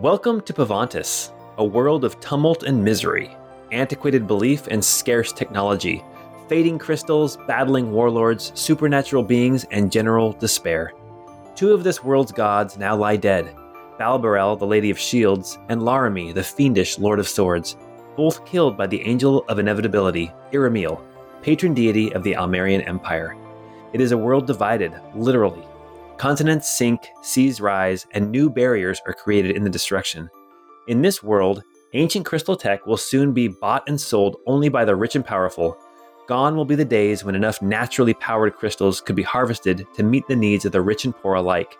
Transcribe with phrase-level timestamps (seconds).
[0.00, 3.36] Welcome to Pavantis, a world of tumult and misery,
[3.72, 6.04] antiquated belief and scarce technology,
[6.48, 10.92] fading crystals, battling warlords, supernatural beings, and general despair.
[11.56, 13.52] Two of this world's gods now lie dead
[13.98, 17.76] Balbarel, the Lady of Shields, and Laramie, the fiendish Lord of Swords,
[18.16, 21.02] both killed by the Angel of Inevitability, Iramil,
[21.42, 23.36] patron deity of the Almerian Empire.
[23.92, 25.67] It is a world divided, literally.
[26.18, 30.28] Continents sink, seas rise, and new barriers are created in the destruction.
[30.88, 34.96] In this world, ancient crystal tech will soon be bought and sold only by the
[34.96, 35.78] rich and powerful.
[36.26, 40.26] Gone will be the days when enough naturally powered crystals could be harvested to meet
[40.26, 41.78] the needs of the rich and poor alike.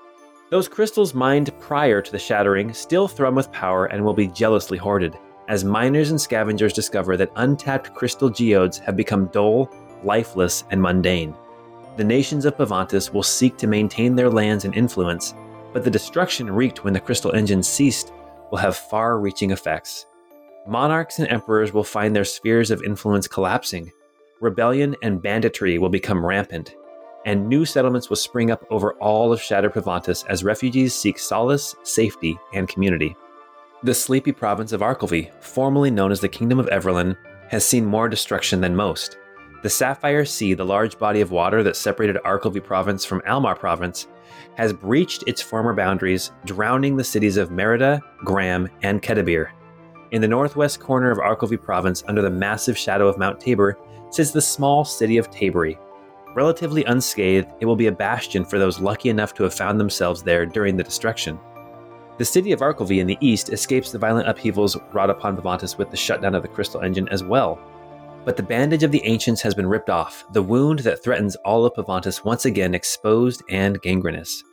[0.51, 4.79] Those crystals mined prior to the shattering still thrum with power and will be jealously
[4.79, 5.19] hoarded,
[5.49, 9.69] as miners and scavengers discover that untapped crystal geodes have become dull,
[10.05, 11.35] lifeless, and mundane.
[11.99, 15.35] The nations of Pavantis will seek to maintain their lands and influence,
[15.73, 18.13] but the destruction wreaked when the crystal engine ceased
[18.53, 20.07] will have far reaching effects.
[20.65, 23.91] Monarchs and emperors will find their spheres of influence collapsing.
[24.41, 26.77] Rebellion and banditry will become rampant,
[27.27, 31.75] and new settlements will spring up over all of Shattered Pavantis as refugees seek solace,
[31.83, 33.17] safety, and community.
[33.83, 37.17] The sleepy province of Arkelvy, formerly known as the Kingdom of Everlyn,
[37.49, 39.19] has seen more destruction than most.
[39.61, 44.07] The Sapphire Sea, the large body of water that separated Arkelvy province from Almar province,
[44.55, 49.51] has breached its former boundaries, drowning the cities of Merida, Graham, and Kedabir.
[50.13, 53.77] In the northwest corner of Arkelvy province, under the massive shadow of Mount Tabor,
[54.11, 55.77] sits the small city of Tabory.
[56.37, 60.23] Relatively unscathed, it will be a bastion for those lucky enough to have found themselves
[60.23, 61.37] there during the destruction.
[62.17, 65.91] The city of Arkelvy in the east escapes the violent upheavals wrought upon Pavantis with
[65.91, 67.61] the shutdown of the crystal engine as well,
[68.29, 71.65] but the bandage of the ancients has been ripped off, the wound that threatens all
[71.65, 74.45] of Pavantis once again exposed and gangrenous.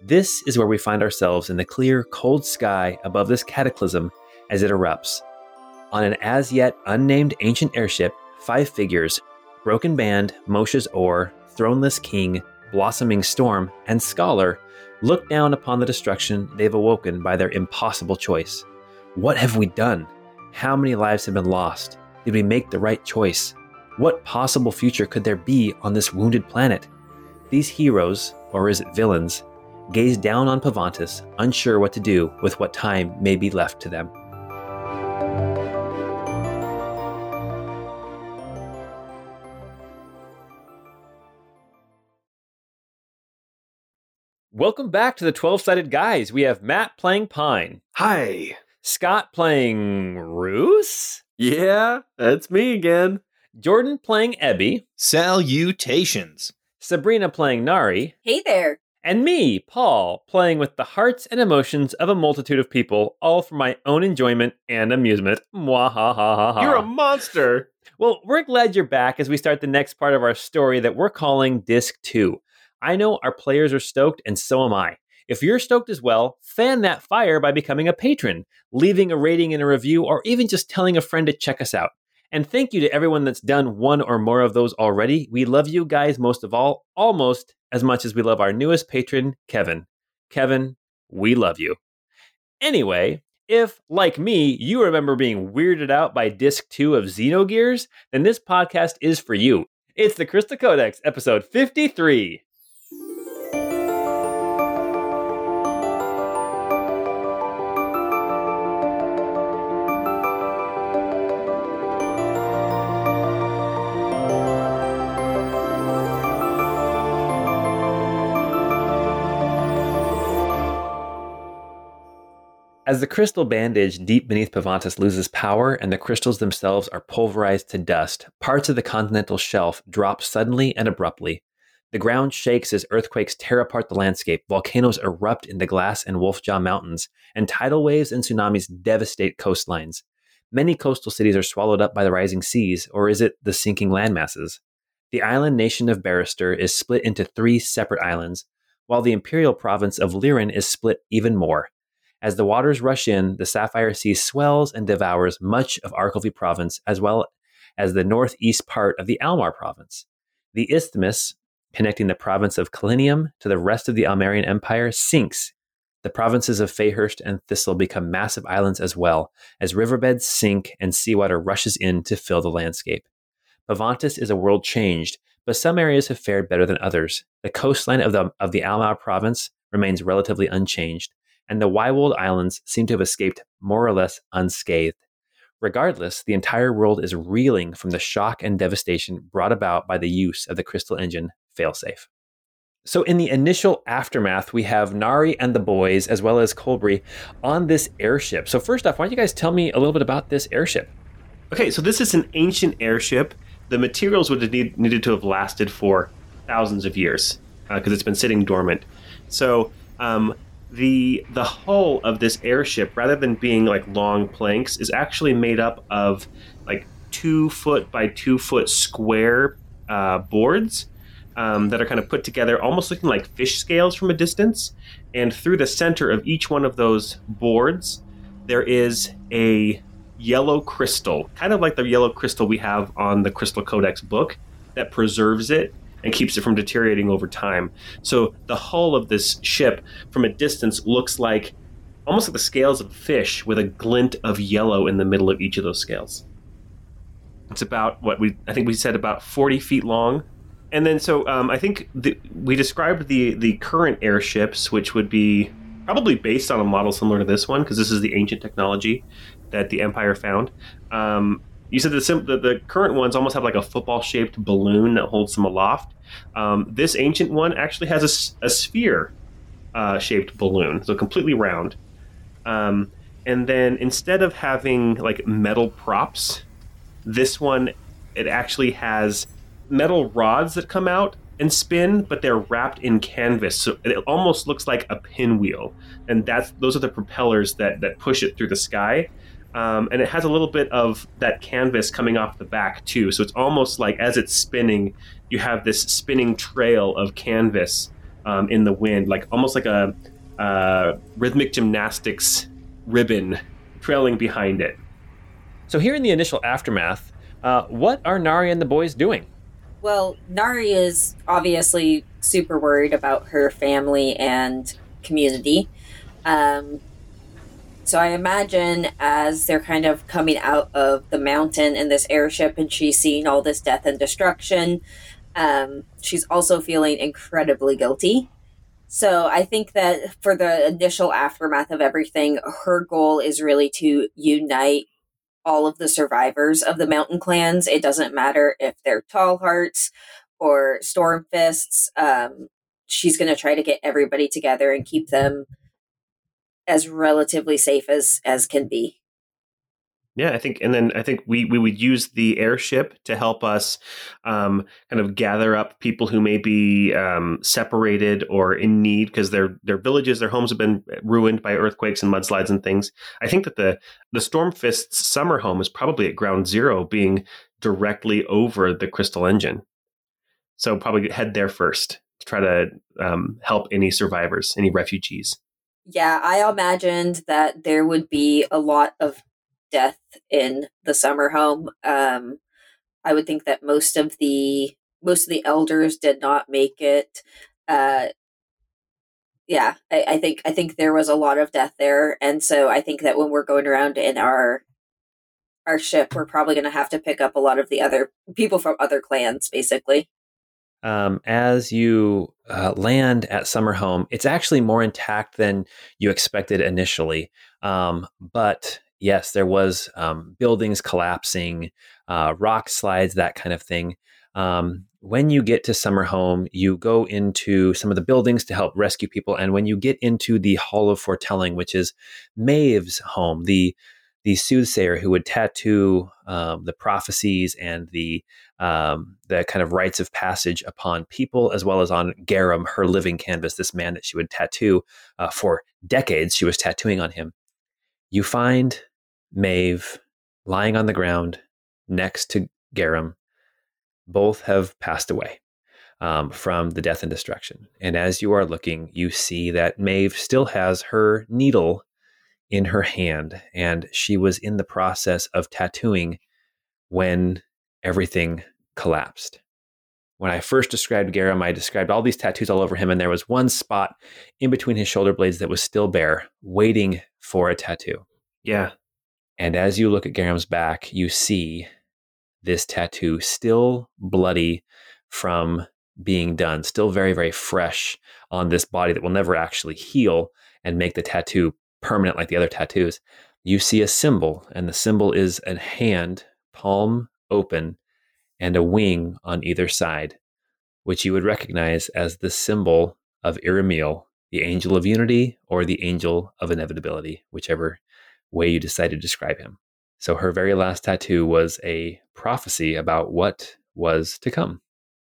[0.00, 4.10] This is where we find ourselves in the clear, cold sky above this cataclysm
[4.50, 5.20] as it erupts.
[5.92, 9.20] On an as yet unnamed ancient airship, five figures
[9.62, 12.42] Broken Band, Moshe's Oar, Throneless King,
[12.72, 14.58] Blossoming Storm, and Scholar
[15.00, 18.64] look down upon the destruction they've awoken by their impossible choice.
[19.14, 20.08] What have we done?
[20.52, 21.98] How many lives have been lost?
[22.24, 23.54] Did we make the right choice?
[23.96, 26.86] What possible future could there be on this wounded planet?
[27.50, 29.42] These heroes, or is it villains,
[29.92, 33.88] gaze down on Pavantis, unsure what to do with what time may be left to
[33.88, 34.08] them.
[44.52, 46.32] Welcome back to the 12 sided guys.
[46.32, 48.58] We have Matt playing Pine, Hi.
[48.80, 53.20] Scott playing Roos, Yeah, that's me again.
[53.58, 56.52] Jordan playing Ebby, Salutations.
[56.80, 58.80] Sabrina playing Nari, Hey there.
[59.04, 63.40] and me, Paul, playing with the hearts and emotions of a multitude of people, all
[63.42, 65.40] for my own enjoyment and amusement.
[65.54, 66.62] Mwahahaha.
[66.62, 67.70] You're a monster.
[67.98, 70.96] Well, we're glad you're back as we start the next part of our story that
[70.96, 72.40] we're calling Disc 2.
[72.80, 74.96] I know our players are stoked, and so am I.
[75.28, 79.54] If you're stoked as well, fan that fire by becoming a patron, leaving a rating
[79.54, 81.90] and a review, or even just telling a friend to check us out.
[82.30, 85.28] And thank you to everyone that's done one or more of those already.
[85.30, 88.88] We love you guys most of all, almost as much as we love our newest
[88.88, 89.86] patron, Kevin.
[90.30, 90.76] Kevin,
[91.10, 91.76] we love you.
[92.60, 98.22] Anyway, if, like me, you remember being weirded out by disc two of Xenogears, then
[98.22, 99.66] this podcast is for you.
[99.94, 102.42] It's the Crystal Codex, episode 53.
[122.84, 127.70] As the crystal bandage deep beneath Pavantis loses power and the crystals themselves are pulverized
[127.70, 131.44] to dust, parts of the continental shelf drop suddenly and abruptly.
[131.92, 136.16] The ground shakes as earthquakes tear apart the landscape, volcanoes erupt in the Glass and
[136.16, 140.02] Wolfjaw Mountains, and tidal waves and tsunamis devastate coastlines.
[140.50, 143.90] Many coastal cities are swallowed up by the rising seas, or is it the sinking
[143.90, 144.58] landmasses?
[145.12, 148.44] The island nation of Barrister is split into three separate islands,
[148.88, 151.68] while the imperial province of Lirin is split even more.
[152.22, 156.80] As the waters rush in, the Sapphire Sea swells and devours much of Arkelvy province
[156.86, 157.26] as well
[157.76, 160.06] as the northeast part of the Almar province.
[160.54, 161.34] The isthmus,
[161.74, 165.52] connecting the province of Kalinium to the rest of the Almerian Empire, sinks.
[166.04, 170.94] The provinces of Fayhurst and Thistle become massive islands as well, as riverbeds sink and
[170.94, 173.04] seawater rushes in to fill the landscape.
[173.68, 177.24] Pavantis is a world changed, but some areas have fared better than others.
[177.42, 181.12] The coastline of the, of the Almar province remains relatively unchanged,
[181.52, 184.96] and the Wyewold Islands seem to have escaped more or less unscathed.
[185.60, 190.08] Regardless, the entire world is reeling from the shock and devastation brought about by the
[190.08, 192.06] use of the Crystal Engine failsafe.
[192.86, 197.02] So, in the initial aftermath, we have Nari and the boys, as well as Colbury,
[197.44, 198.48] on this airship.
[198.48, 200.88] So, first off, why don't you guys tell me a little bit about this airship?
[201.52, 203.34] Okay, so this is an ancient airship.
[203.68, 206.08] The materials would have need, needed to have lasted for
[206.46, 208.86] thousands of years because uh, it's been sitting dormant.
[209.28, 209.70] So,
[210.00, 210.34] um,
[210.72, 215.60] the the hull of this airship, rather than being like long planks, is actually made
[215.60, 216.26] up of
[216.66, 219.56] like two foot by two foot square
[219.88, 220.86] uh, boards
[221.36, 224.72] um, that are kind of put together, almost looking like fish scales from a distance.
[225.14, 228.02] And through the center of each one of those boards,
[228.46, 229.82] there is a
[230.18, 234.38] yellow crystal, kind of like the yellow crystal we have on the Crystal Codex book,
[234.74, 237.70] that preserves it and keeps it from deteriorating over time.
[238.02, 241.54] So the hull of this ship from a distance looks like
[242.06, 245.30] almost like the scales of a fish with a glint of yellow in the middle
[245.30, 246.24] of each of those scales.
[247.50, 250.24] It's about what we I think we said about 40 feet long
[250.72, 255.10] and then so um, I think the, we described the the current airships, which would
[255.10, 255.52] be
[255.84, 259.04] probably based on a model similar to this one, because this is the ancient technology
[259.50, 260.50] that the Empire found.
[260.90, 264.94] Um, you said the, the, the current ones almost have like a football shaped balloon
[264.94, 265.94] that holds them aloft.
[266.36, 269.10] Um, this ancient one actually has a, a sphere
[269.74, 271.76] uh, shaped balloon, so completely round.
[272.44, 272.92] Um,
[273.24, 276.42] and then instead of having like metal props,
[277.06, 277.70] this one
[278.14, 279.26] it actually has
[279.70, 284.46] metal rods that come out and spin, but they're wrapped in canvas, so it almost
[284.46, 285.72] looks like a pinwheel.
[286.06, 289.08] And that's those are the propellers that that push it through the sky.
[289.54, 293.12] Um, and it has a little bit of that canvas coming off the back too.
[293.12, 294.94] So it's almost like as it's spinning,
[295.28, 297.90] you have this spinning trail of canvas
[298.24, 299.94] um, in the wind, like almost like a
[300.38, 302.46] uh, rhythmic gymnastics
[302.86, 303.38] ribbon
[303.80, 304.78] trailing behind it.
[305.68, 307.12] So here in the initial aftermath,
[307.42, 309.26] uh, what are Nari and the boys doing?
[309.82, 315.68] Well, Nari is obviously super worried about her family and community.
[316.24, 316.80] Um,
[317.84, 322.58] so I imagine as they're kind of coming out of the mountain in this airship
[322.58, 324.80] and she's seeing all this death and destruction,
[325.34, 328.30] um, she's also feeling incredibly guilty.
[328.88, 334.08] So I think that for the initial aftermath of everything, her goal is really to
[334.14, 334.84] unite
[335.44, 337.66] all of the survivors of the mountain clans.
[337.66, 339.90] It doesn't matter if they're tall hearts
[340.38, 341.90] or storm fists.
[341.96, 342.48] Um,
[342.86, 345.46] she's going to try to get everybody together and keep them
[346.66, 349.02] as relatively safe as as can be.
[350.14, 353.42] Yeah, I think, and then I think we we would use the airship to help
[353.42, 353.78] us
[354.24, 359.30] um, kind of gather up people who may be um, separated or in need because
[359.30, 362.92] their their villages, their homes have been ruined by earthquakes and mudslides and things.
[363.22, 363.78] I think that the
[364.12, 367.24] the Stormfist's summer home is probably at ground zero, being
[367.60, 369.62] directly over the Crystal Engine.
[370.58, 372.66] So probably head there first to try to
[373.00, 375.38] um, help any survivors, any refugees.
[375.86, 379.22] Yeah, I imagined that there would be a lot of
[379.70, 379.98] death
[380.30, 381.70] in the summer home.
[381.84, 382.38] Um,
[383.04, 387.22] I would think that most of the most of the elders did not make it.
[387.68, 388.08] Uh,
[389.46, 392.68] yeah, I, I think I think there was a lot of death there, and so
[392.68, 394.64] I think that when we're going around in our
[395.66, 398.10] our ship, we're probably going to have to pick up a lot of the other
[398.34, 400.08] people from other clans, basically.
[400.82, 405.64] Um, as you uh, land at Summerhome, it's actually more intact than
[405.98, 407.30] you expected initially.
[407.62, 411.70] Um, but yes, there was um, buildings collapsing,
[412.08, 413.96] uh, rock slides, that kind of thing.
[414.34, 418.72] Um, when you get to Summerhome, you go into some of the buildings to help
[418.76, 421.92] rescue people, and when you get into the Hall of Foretelling, which is
[422.36, 423.76] Maeve's home, the
[424.24, 428.24] the soothsayer who would tattoo um, the prophecies and the
[428.62, 432.86] um, the kind of rites of passage upon people, as well as on Garum, her
[432.86, 434.84] living canvas, this man that she would tattoo
[435.18, 436.36] uh, for decades.
[436.36, 437.32] She was tattooing on him.
[438.10, 438.80] You find
[439.32, 439.98] Maeve
[440.46, 441.40] lying on the ground
[441.88, 443.16] next to Garum.
[444.06, 445.40] Both have passed away
[446.00, 447.66] um, from the death and destruction.
[447.80, 451.82] And as you are looking, you see that Maeve still has her needle
[452.48, 456.20] in her hand, and she was in the process of tattooing
[456.90, 457.42] when
[457.82, 458.44] everything
[458.76, 459.40] collapsed.
[460.18, 463.08] When I first described Garum, I described all these tattoos all over him, and there
[463.08, 463.96] was one spot
[464.38, 468.06] in between his shoulder blades that was still bare, waiting for a tattoo.
[468.44, 468.70] Yeah,
[469.38, 471.66] and as you look at Garum's back, you see
[472.42, 474.62] this tattoo still bloody
[475.08, 475.66] from
[476.02, 477.98] being done, still very, very fresh
[478.30, 480.28] on this body that will never actually heal
[480.64, 483.00] and make the tattoo permanent like the other tattoos.
[483.44, 487.76] You see a symbol, and the symbol is a hand, palm open,
[488.42, 490.18] and a wing on either side,
[490.82, 495.80] which you would recognize as the symbol of Iramil, the angel of unity or the
[495.84, 497.78] angel of inevitability, whichever
[498.32, 499.58] way you decide to describe him.
[499.98, 504.60] So her very last tattoo was a prophecy about what was to come.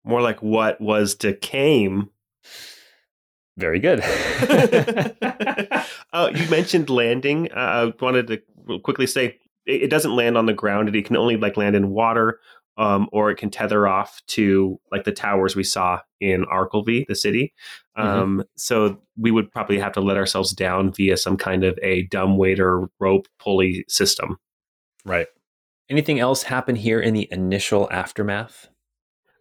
[0.04, 2.10] More like what was to came.
[3.56, 4.00] Very good.
[6.12, 7.50] uh, you mentioned landing.
[7.52, 10.94] Uh, I wanted to quickly say it, it, doesn't land on the ground.
[10.94, 12.40] It can only like land in water,
[12.76, 17.14] um, or it can tether off to like the towers we saw in Arkelvy, the
[17.14, 17.52] city.
[17.96, 18.08] Mm-hmm.
[18.08, 22.06] Um, so we would probably have to let ourselves down via some kind of a
[22.06, 24.38] dumb waiter rope pulley system.
[25.04, 25.26] Right.
[25.90, 28.68] Anything else happen here in the initial aftermath?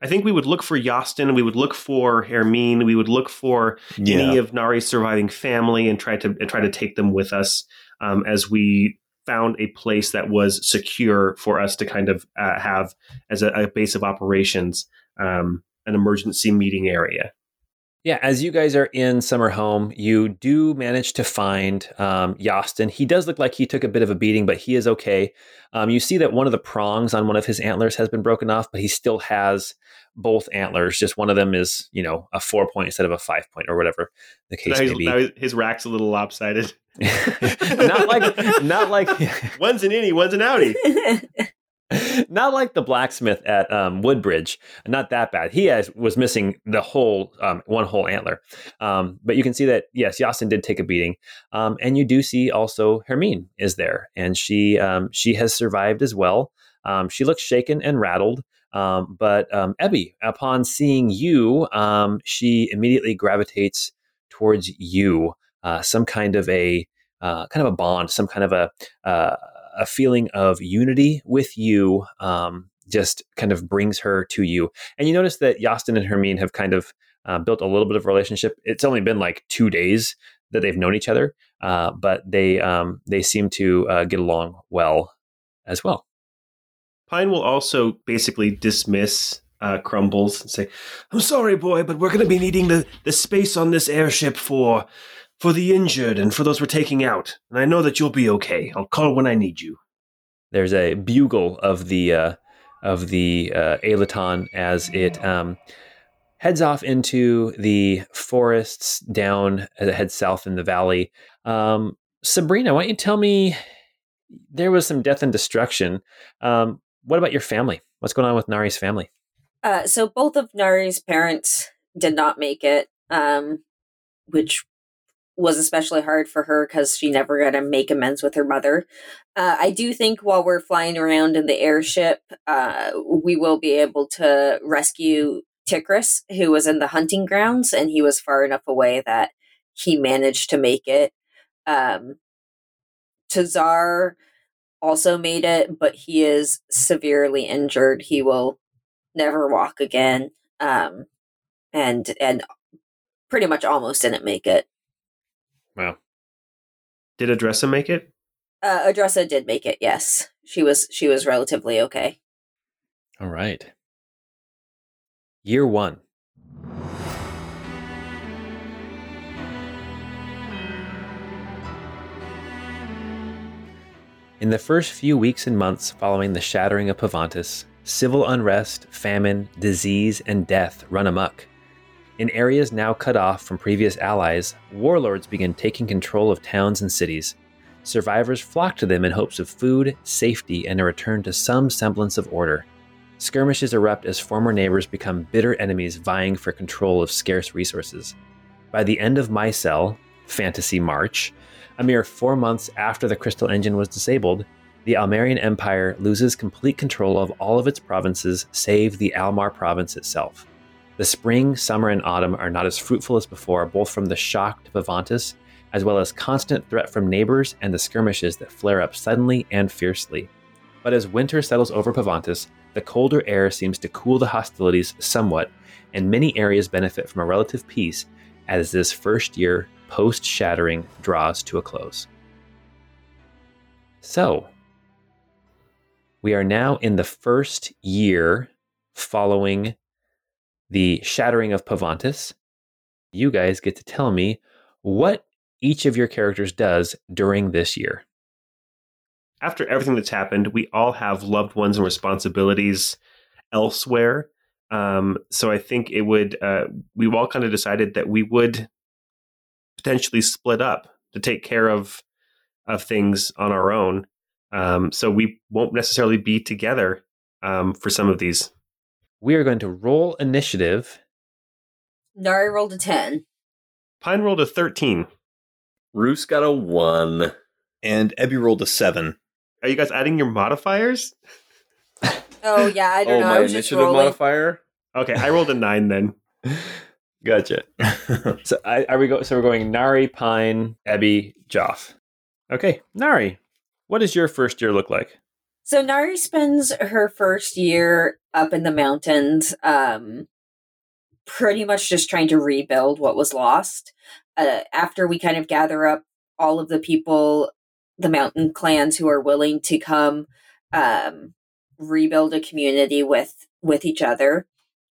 [0.01, 3.29] I think we would look for Yostin, we would look for Hermine, we would look
[3.29, 4.17] for yeah.
[4.17, 7.65] any of Nari's surviving family and try to and try to take them with us
[8.01, 12.59] um, as we found a place that was secure for us to kind of uh,
[12.59, 12.93] have
[13.29, 14.87] as a, a, base of operations,
[15.19, 17.31] um, an emergency meeting area.
[18.03, 22.91] Yeah, as you guys are in summer home, you do manage to find um, Yastin.
[22.91, 25.31] He does look like he took a bit of a beating, but he is okay.
[25.71, 28.21] Um, you see that one of the prongs on one of his antlers has been
[28.21, 29.73] broken off, but he still has
[30.15, 30.97] both antlers.
[30.97, 33.67] Just one of them is, you know, a four point instead of a five point
[33.69, 34.11] or whatever
[34.49, 35.31] the case may be.
[35.35, 36.73] His rack's a little lopsided.
[36.99, 39.09] not like, not like
[39.59, 40.75] one's an innie, one's an outie.
[42.29, 44.59] not like the blacksmith at um, Woodbridge.
[44.87, 45.53] Not that bad.
[45.53, 48.41] He has, was missing the whole um, one whole antler.
[48.79, 51.15] Um, but you can see that yes, Yasin did take a beating,
[51.51, 56.01] um, and you do see also Hermine is there, and she um, she has survived
[56.01, 56.51] as well.
[56.85, 58.41] Um, she looks shaken and rattled.
[58.73, 61.67] But Ebby, upon seeing you,
[62.23, 63.91] she immediately gravitates
[64.29, 65.33] towards you.
[65.63, 66.85] Uh, some kind of a
[67.21, 68.69] uh, kind of a bond, some kind of a
[69.07, 69.37] uh,
[69.77, 74.69] a feeling of unity with you um, just kind of brings her to you.
[74.97, 76.93] And you notice that Yastin and Hermine have kind of
[77.25, 78.55] uh, built a little bit of relationship.
[78.65, 80.15] It's only been like two days
[80.51, 84.59] that they've known each other, uh, but they um, they seem to uh, get along
[84.69, 85.13] well
[85.65, 86.05] as well.
[87.09, 90.67] Pine will also basically dismiss uh, Crumbles and say,
[91.11, 94.35] "I'm sorry, boy, but we're going to be needing the the space on this airship
[94.35, 94.85] for
[95.43, 97.37] for the injured and for those we're taking out.
[97.49, 98.71] And I know that you'll be okay.
[98.77, 99.75] I'll call when I need you.
[100.51, 102.35] There's a bugle of the uh,
[102.81, 105.57] of the uh, Alaton as it um,
[106.37, 111.11] heads off into the forests down as it heads south in the valley.
[111.43, 113.57] Um, Sabrina, why don't you tell me?
[114.49, 116.01] There was some death and destruction.
[116.41, 117.81] Um, what about your family?
[117.99, 119.11] What's going on with Nari's family?
[119.63, 123.63] Uh, so both of Nari's parents did not make it, um,
[124.27, 124.65] which
[125.35, 128.85] was especially hard for her because she never got to make amends with her mother.
[129.35, 133.71] Uh, I do think while we're flying around in the airship, uh, we will be
[133.71, 138.61] able to rescue Tikris, who was in the hunting grounds, and he was far enough
[138.67, 139.31] away that
[139.71, 141.13] he managed to make it.
[141.65, 142.15] Um,
[143.31, 144.11] Tazar
[144.83, 148.03] also made it, but he is severely injured.
[148.03, 148.59] He will
[149.15, 150.31] never walk again.
[150.59, 151.05] Um,
[151.71, 152.43] and and
[153.29, 154.67] pretty much almost didn't make it.
[155.75, 155.97] Wow.
[157.17, 158.11] Did Adressa make it?
[158.61, 159.77] Uh, Adressa did make it.
[159.79, 160.87] Yes, she was.
[160.91, 162.19] She was relatively okay.
[163.19, 163.71] All right.
[165.43, 166.01] Year one.
[174.43, 179.47] In the first few weeks and months following the shattering of Pavantis, civil unrest, famine,
[179.57, 181.47] disease, and death run amok.
[182.17, 186.91] In areas now cut off from previous allies, warlords begin taking control of towns and
[186.91, 187.35] cities.
[187.83, 192.17] Survivors flock to them in hopes of food, safety, and a return to some semblance
[192.17, 192.65] of order.
[193.19, 198.13] Skirmishes erupt as former neighbors become bitter enemies vying for control of scarce resources.
[198.73, 199.97] By the end of Mycel,
[200.27, 201.31] Fantasy March,
[201.77, 204.45] a mere four months after the Crystal Engine was disabled,
[204.85, 209.95] the Almerian Empire loses complete control of all of its provinces save the Almar province
[209.95, 210.45] itself.
[210.97, 214.63] The spring, summer, and autumn are not as fruitful as before, both from the shock
[214.63, 215.35] to Pavantis,
[215.71, 219.71] as well as constant threat from neighbors and the skirmishes that flare up suddenly and
[219.71, 220.29] fiercely.
[220.83, 225.49] But as winter settles over Pavantis, the colder air seems to cool the hostilities somewhat,
[225.93, 228.05] and many areas benefit from a relative peace
[228.47, 232.07] as this first year post shattering draws to a close.
[234.01, 234.47] So,
[236.23, 238.49] we are now in the first year
[238.95, 239.75] following
[240.71, 242.33] the shattering of Pavantis,
[243.11, 244.39] you guys get to tell me
[244.81, 245.27] what
[245.61, 248.03] each of your characters does during this year.
[249.43, 252.97] After everything that's happened, we all have loved ones and responsibilities
[253.51, 254.29] elsewhere.
[254.71, 256.41] Um, so I think it would.
[256.41, 256.63] Uh,
[256.95, 258.67] we've all kind of decided that we would
[259.83, 262.01] potentially split up to take care of
[262.65, 264.07] of things on our own.
[264.51, 267.03] Um, so we won't necessarily be together
[267.41, 268.51] um, for some of these.
[269.19, 270.99] We are going to roll initiative.
[272.15, 273.25] Nari rolled a 10.
[273.99, 275.07] Pine rolled a 13.
[275.93, 277.33] Roos got a one.
[277.81, 279.17] And Ebby rolled a seven.
[279.61, 281.13] Are you guys adding your modifiers?
[282.43, 283.27] Oh, yeah, I don't oh, know.
[283.27, 284.05] my I was just initiative rolling.
[284.05, 284.61] modifier.
[284.95, 286.13] Okay, I rolled a nine then.
[287.25, 287.63] Gotcha.
[288.43, 289.21] So I, are we go?
[289.21, 291.93] So we're going Nari, Pine, Ebby, Joff.
[292.51, 293.39] Okay, Nari,
[293.87, 295.19] what does your first year look like?
[295.63, 300.27] So Nari spends her first year up in the mountains, um,
[301.25, 303.93] pretty much just trying to rebuild what was lost.
[304.35, 306.03] Uh, after we kind of gather up
[306.37, 307.51] all of the people,
[307.97, 310.27] the mountain clans who are willing to come
[310.73, 311.33] um,
[311.77, 314.45] rebuild a community with with each other,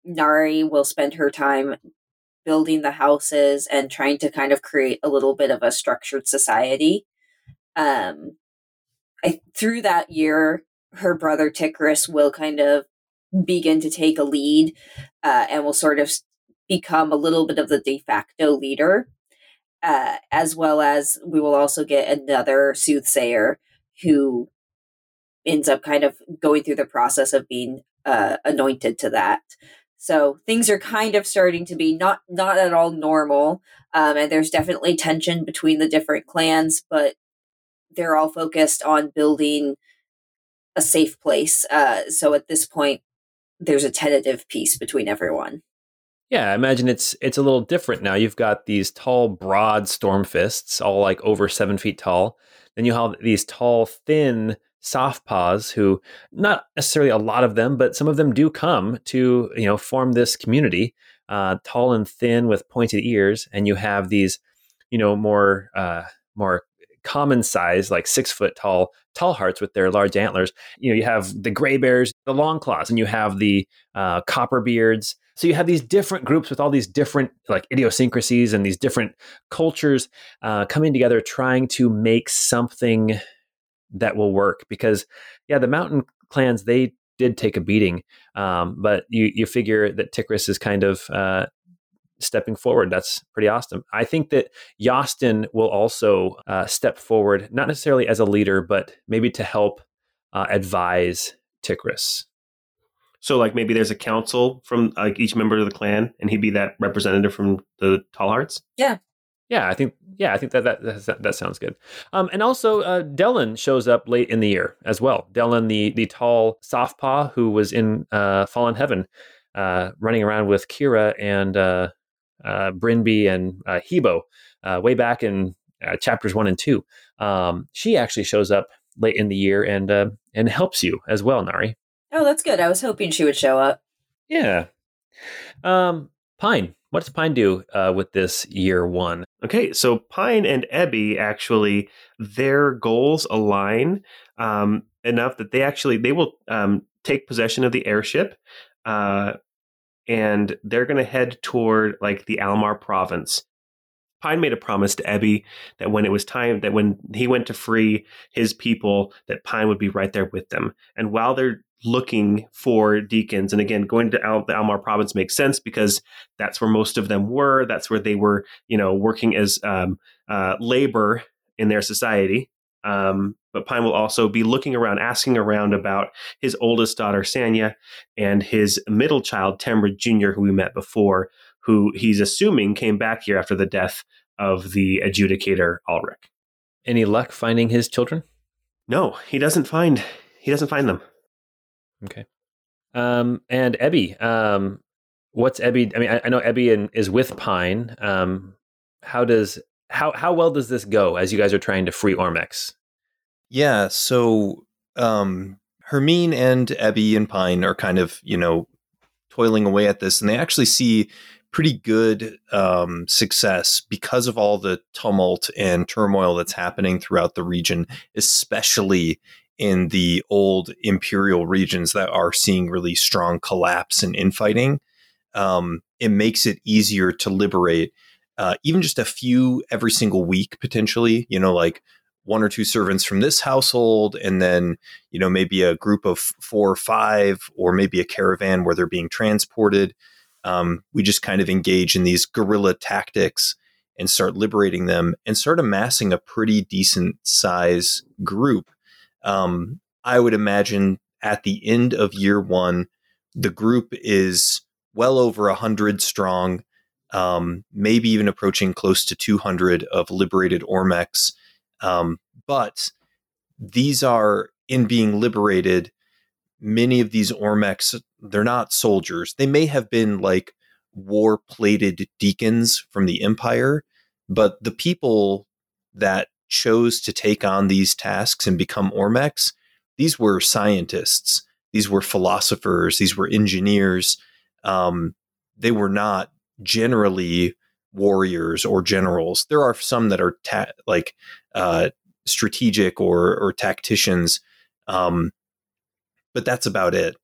[0.05, 1.77] Nari will spend her time
[2.45, 6.27] building the houses and trying to kind of create a little bit of a structured
[6.27, 7.07] society.
[7.77, 8.37] Um,
[9.25, 12.85] I, through that year, her brother Ticris will kind of
[13.45, 14.75] begin to take a lead
[15.23, 16.11] uh, and will sort of
[16.69, 19.09] become a little bit of the de facto leader,
[19.83, 23.59] uh, as well as we will also get another soothsayer
[24.03, 24.49] who
[25.47, 29.41] ends up kind of going through the process of being uh, anointed to that.
[30.03, 33.61] So things are kind of starting to be not not at all normal,
[33.93, 37.17] um, and there's definitely tension between the different clans, but
[37.95, 39.75] they're all focused on building
[40.75, 41.67] a safe place.
[41.71, 43.03] Uh, so at this point,
[43.59, 45.61] there's a tentative peace between everyone.
[46.31, 48.15] Yeah, I imagine it's it's a little different now.
[48.15, 52.39] You've got these tall, broad storm fists, all like over seven feet tall.
[52.75, 56.01] Then you have these tall, thin soft paws who
[56.33, 59.77] not necessarily a lot of them, but some of them do come to, you know,
[59.77, 60.95] form this community,
[61.29, 63.49] uh, tall and thin with pointed ears.
[63.53, 64.39] And you have these,
[64.91, 66.03] you know, more uh,
[66.35, 66.65] more
[67.03, 70.53] common size, like six foot tall, tall hearts with their large antlers.
[70.79, 74.21] You know, you have the gray bears, the long claws, and you have the uh,
[74.23, 75.17] copper beards.
[75.37, 79.13] So you have these different groups with all these different like idiosyncrasies and these different
[79.51, 80.09] cultures
[80.43, 83.19] uh, coming together, trying to make something
[83.95, 84.65] that will work.
[84.69, 85.07] Because
[85.49, 88.03] yeah, the mountain clans they did take a beating,
[88.35, 91.47] um, but you you figure that Ticris is kind of uh,
[92.21, 92.91] stepping forward.
[92.91, 93.85] That's pretty awesome.
[93.93, 94.49] I think that
[94.81, 99.81] Yostin will also uh, step forward, not necessarily as a leader, but maybe to help
[100.33, 102.25] uh, advise Ticris.
[103.23, 106.41] So, like, maybe there's a council from like each member of the clan, and he'd
[106.41, 108.63] be that representative from the Tall Hearts.
[108.79, 108.99] Yeah,
[109.67, 111.75] I think yeah, I think that that that, that sounds good.
[112.13, 115.27] Um, and also, uh, Dellen shows up late in the year as well.
[115.33, 119.07] Dellen, the the tall soft paw who was in uh, Fallen Heaven,
[119.55, 121.89] uh, running around with Kira and uh,
[122.45, 124.21] uh, Brinby and uh, Hebo
[124.63, 126.85] uh, way back in uh, chapters one and two.
[127.19, 131.23] Um, she actually shows up late in the year and uh, and helps you as
[131.23, 131.77] well, Nari.
[132.13, 132.61] Oh, that's good.
[132.61, 133.83] I was hoping she would show up.
[134.29, 134.67] Yeah.
[135.65, 139.25] Um, Pine, what does Pine do uh, with this year one?
[139.45, 144.03] Okay, so Pine and Ebby actually their goals align
[144.39, 148.37] um, enough that they actually they will um, take possession of the airship,
[148.85, 149.35] uh,
[150.09, 153.45] and they're going to head toward like the Almar province.
[154.21, 155.45] Pine made a promise to Ebby
[155.79, 159.69] that when it was time that when he went to free his people, that Pine
[159.69, 160.75] would be right there with them.
[160.97, 165.35] And while they're looking for deacons, and again, going to Al- the Almar province makes
[165.35, 166.03] sense because
[166.39, 167.65] that's where most of them were.
[167.67, 171.23] That's where they were, you know, working as um, uh, labor
[171.59, 172.51] in their society.
[172.85, 176.09] Um, but Pine will also be looking around, asking around about
[176.41, 177.75] his oldest daughter, Sanya,
[178.17, 181.31] and his middle child, Tamra Jr., who we met before,
[181.61, 184.05] who he's assuming came back here after the death
[184.39, 186.31] of the adjudicator, Ulrich.
[186.87, 188.23] Any luck finding his children?
[188.89, 190.03] No, he doesn't find
[190.41, 191.01] he doesn't find them.
[192.05, 192.25] Okay.
[192.95, 194.81] Um, and Ebby, um,
[195.33, 195.95] what's Ebby?
[195.95, 197.95] I mean, I, I know Ebby and, is with Pine.
[198.01, 198.55] Um,
[199.03, 199.59] how does
[199.91, 202.75] how how well does this go as you guys are trying to free Ormex?
[203.49, 204.65] Yeah, so
[204.97, 208.69] um Hermine and Ebby and Pine are kind of, you know,
[209.29, 211.11] toiling away at this, and they actually see
[211.53, 217.43] pretty good um, success because of all the tumult and turmoil that's happening throughout the
[217.43, 217.87] region,
[218.17, 219.21] especially
[219.59, 224.81] in the old imperial regions that are seeing really strong collapse and infighting.
[225.35, 227.93] um, it makes it easier to liberate
[228.39, 231.27] uh, even just a few every single week potentially.
[231.29, 231.83] You know, like
[232.25, 234.77] one or two servants from this household, and then
[235.11, 238.87] you know maybe a group of four or five, or maybe a caravan where they're
[238.87, 239.95] being transported.
[240.45, 243.57] Um, we just kind of engage in these guerrilla tactics
[243.99, 248.71] and start liberating them and start amassing a pretty decent size group.
[249.23, 252.87] Um, I would imagine at the end of year one,
[253.35, 254.63] the group is
[254.95, 256.65] well over a hundred strong,
[257.13, 261.33] um, maybe even approaching close to 200 of liberated Ormex.
[261.83, 262.91] Um, but
[263.59, 265.93] these are in being liberated.
[266.61, 269.35] Many of these Ormex, they're not soldiers.
[269.39, 270.53] They may have been like
[270.95, 273.85] war plated deacons from the Empire,
[274.29, 275.47] but the people
[275.95, 279.53] that chose to take on these tasks and become Ormex,
[279.97, 284.19] these were scientists, these were philosophers, these were engineers.
[284.65, 285.15] Um,
[285.57, 286.31] they were not
[286.63, 287.55] generally
[287.93, 289.47] warriors or generals.
[289.49, 291.15] There are some that are ta- like
[291.55, 291.91] uh,
[292.27, 294.41] strategic or or tacticians,
[294.87, 295.33] um,
[296.35, 297.17] but that's about it.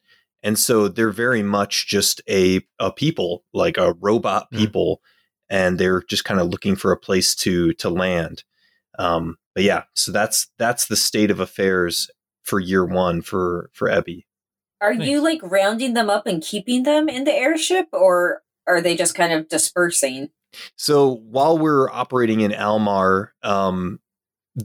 [0.43, 4.59] And so they're very much just a a people, like a robot Mm.
[4.59, 5.01] people,
[5.49, 8.45] and they're just kind of looking for a place to to land.
[8.99, 12.11] Um, but yeah, so that's that's the state of affairs
[12.43, 14.25] for year one for for Ebby.
[14.81, 15.09] Are Nice.
[15.09, 19.15] you like rounding them up and keeping them in the airship, or are they just
[19.15, 20.29] kind of dispersing?
[20.77, 24.01] So while we're operating in Almar, um,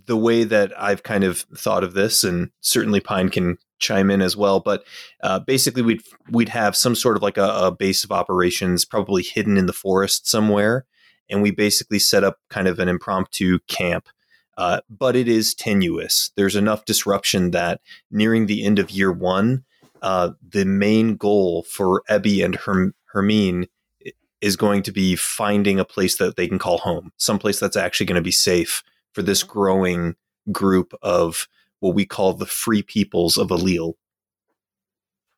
[0.06, 4.22] the way that I've kind of thought of this, and certainly Pine can chime in
[4.22, 4.86] as well, but
[5.24, 9.24] uh, basically we'd we'd have some sort of like a, a base of operations, probably
[9.24, 10.86] hidden in the forest somewhere,
[11.30, 14.08] and we basically set up kind of an impromptu camp.
[14.58, 16.32] Uh, but it is tenuous.
[16.36, 19.64] There's enough disruption that nearing the end of year one,
[20.02, 23.68] uh, the main goal for Ebby and Herm- Hermine
[24.42, 28.08] is going to be finding a place that they can call home, someplace that's actually
[28.08, 30.16] going to be safe for this growing
[30.52, 31.48] group of
[31.82, 33.96] what we call the free peoples of Allele.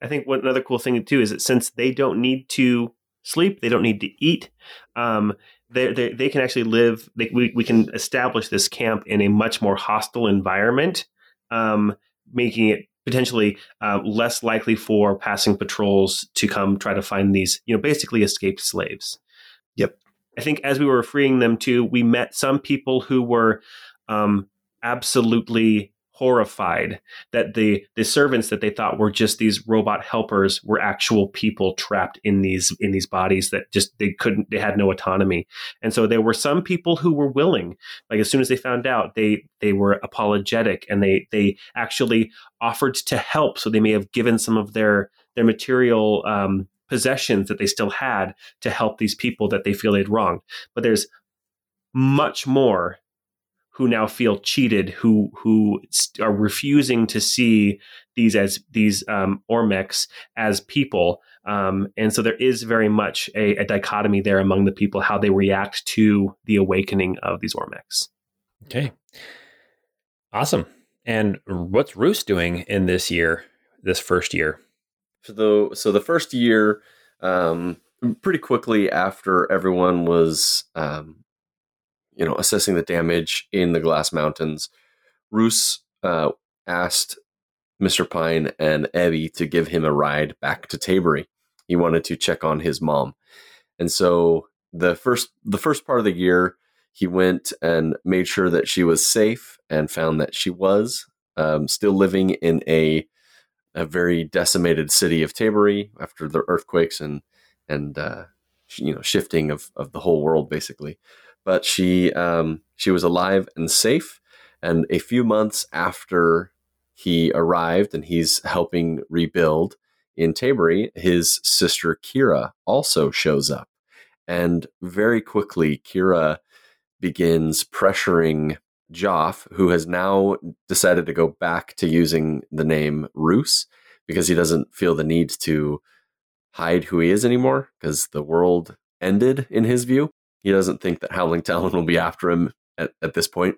[0.02, 3.62] I think one another cool thing too is that since they don't need to sleep,
[3.62, 4.52] they don't need to eat.
[4.96, 5.34] Um,
[5.72, 7.10] they, they they can actually live.
[7.16, 11.08] They, we we can establish this camp in a much more hostile environment,
[11.50, 11.96] um,
[12.32, 17.62] making it potentially uh, less likely for passing patrols to come try to find these
[17.66, 19.18] you know basically escaped slaves.
[19.78, 19.98] Yep.
[20.38, 23.62] I think as we were freeing them too, we met some people who were
[24.10, 24.50] um,
[24.84, 30.80] absolutely horrified that the the servants that they thought were just these robot helpers were
[30.80, 34.92] actual people trapped in these in these bodies that just they couldn't they had no
[34.92, 35.48] autonomy.
[35.82, 37.76] And so there were some people who were willing
[38.12, 42.32] like as soon as they found out they they were apologetic and they they actually
[42.62, 43.58] offered to help.
[43.58, 47.90] So they may have given some of their their material um, possessions that they still
[47.90, 50.42] had to help these people that they feel they'd wronged.
[50.76, 51.08] But there's
[51.94, 52.98] much more
[53.74, 55.82] who now feel cheated, who who
[56.22, 57.80] are refusing to see
[58.16, 60.08] these as these um, Ormex
[60.38, 64.72] as people, um, and so there is very much a, a dichotomy there among the
[64.72, 68.10] people how they react to the awakening of these Ormex.
[68.66, 68.92] Okay.
[70.32, 70.66] Awesome.
[71.06, 73.44] And what's Roos doing in this year,
[73.82, 74.60] this first year?
[75.24, 76.82] So the so the first year,
[77.22, 77.78] um,
[78.22, 81.23] pretty quickly after everyone was, um,
[82.16, 84.70] you know, assessing the damage in the Glass Mountains,
[85.32, 86.32] Roos uh,
[86.68, 87.18] asked
[87.80, 91.26] Mister Pine and Ebby to give him a ride back to Tabery.
[91.68, 93.16] He wanted to check on his mom,
[93.80, 96.56] and so the first the first part of the year,
[96.92, 101.06] he went and made sure that she was safe and found that she was
[101.38, 103.08] um, still living in a
[103.76, 107.22] a very decimated city of Tabery after the earthquakes and
[107.68, 108.26] and uh,
[108.76, 111.00] you know shifting of, of the whole world basically.
[111.46, 114.20] But she um, she was alive and safe.
[114.62, 116.52] And a few months after
[116.94, 119.76] he arrived and he's helping rebuild
[120.16, 123.68] in Tabery, his sister Kira also shows up.
[124.28, 126.38] And very quickly, Kira
[127.00, 128.58] begins pressuring
[128.92, 130.38] Joff, who has now
[130.70, 133.66] decided to go back to using the name Roos
[134.08, 135.82] because he doesn't feel the need to
[136.52, 140.12] hide who he is anymore because the world ended in his view.
[140.44, 143.56] He doesn't think that Howling Talon will be after him at, at this point.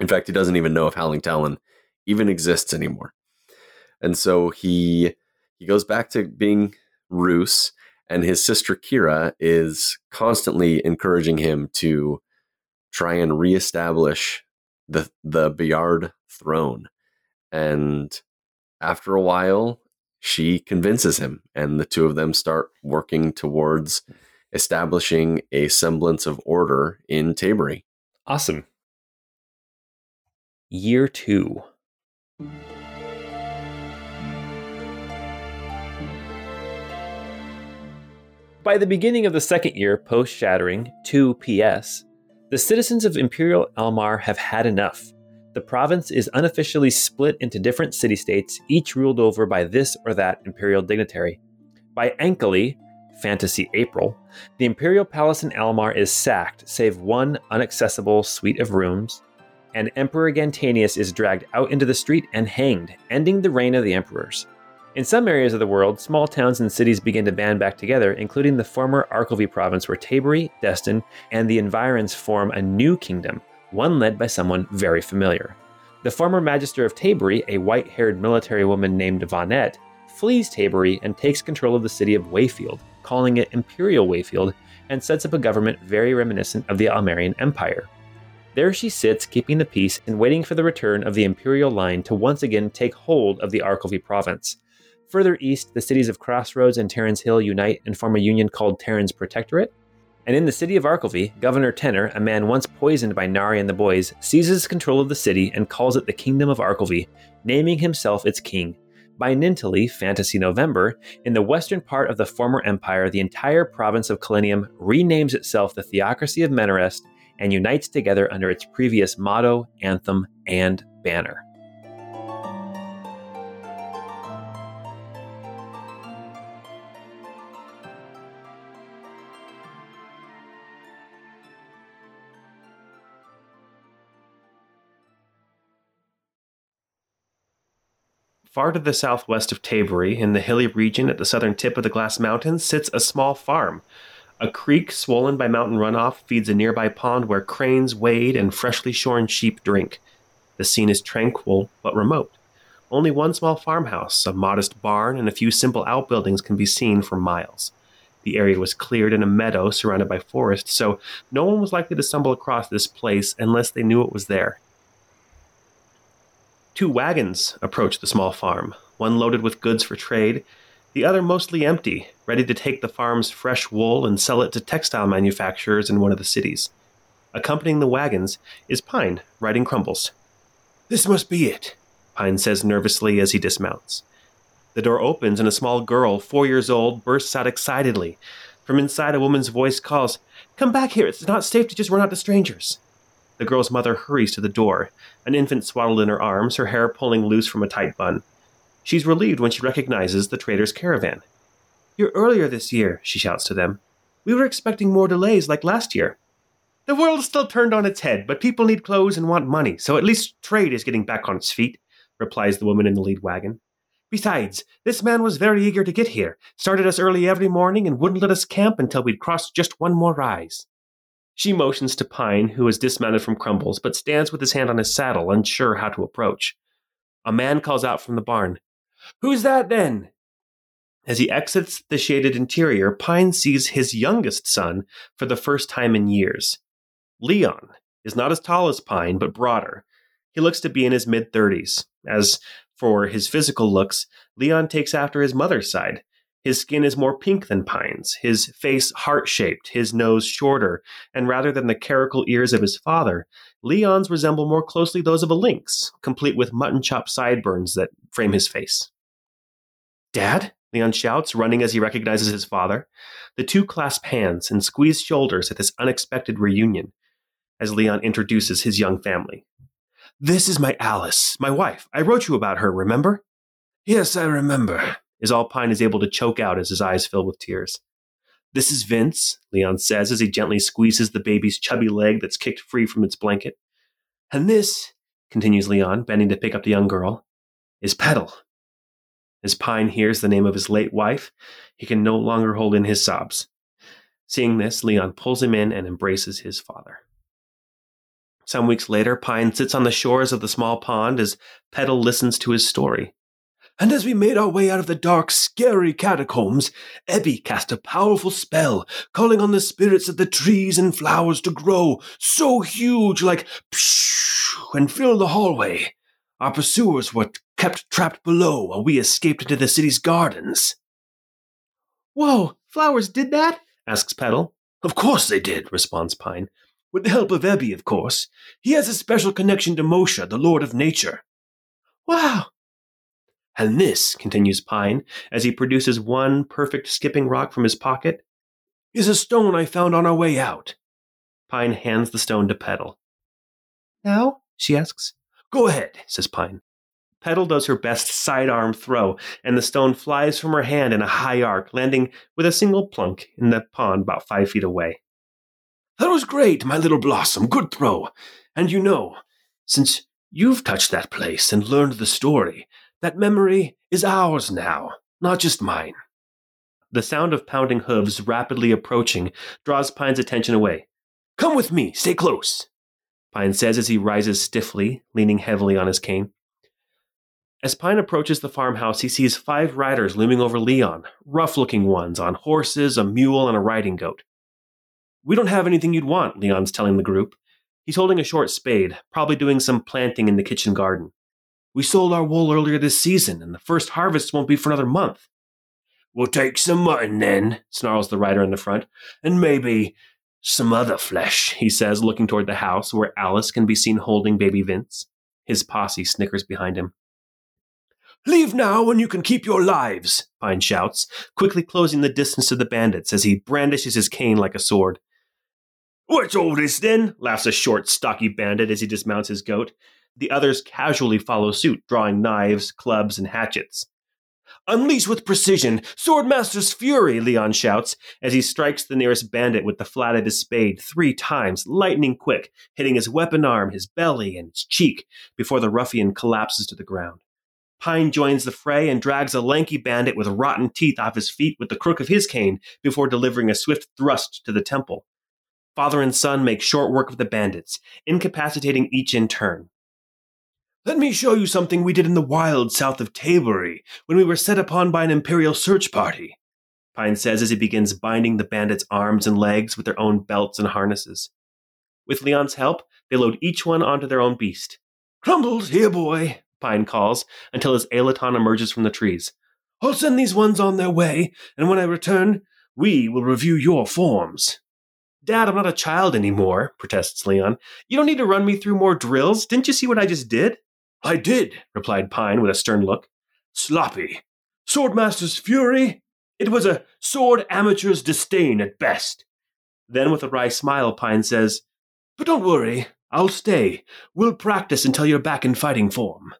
[0.00, 1.58] In fact, he doesn't even know if Howling Talon
[2.06, 3.12] even exists anymore.
[4.00, 5.14] And so he
[5.58, 6.74] he goes back to being
[7.10, 7.72] Roos,
[8.08, 12.22] and his sister Kira is constantly encouraging him to
[12.92, 14.42] try and reestablish
[14.88, 16.88] the the Bayard throne.
[17.52, 18.18] And
[18.80, 19.80] after a while,
[20.20, 24.02] she convinces him, and the two of them start working towards
[24.52, 27.84] establishing a semblance of order in Tabery.
[28.26, 28.64] Awesome.
[30.68, 31.62] Year two.
[38.62, 42.04] By the beginning of the second year post shattering, 2 PS,
[42.50, 45.12] the citizens of Imperial Elmar have had enough.
[45.54, 50.14] The province is unofficially split into different city states, each ruled over by this or
[50.14, 51.40] that imperial dignitary.
[51.94, 52.76] By Ankali,
[53.20, 54.16] Fantasy April,
[54.58, 59.22] the Imperial Palace in Almar is sacked, save one unaccessible suite of rooms,
[59.74, 63.84] and Emperor Gantanius is dragged out into the street and hanged, ending the reign of
[63.84, 64.46] the emperors.
[64.96, 68.14] In some areas of the world, small towns and cities begin to band back together,
[68.14, 73.40] including the former Arkelvy province, where Tabery, Destin, and the environs form a new kingdom,
[73.70, 75.54] one led by someone very familiar.
[76.02, 79.76] The former Magister of Tabery, a white haired military woman named Vonette,
[80.08, 82.80] flees Tabery and takes control of the city of Wayfield,
[83.10, 84.54] calling it Imperial Wayfield,
[84.88, 87.88] and sets up a government very reminiscent of the Almerian Empire.
[88.54, 92.04] There she sits, keeping the peace and waiting for the return of the Imperial line
[92.04, 94.58] to once again take hold of the Arkelvy province.
[95.08, 98.78] Further east, the cities of Crossroads and Terran's Hill unite and form a union called
[98.78, 99.72] Terran's Protectorate.
[100.28, 103.68] And in the city of Arkelvy, Governor Tenor, a man once poisoned by Nari and
[103.68, 107.08] the boys, seizes control of the city and calls it the Kingdom of Arkelvy,
[107.42, 108.76] naming himself its king.
[109.20, 114.08] By Nintali, Fantasy November, in the western part of the former empire, the entire province
[114.08, 117.02] of Kalinium renames itself the Theocracy of Menarest
[117.38, 121.44] and unites together under its previous motto, anthem, and banner.
[138.50, 141.84] Far to the southwest of Tabery, in the hilly region at the southern tip of
[141.84, 143.80] the Glass Mountains, sits a small farm.
[144.40, 148.90] A creek swollen by mountain runoff feeds a nearby pond where cranes wade and freshly
[148.90, 150.00] shorn sheep drink.
[150.56, 152.32] The scene is tranquil but remote.
[152.90, 157.02] Only one small farmhouse, a modest barn, and a few simple outbuildings can be seen
[157.02, 157.70] for miles.
[158.24, 160.98] The area was cleared in a meadow surrounded by forest, so
[161.30, 164.58] no one was likely to stumble across this place unless they knew it was there.
[166.80, 170.42] Two wagons approached the small farm, one loaded with goods for trade,
[170.94, 174.60] the other mostly empty, ready to take the farm's fresh wool and sell it to
[174.60, 176.70] textile manufacturers in one of the cities.
[177.34, 180.12] Accompanying the wagons is Pine, riding Crumbles.
[180.88, 181.76] This must be it,
[182.14, 184.02] Pine says nervously as he dismounts.
[184.72, 188.16] The door opens and a small girl, four years old, bursts out excitedly.
[188.64, 190.18] From inside, a woman's voice calls,
[190.56, 192.78] Come back here, it's not safe to just run out to strangers.
[193.40, 194.90] The girl's mother hurries to the door,
[195.24, 198.22] an infant swaddled in her arms, her hair pulling loose from a tight bun.
[198.82, 201.22] She's relieved when she recognizes the trader's caravan.
[201.96, 203.80] You're earlier this year, she shouts to them.
[204.26, 206.18] We were expecting more delays like last year.
[206.84, 209.96] The world's still turned on its head, but people need clothes and want money, so
[209.96, 211.78] at least trade is getting back on its feet,
[212.18, 213.60] replies the woman in the lead wagon.
[214.10, 217.98] Besides, this man was very eager to get here, started us early every morning, and
[217.98, 220.66] wouldn't let us camp until we'd crossed just one more rise.
[221.40, 224.76] She motions to Pine, who has dismounted from Crumbles, but stands with his hand on
[224.76, 226.54] his saddle, unsure how to approach.
[227.24, 228.58] A man calls out from the barn,
[229.22, 230.10] Who's that then?
[231.06, 234.82] As he exits the shaded interior, Pine sees his youngest son
[235.16, 236.58] for the first time in years.
[237.22, 237.70] Leon
[238.04, 239.86] is not as tall as Pine, but broader.
[240.32, 241.86] He looks to be in his mid 30s.
[242.06, 242.38] As
[242.76, 246.02] for his physical looks, Leon takes after his mother's side.
[246.42, 251.28] His skin is more pink than Pine's, his face heart shaped, his nose shorter, and
[251.28, 253.26] rather than the caracal ears of his father,
[253.62, 258.32] Leon's resemble more closely those of a lynx, complete with mutton chop sideburns that frame
[258.32, 258.90] his face.
[260.12, 260.52] Dad?
[260.72, 262.86] Leon shouts, running as he recognizes his father.
[263.36, 266.92] The two clasp hands and squeeze shoulders at this unexpected reunion
[267.58, 269.44] as Leon introduces his young family.
[270.18, 271.88] This is my Alice, my wife.
[271.92, 273.24] I wrote you about her, remember?
[273.84, 277.24] Yes, I remember, is all Pine is able to choke out as his eyes fill
[277.24, 277.80] with tears.
[278.52, 282.60] This is Vince, Leon says as he gently squeezes the baby's chubby leg that's kicked
[282.60, 283.58] free from its blanket.
[284.32, 284.92] And this,
[285.30, 287.24] continues Leon, bending to pick up the young girl,
[287.80, 288.32] is Petal.
[289.42, 291.32] As Pine hears the name of his late wife,
[291.76, 293.48] he can no longer hold in his sobs.
[294.26, 296.98] Seeing this, Leon pulls him in and embraces his father.
[298.44, 301.36] Some weeks later, Pine sits on the shores of the small pond as
[301.72, 303.14] Petal listens to his story.
[303.80, 306.70] And as we made our way out of the dark, scary catacombs,
[307.08, 311.50] Ebby cast a powerful spell, calling on the spirits of the trees and flowers to
[311.50, 315.94] grow so huge, like pshh, and fill the hallway.
[316.40, 320.76] Our pursuers were kept trapped below while we escaped into the city's gardens.
[322.12, 323.60] Whoa, flowers did that?
[323.86, 324.54] asks Petal.
[324.82, 326.48] Of course they did, responds Pine.
[326.92, 328.28] With the help of Ebby, of course.
[328.60, 331.22] He has a special connection to Mosha, the Lord of Nature.
[332.06, 332.46] Wow.
[333.56, 338.24] And this, continues Pine, as he produces one perfect skipping rock from his pocket,
[338.94, 340.76] is a stone I found on our way out.
[341.48, 342.98] Pine hands the stone to Petal.
[344.04, 344.42] Now?
[344.56, 345.14] she asks.
[345.52, 346.60] Go ahead, says Pine.
[347.20, 351.06] Petal does her best sidearm throw, and the stone flies from her hand in a
[351.06, 355.00] high arc, landing with a single plunk in the pond about five feet away.
[355.98, 357.46] That was great, my little blossom.
[357.46, 358.08] Good throw.
[358.56, 359.16] And you know,
[359.66, 362.66] since you've touched that place and learned the story,
[363.02, 365.94] that memory is ours now, not just mine.
[366.92, 369.32] The sound of pounding hooves rapidly approaching
[369.64, 370.88] draws Pine's attention away.
[371.38, 372.68] Come with me, stay close,
[373.32, 376.30] Pine says as he rises stiffly, leaning heavily on his cane.
[377.62, 382.18] As Pine approaches the farmhouse, he sees five riders looming over Leon, rough looking ones
[382.18, 384.22] on horses, a mule, and a riding goat.
[385.22, 387.34] We don't have anything you'd want, Leon's telling the group.
[387.84, 391.12] He's holding a short spade, probably doing some planting in the kitchen garden.
[391.74, 394.86] We sold our wool earlier this season, and the first harvest won't be for another
[394.86, 395.28] month.
[396.12, 398.86] We'll take some mutton then, snarls the rider in the front,
[399.22, 399.94] and maybe
[400.40, 404.38] some other flesh, he says, looking toward the house where Alice can be seen holding
[404.38, 405.06] baby Vince.
[405.44, 406.94] His posse snickers behind him.
[408.26, 411.06] Leave now and you can keep your lives, Pine shouts,
[411.36, 414.98] quickly closing the distance to the bandits as he brandishes his cane like a sword.
[416.06, 417.14] What's all this then?
[417.18, 419.72] laughs a short, stocky bandit as he dismounts his goat.
[420.16, 423.86] The others casually follow suit, drawing knives, clubs, and hatchets.
[424.66, 429.84] Unleash with precision, Swordmaster's fury, Leon shouts as he strikes the nearest bandit with the
[429.84, 434.50] flat of his spade three times, lightning quick, hitting his weapon arm, his belly, and
[434.50, 437.20] his cheek before the ruffian collapses to the ground.
[437.80, 441.56] Pine joins the fray and drags a lanky bandit with rotten teeth off his feet
[441.58, 445.06] with the crook of his cane before delivering a swift thrust to the temple.
[445.74, 449.70] Father and son make short work of the bandits, incapacitating each in turn.
[450.86, 454.24] Let me show you something we did in the wild south of Tabery when we
[454.24, 456.38] were set upon by an Imperial search party,
[456.96, 460.58] Pine says as he begins binding the bandits' arms and legs with their own belts
[460.58, 461.28] and harnesses.
[462.06, 464.78] With Leon's help, they load each one onto their own beast.
[465.20, 469.34] Crumbles, here, boy, Pine calls until his Aleton emerges from the trees.
[469.82, 472.40] I'll send these ones on their way, and when I return,
[472.74, 474.60] we will review your forms.
[475.22, 477.58] Dad, I'm not a child anymore, protests Leon.
[477.86, 479.44] You don't need to run me through more drills.
[479.44, 480.56] Didn't you see what I just did?
[481.02, 483.08] I did, replied Pine with a stern look.
[483.52, 484.20] Sloppy.
[484.66, 486.02] Swordmaster's fury?
[486.38, 489.24] It was a sword amateur's disdain at best.
[489.88, 491.62] Then, with a wry smile, Pine says,
[492.16, 493.84] But don't worry, I'll stay.
[494.14, 496.34] We'll practice until you're back in fighting form.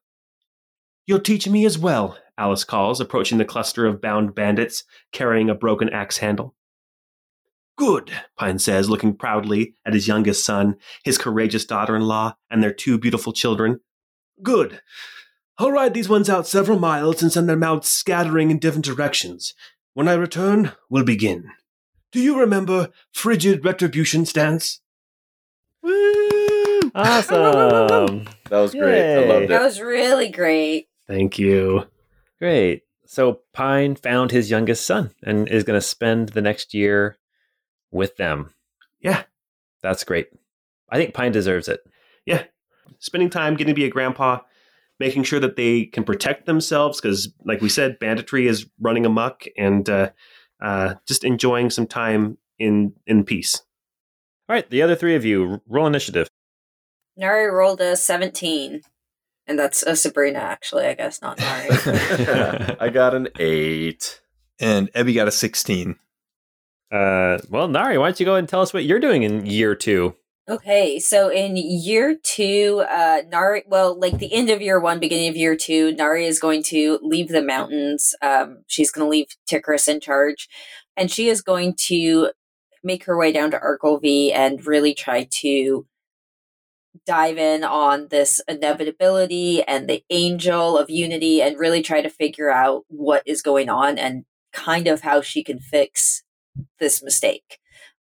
[1.07, 5.55] You'll teach me as well, Alice calls, approaching the cluster of bound bandits carrying a
[5.55, 6.55] broken axe handle.
[7.77, 12.63] Good, Pine says, looking proudly at his youngest son, his courageous daughter in law, and
[12.63, 13.81] their two beautiful children.
[14.43, 14.81] Good.
[15.59, 19.55] I'll ride these ones out several miles and send them out scattering in different directions.
[19.93, 21.51] When I return, we'll begin.
[22.13, 24.81] Do you remember Frigid Retribution Stance?
[25.83, 26.81] Woo!
[26.95, 28.27] Awesome.
[28.51, 29.17] That was great.
[29.17, 29.29] I Yay.
[29.29, 30.89] loved That was really great.
[31.07, 31.85] Thank you.
[32.41, 32.83] Great.
[33.07, 37.17] So Pine found his youngest son and is going to spend the next year
[37.93, 38.53] with them.
[39.01, 39.23] Yeah.
[39.83, 40.31] That's great.
[40.89, 41.79] I think Pine deserves it.
[43.01, 44.41] Spending time getting to be a grandpa,
[44.99, 49.45] making sure that they can protect themselves because, like we said, banditry is running amok,
[49.57, 50.11] and uh,
[50.63, 53.63] uh, just enjoying some time in in peace.
[54.49, 56.29] All right, the other three of you, roll initiative.
[57.17, 58.83] Nari rolled a 17.
[59.47, 61.69] And that's a Sabrina, actually, I guess, not Nari.
[62.81, 64.21] I got an eight.
[64.59, 65.97] And Ebby got a 16.
[66.93, 69.47] Uh, well, Nari, why don't you go ahead and tell us what you're doing in
[69.47, 70.17] year two?
[70.51, 75.29] Okay, so in year two, uh, Nari, well, like the end of year one, beginning
[75.29, 78.17] of year two, Nari is going to leave the mountains.
[78.21, 80.49] Um, she's going to leave Tikris in charge,
[80.97, 82.33] and she is going to
[82.83, 85.87] make her way down to Arkelvy and really try to
[87.07, 92.51] dive in on this inevitability and the angel of unity and really try to figure
[92.51, 96.25] out what is going on and kind of how she can fix
[96.81, 97.61] this mistake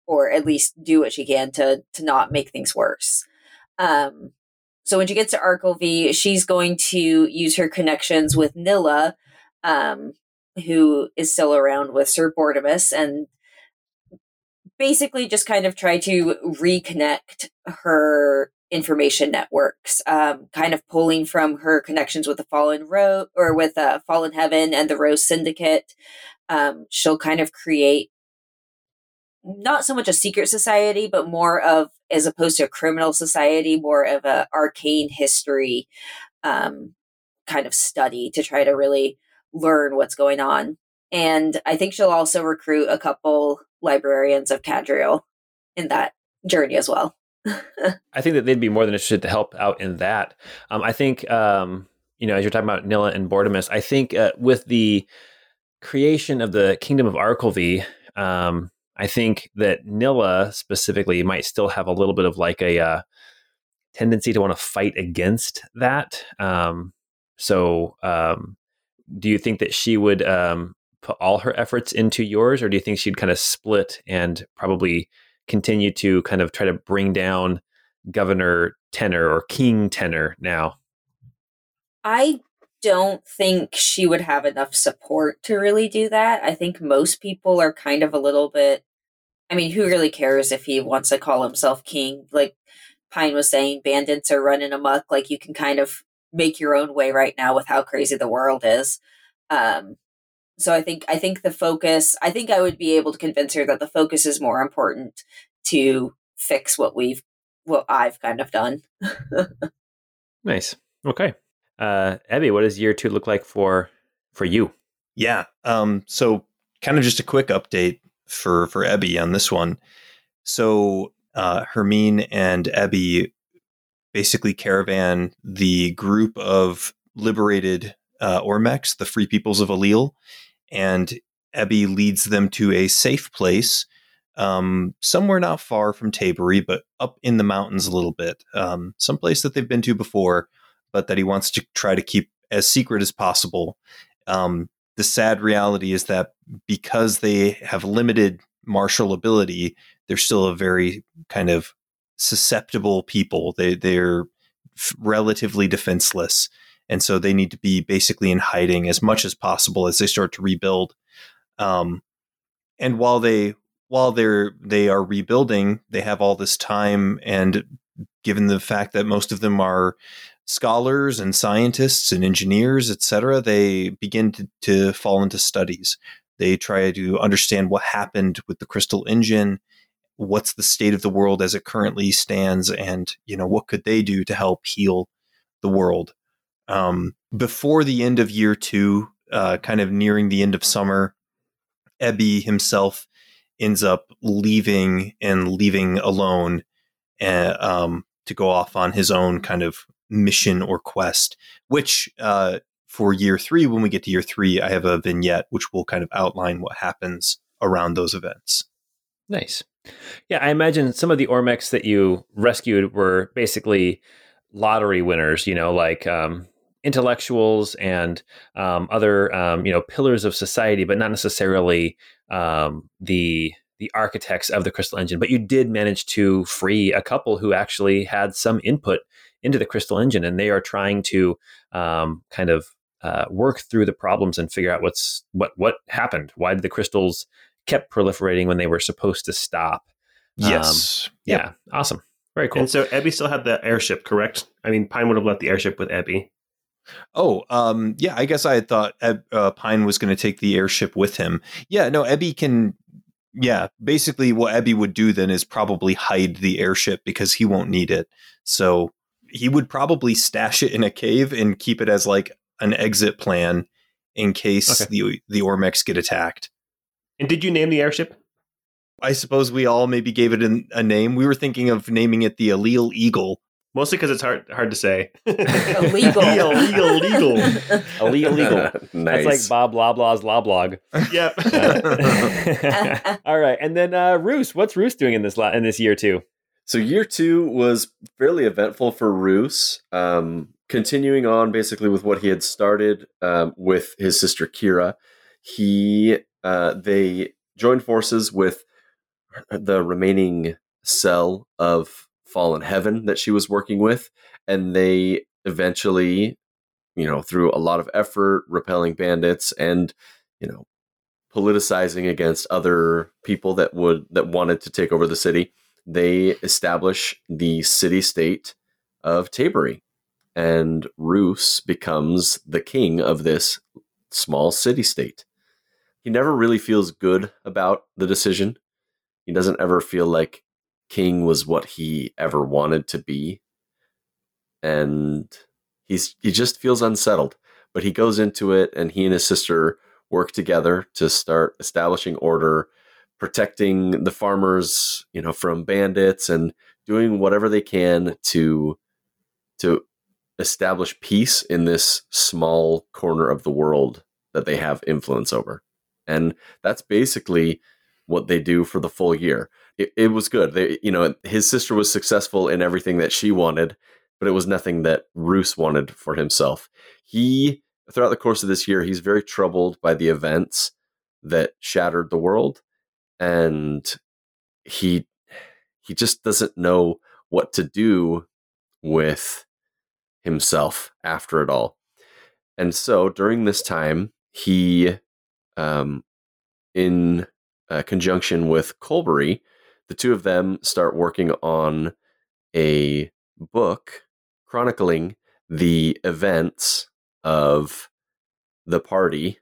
[0.08, 3.26] or at least do what she can to to not make things worse.
[3.78, 4.32] Um,
[4.84, 9.14] so when she gets to Arkelvy, she's going to use her connections with Nilla,
[9.64, 10.14] um,
[10.66, 13.28] who is still around with Sir Bortimus, and
[14.80, 21.58] basically just kind of try to reconnect her information networks, um, kind of pulling from
[21.58, 25.96] her connections with the Fallen Rose or with uh, Fallen Heaven and the Rose Syndicate.
[26.50, 28.10] Um, she'll kind of create
[29.44, 33.80] not so much a secret society, but more of, as opposed to a criminal society,
[33.80, 35.88] more of a arcane history
[36.44, 36.94] um,
[37.46, 39.18] kind of study to try to really
[39.54, 40.78] learn what's going on.
[41.12, 45.22] And I think she'll also recruit a couple librarians of Cadriel
[45.76, 46.14] in that
[46.46, 47.16] journey as well.
[48.14, 50.34] I think that they'd be more than interested to help out in that.
[50.70, 51.88] Um, I think, um,
[52.20, 55.08] you know, as you're talking about Nilla and Bortimus, I think uh, with the
[55.82, 57.86] creation of the Kingdom of Arkelvy,
[58.16, 62.80] um, I think that Nilla specifically might still have a little bit of like a
[62.80, 63.02] uh,
[63.94, 66.24] tendency to want to fight against that.
[66.40, 66.94] Um,
[67.38, 68.58] so, um,
[69.20, 72.76] do you think that she would um, put all her efforts into yours, or do
[72.76, 75.10] you think she'd kind of split and probably
[75.48, 77.62] continue to kind of try to bring down
[78.12, 80.76] Governor Tenor or King Tenor now?
[82.04, 82.42] I
[82.82, 86.44] don't think she would have enough support to really do that.
[86.44, 88.84] I think most people are kind of a little bit.
[89.50, 92.26] I mean, who really cares if he wants to call himself king?
[92.32, 92.56] Like
[93.12, 95.06] Pine was saying, bandits are running amok.
[95.10, 98.28] Like you can kind of make your own way right now with how crazy the
[98.28, 99.00] world is.
[99.50, 99.96] Um,
[100.60, 102.16] so I think I think the focus.
[102.22, 105.24] I think I would be able to convince her that the focus is more important
[105.66, 107.22] to fix what we've
[107.64, 108.82] what I've kind of done.
[110.44, 110.76] nice.
[111.06, 111.36] Okay.
[111.78, 113.90] Uh, Ebby, what does year two look like for
[114.34, 114.74] for you?
[115.16, 115.46] Yeah.
[115.64, 116.46] Um, so
[116.82, 119.78] kind of just a quick update for for Ebby on this one.
[120.44, 123.32] So uh, Hermine and Ebby
[124.14, 130.12] basically caravan the group of liberated uh, Ormex, the Free Peoples of Alil,
[130.72, 131.14] and
[131.56, 133.86] Ebby leads them to a safe place,
[134.36, 138.44] um, somewhere not far from Tabery, but up in the mountains a little bit.
[138.54, 140.48] Um, some place that they've been to before,
[140.92, 143.78] but that he wants to try to keep as secret as possible.
[144.28, 146.34] Um, the sad reality is that
[146.68, 149.76] because they have limited martial ability,
[150.08, 151.74] they're still a very kind of
[152.18, 153.54] susceptible people.
[153.58, 154.26] They they're
[155.00, 156.50] relatively defenseless
[156.90, 160.08] and so they need to be basically in hiding as much as possible as they
[160.08, 160.96] start to rebuild.
[161.60, 162.02] Um,
[162.80, 163.56] and while they
[163.90, 167.64] while they're they are rebuilding, they have all this time, and
[168.24, 169.96] given the fact that most of them are
[170.48, 175.98] scholars and scientists and engineers, etc., they begin to, to fall into studies.
[176.40, 179.60] They try to understand what happened with the crystal engine,
[180.16, 183.84] what's the state of the world as it currently stands, and you know what could
[183.84, 185.10] they do to help heal
[185.62, 186.14] the world.
[186.68, 191.16] Um, before the end of year two, uh, kind of nearing the end of summer,
[192.02, 193.08] Ebby himself
[193.60, 196.64] ends up leaving and leaving alone
[197.20, 201.38] uh, um, to go off on his own kind of mission or quest,
[201.68, 205.48] which uh, for year three, when we get to year three, I have a vignette
[205.50, 208.64] which will kind of outline what happens around those events.
[209.30, 209.64] Nice.
[210.30, 214.02] Yeah, I imagine some of the Ormex that you rescued were basically
[214.54, 216.48] lottery winners, you know, like um,
[216.84, 218.22] intellectuals and
[218.56, 221.98] um, other um, you know pillars of society, but not necessarily
[222.32, 225.20] um, the the architects of the crystal engine.
[225.20, 229.02] But you did manage to free a couple who actually had some input
[229.44, 231.38] into the crystal engine, and they are trying to
[231.72, 232.68] um, kind of
[233.02, 236.32] uh, work through the problems and figure out what's what what happened.
[236.36, 237.28] Why did the crystals
[237.66, 239.84] kept proliferating when they were supposed to stop?
[240.38, 241.10] Yes.
[241.10, 241.38] Um, yeah.
[241.38, 241.56] Yep.
[241.74, 242.02] Awesome.
[242.36, 242.62] Very cool.
[242.62, 244.46] And so Ebby still had the airship, correct?
[244.64, 246.30] I mean, Pine would have left the airship with Ebby.
[247.16, 248.14] Oh, um, yeah.
[248.16, 251.42] I guess I had thought uh, Pine was going to take the airship with him.
[251.70, 252.04] Yeah, no.
[252.04, 252.76] Ebby can.
[253.40, 257.70] Yeah, basically, what Ebby would do then is probably hide the airship because he won't
[257.70, 258.08] need it.
[258.44, 258.94] So
[259.30, 263.18] he would probably stash it in a cave and keep it as like an exit
[263.18, 263.68] plan
[264.16, 264.90] in case okay.
[264.90, 266.50] the the Ormex get attacked.
[267.20, 268.16] And did you name the airship?
[269.02, 271.16] I suppose we all maybe gave it an, a name.
[271.16, 273.42] We were thinking of naming it the Alil Eagle
[273.78, 275.12] Mostly because it's hard hard to say.
[275.26, 276.24] Illegal.
[276.24, 277.38] illegal, legal.
[278.02, 279.24] Illegal, nice.
[279.24, 280.80] That's like Bob Loblaw's Loblog.
[281.14, 283.20] Yep.
[283.24, 285.94] All right, and then uh, Roos, what's Roos doing in this la- in this year
[285.94, 286.24] too?
[286.68, 289.82] So year two was fairly eventful for Roos.
[289.94, 294.96] Um, continuing on basically with what he had started um, with his sister Kira,
[295.42, 298.66] he uh, they joined forces with
[299.50, 304.10] the remaining cell of fallen heaven that she was working with
[304.48, 306.38] and they eventually
[306.96, 309.94] you know through a lot of effort repelling bandits and
[310.42, 310.66] you know
[311.34, 315.54] politicizing against other people that would that wanted to take over the city
[315.88, 318.54] they establish the city state
[319.04, 319.82] of Tabery.
[320.36, 323.60] And Roos becomes the king of this
[324.12, 325.26] small city state.
[326.04, 328.58] He never really feels good about the decision.
[329.26, 330.44] He doesn't ever feel like
[330.90, 333.42] king was what he ever wanted to be.
[334.62, 335.36] And
[335.86, 337.36] he's he just feels unsettled.
[337.74, 339.80] But he goes into it and he and his sister
[340.10, 342.70] work together to start establishing order,
[343.20, 346.54] protecting the farmers, you know, from bandits and
[346.86, 348.78] doing whatever they can to
[349.60, 349.82] to
[350.40, 354.04] establish peace in this small corner of the world
[354.34, 355.64] that they have influence over.
[356.06, 357.60] And that's basically
[358.06, 359.50] what they do for the full year.
[359.78, 360.54] It, it was good.
[360.54, 363.76] They, you know, his sister was successful in everything that she wanted,
[364.20, 366.70] but it was nothing that Roos wanted for himself.
[367.04, 370.72] He, throughout the course of this year, he's very troubled by the events
[371.24, 372.62] that shattered the world,
[373.20, 373.96] and
[374.66, 375.08] he
[375.82, 377.00] he just doesn't know
[377.30, 378.26] what to do
[378.82, 379.46] with
[380.24, 381.78] himself after it all.
[382.58, 384.98] And so during this time, he,
[385.56, 386.04] um,
[386.76, 387.28] in
[387.70, 389.42] uh, conjunction with Colbury,
[389.88, 391.94] the two of them start working on
[392.56, 394.04] a book
[394.46, 395.16] chronicling
[395.50, 396.90] the events
[397.24, 397.90] of
[398.66, 399.40] the party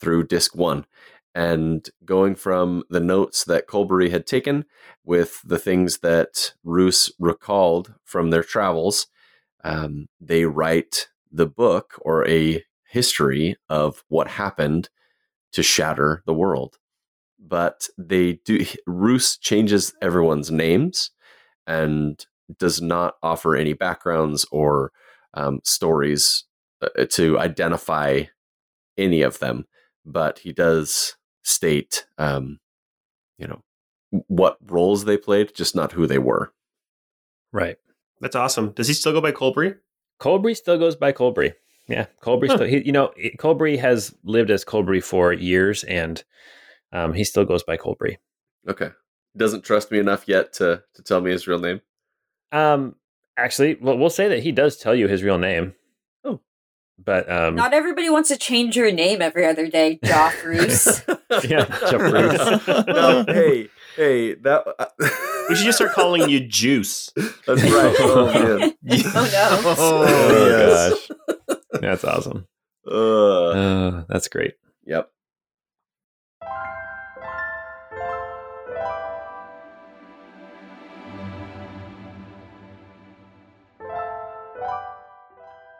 [0.00, 0.84] through disc one
[1.38, 4.64] and going from the notes that Colbury had taken
[5.04, 9.06] with the things that Roos recalled from their travels,
[9.62, 14.88] um, they write the book or a history of what happened
[15.52, 16.78] to shatter the world.
[17.38, 21.12] But they do, Roos changes everyone's names
[21.68, 22.26] and
[22.58, 24.90] does not offer any backgrounds or
[25.34, 26.42] um, stories
[26.82, 28.24] uh, to identify
[28.96, 29.66] any of them.
[30.04, 31.14] But he does
[31.48, 32.60] state, um,
[33.38, 33.62] you know,
[34.28, 36.52] what roles they played, just not who they were.
[37.52, 37.76] Right.
[38.20, 38.72] That's awesome.
[38.72, 39.74] Does he still go by Colbury?
[40.18, 41.54] Colbury still goes by Colbury.
[41.86, 42.48] Yeah, Colbury.
[42.48, 42.56] Huh.
[42.56, 46.22] Still, he, you know, Colbury has lived as Colbury for years, and
[46.92, 48.18] um, he still goes by Colbury.
[48.68, 48.90] Okay,
[49.36, 51.80] doesn't trust me enough yet to to tell me his real name.
[52.52, 52.96] Um,
[53.38, 55.74] actually, well, we'll say that he does tell you his real name.
[57.02, 60.86] But um, not everybody wants to change your name every other day, Joff Roos.
[61.48, 62.86] yeah, Joff Roos.
[62.86, 64.66] no, hey, hey, that.
[64.78, 64.86] Uh,
[65.48, 67.10] we should just start calling you Juice.
[67.46, 67.96] That's right.
[68.00, 68.74] Oh man.
[68.90, 69.60] oh no.
[69.64, 70.98] Oh, oh
[71.46, 71.58] gosh.
[71.80, 72.46] That's awesome.
[72.86, 74.54] Uh, uh, that's great.
[74.84, 75.10] Yep.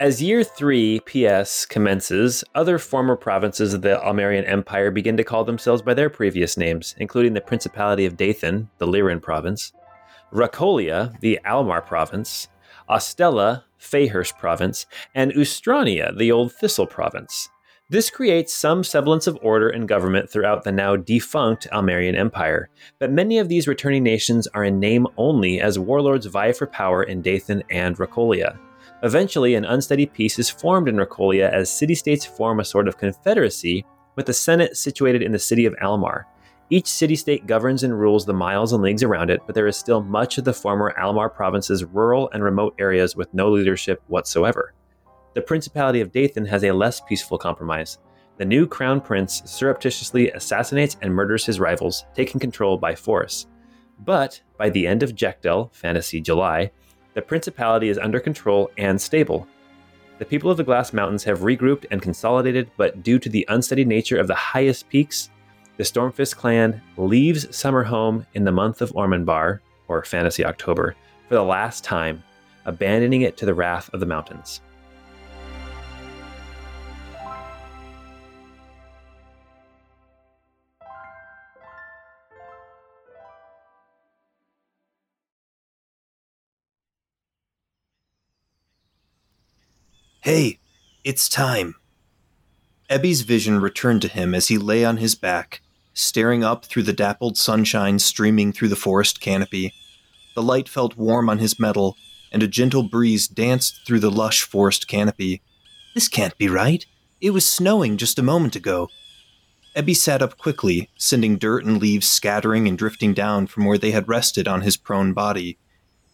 [0.00, 5.42] As year 3 PS commences, other former provinces of the Almerian Empire begin to call
[5.42, 9.72] themselves by their previous names, including the Principality of Dathan, the Lyrian province,
[10.32, 12.46] Racolia, the Almar province,
[12.88, 14.86] Ostella, Fayhurst province,
[15.16, 17.48] and Ustrania, the Old Thistle province.
[17.90, 22.70] This creates some semblance of order and government throughout the now defunct Almerian Empire,
[23.00, 27.02] but many of these returning nations are in name only as warlords vie for power
[27.02, 28.56] in Dathan and Racolia.
[29.02, 32.98] Eventually, an unsteady peace is formed in Racolia as city states form a sort of
[32.98, 33.84] confederacy
[34.16, 36.26] with the Senate situated in the city of Almar.
[36.70, 39.76] Each city state governs and rules the miles and leagues around it, but there is
[39.76, 44.74] still much of the former Almar province's rural and remote areas with no leadership whatsoever.
[45.34, 47.98] The Principality of Dathan has a less peaceful compromise.
[48.36, 53.46] The new crown prince surreptitiously assassinates and murders his rivals, taking control by force.
[54.00, 56.70] But by the end of Jekdel, Fantasy July,
[57.18, 59.44] the principality is under control and stable.
[60.20, 63.84] The people of the Glass Mountains have regrouped and consolidated, but due to the unsteady
[63.84, 65.28] nature of the highest peaks,
[65.78, 69.58] the Stormfist clan leaves Summerhome in the month of Ormanbar,
[69.88, 70.94] or Fantasy October,
[71.28, 72.22] for the last time,
[72.66, 74.60] abandoning it to the wrath of the mountains.
[90.28, 90.58] Hey,
[91.04, 91.76] it's time.
[92.90, 95.62] Ebby's vision returned to him as he lay on his back,
[95.94, 99.72] staring up through the dappled sunshine streaming through the forest canopy.
[100.34, 101.96] The light felt warm on his metal,
[102.30, 105.40] and a gentle breeze danced through the lush forest canopy.
[105.94, 106.84] This can't be right.
[107.22, 108.88] It was snowing just a moment ago.
[109.74, 113.92] Ebby sat up quickly, sending dirt and leaves scattering and drifting down from where they
[113.92, 115.56] had rested on his prone body.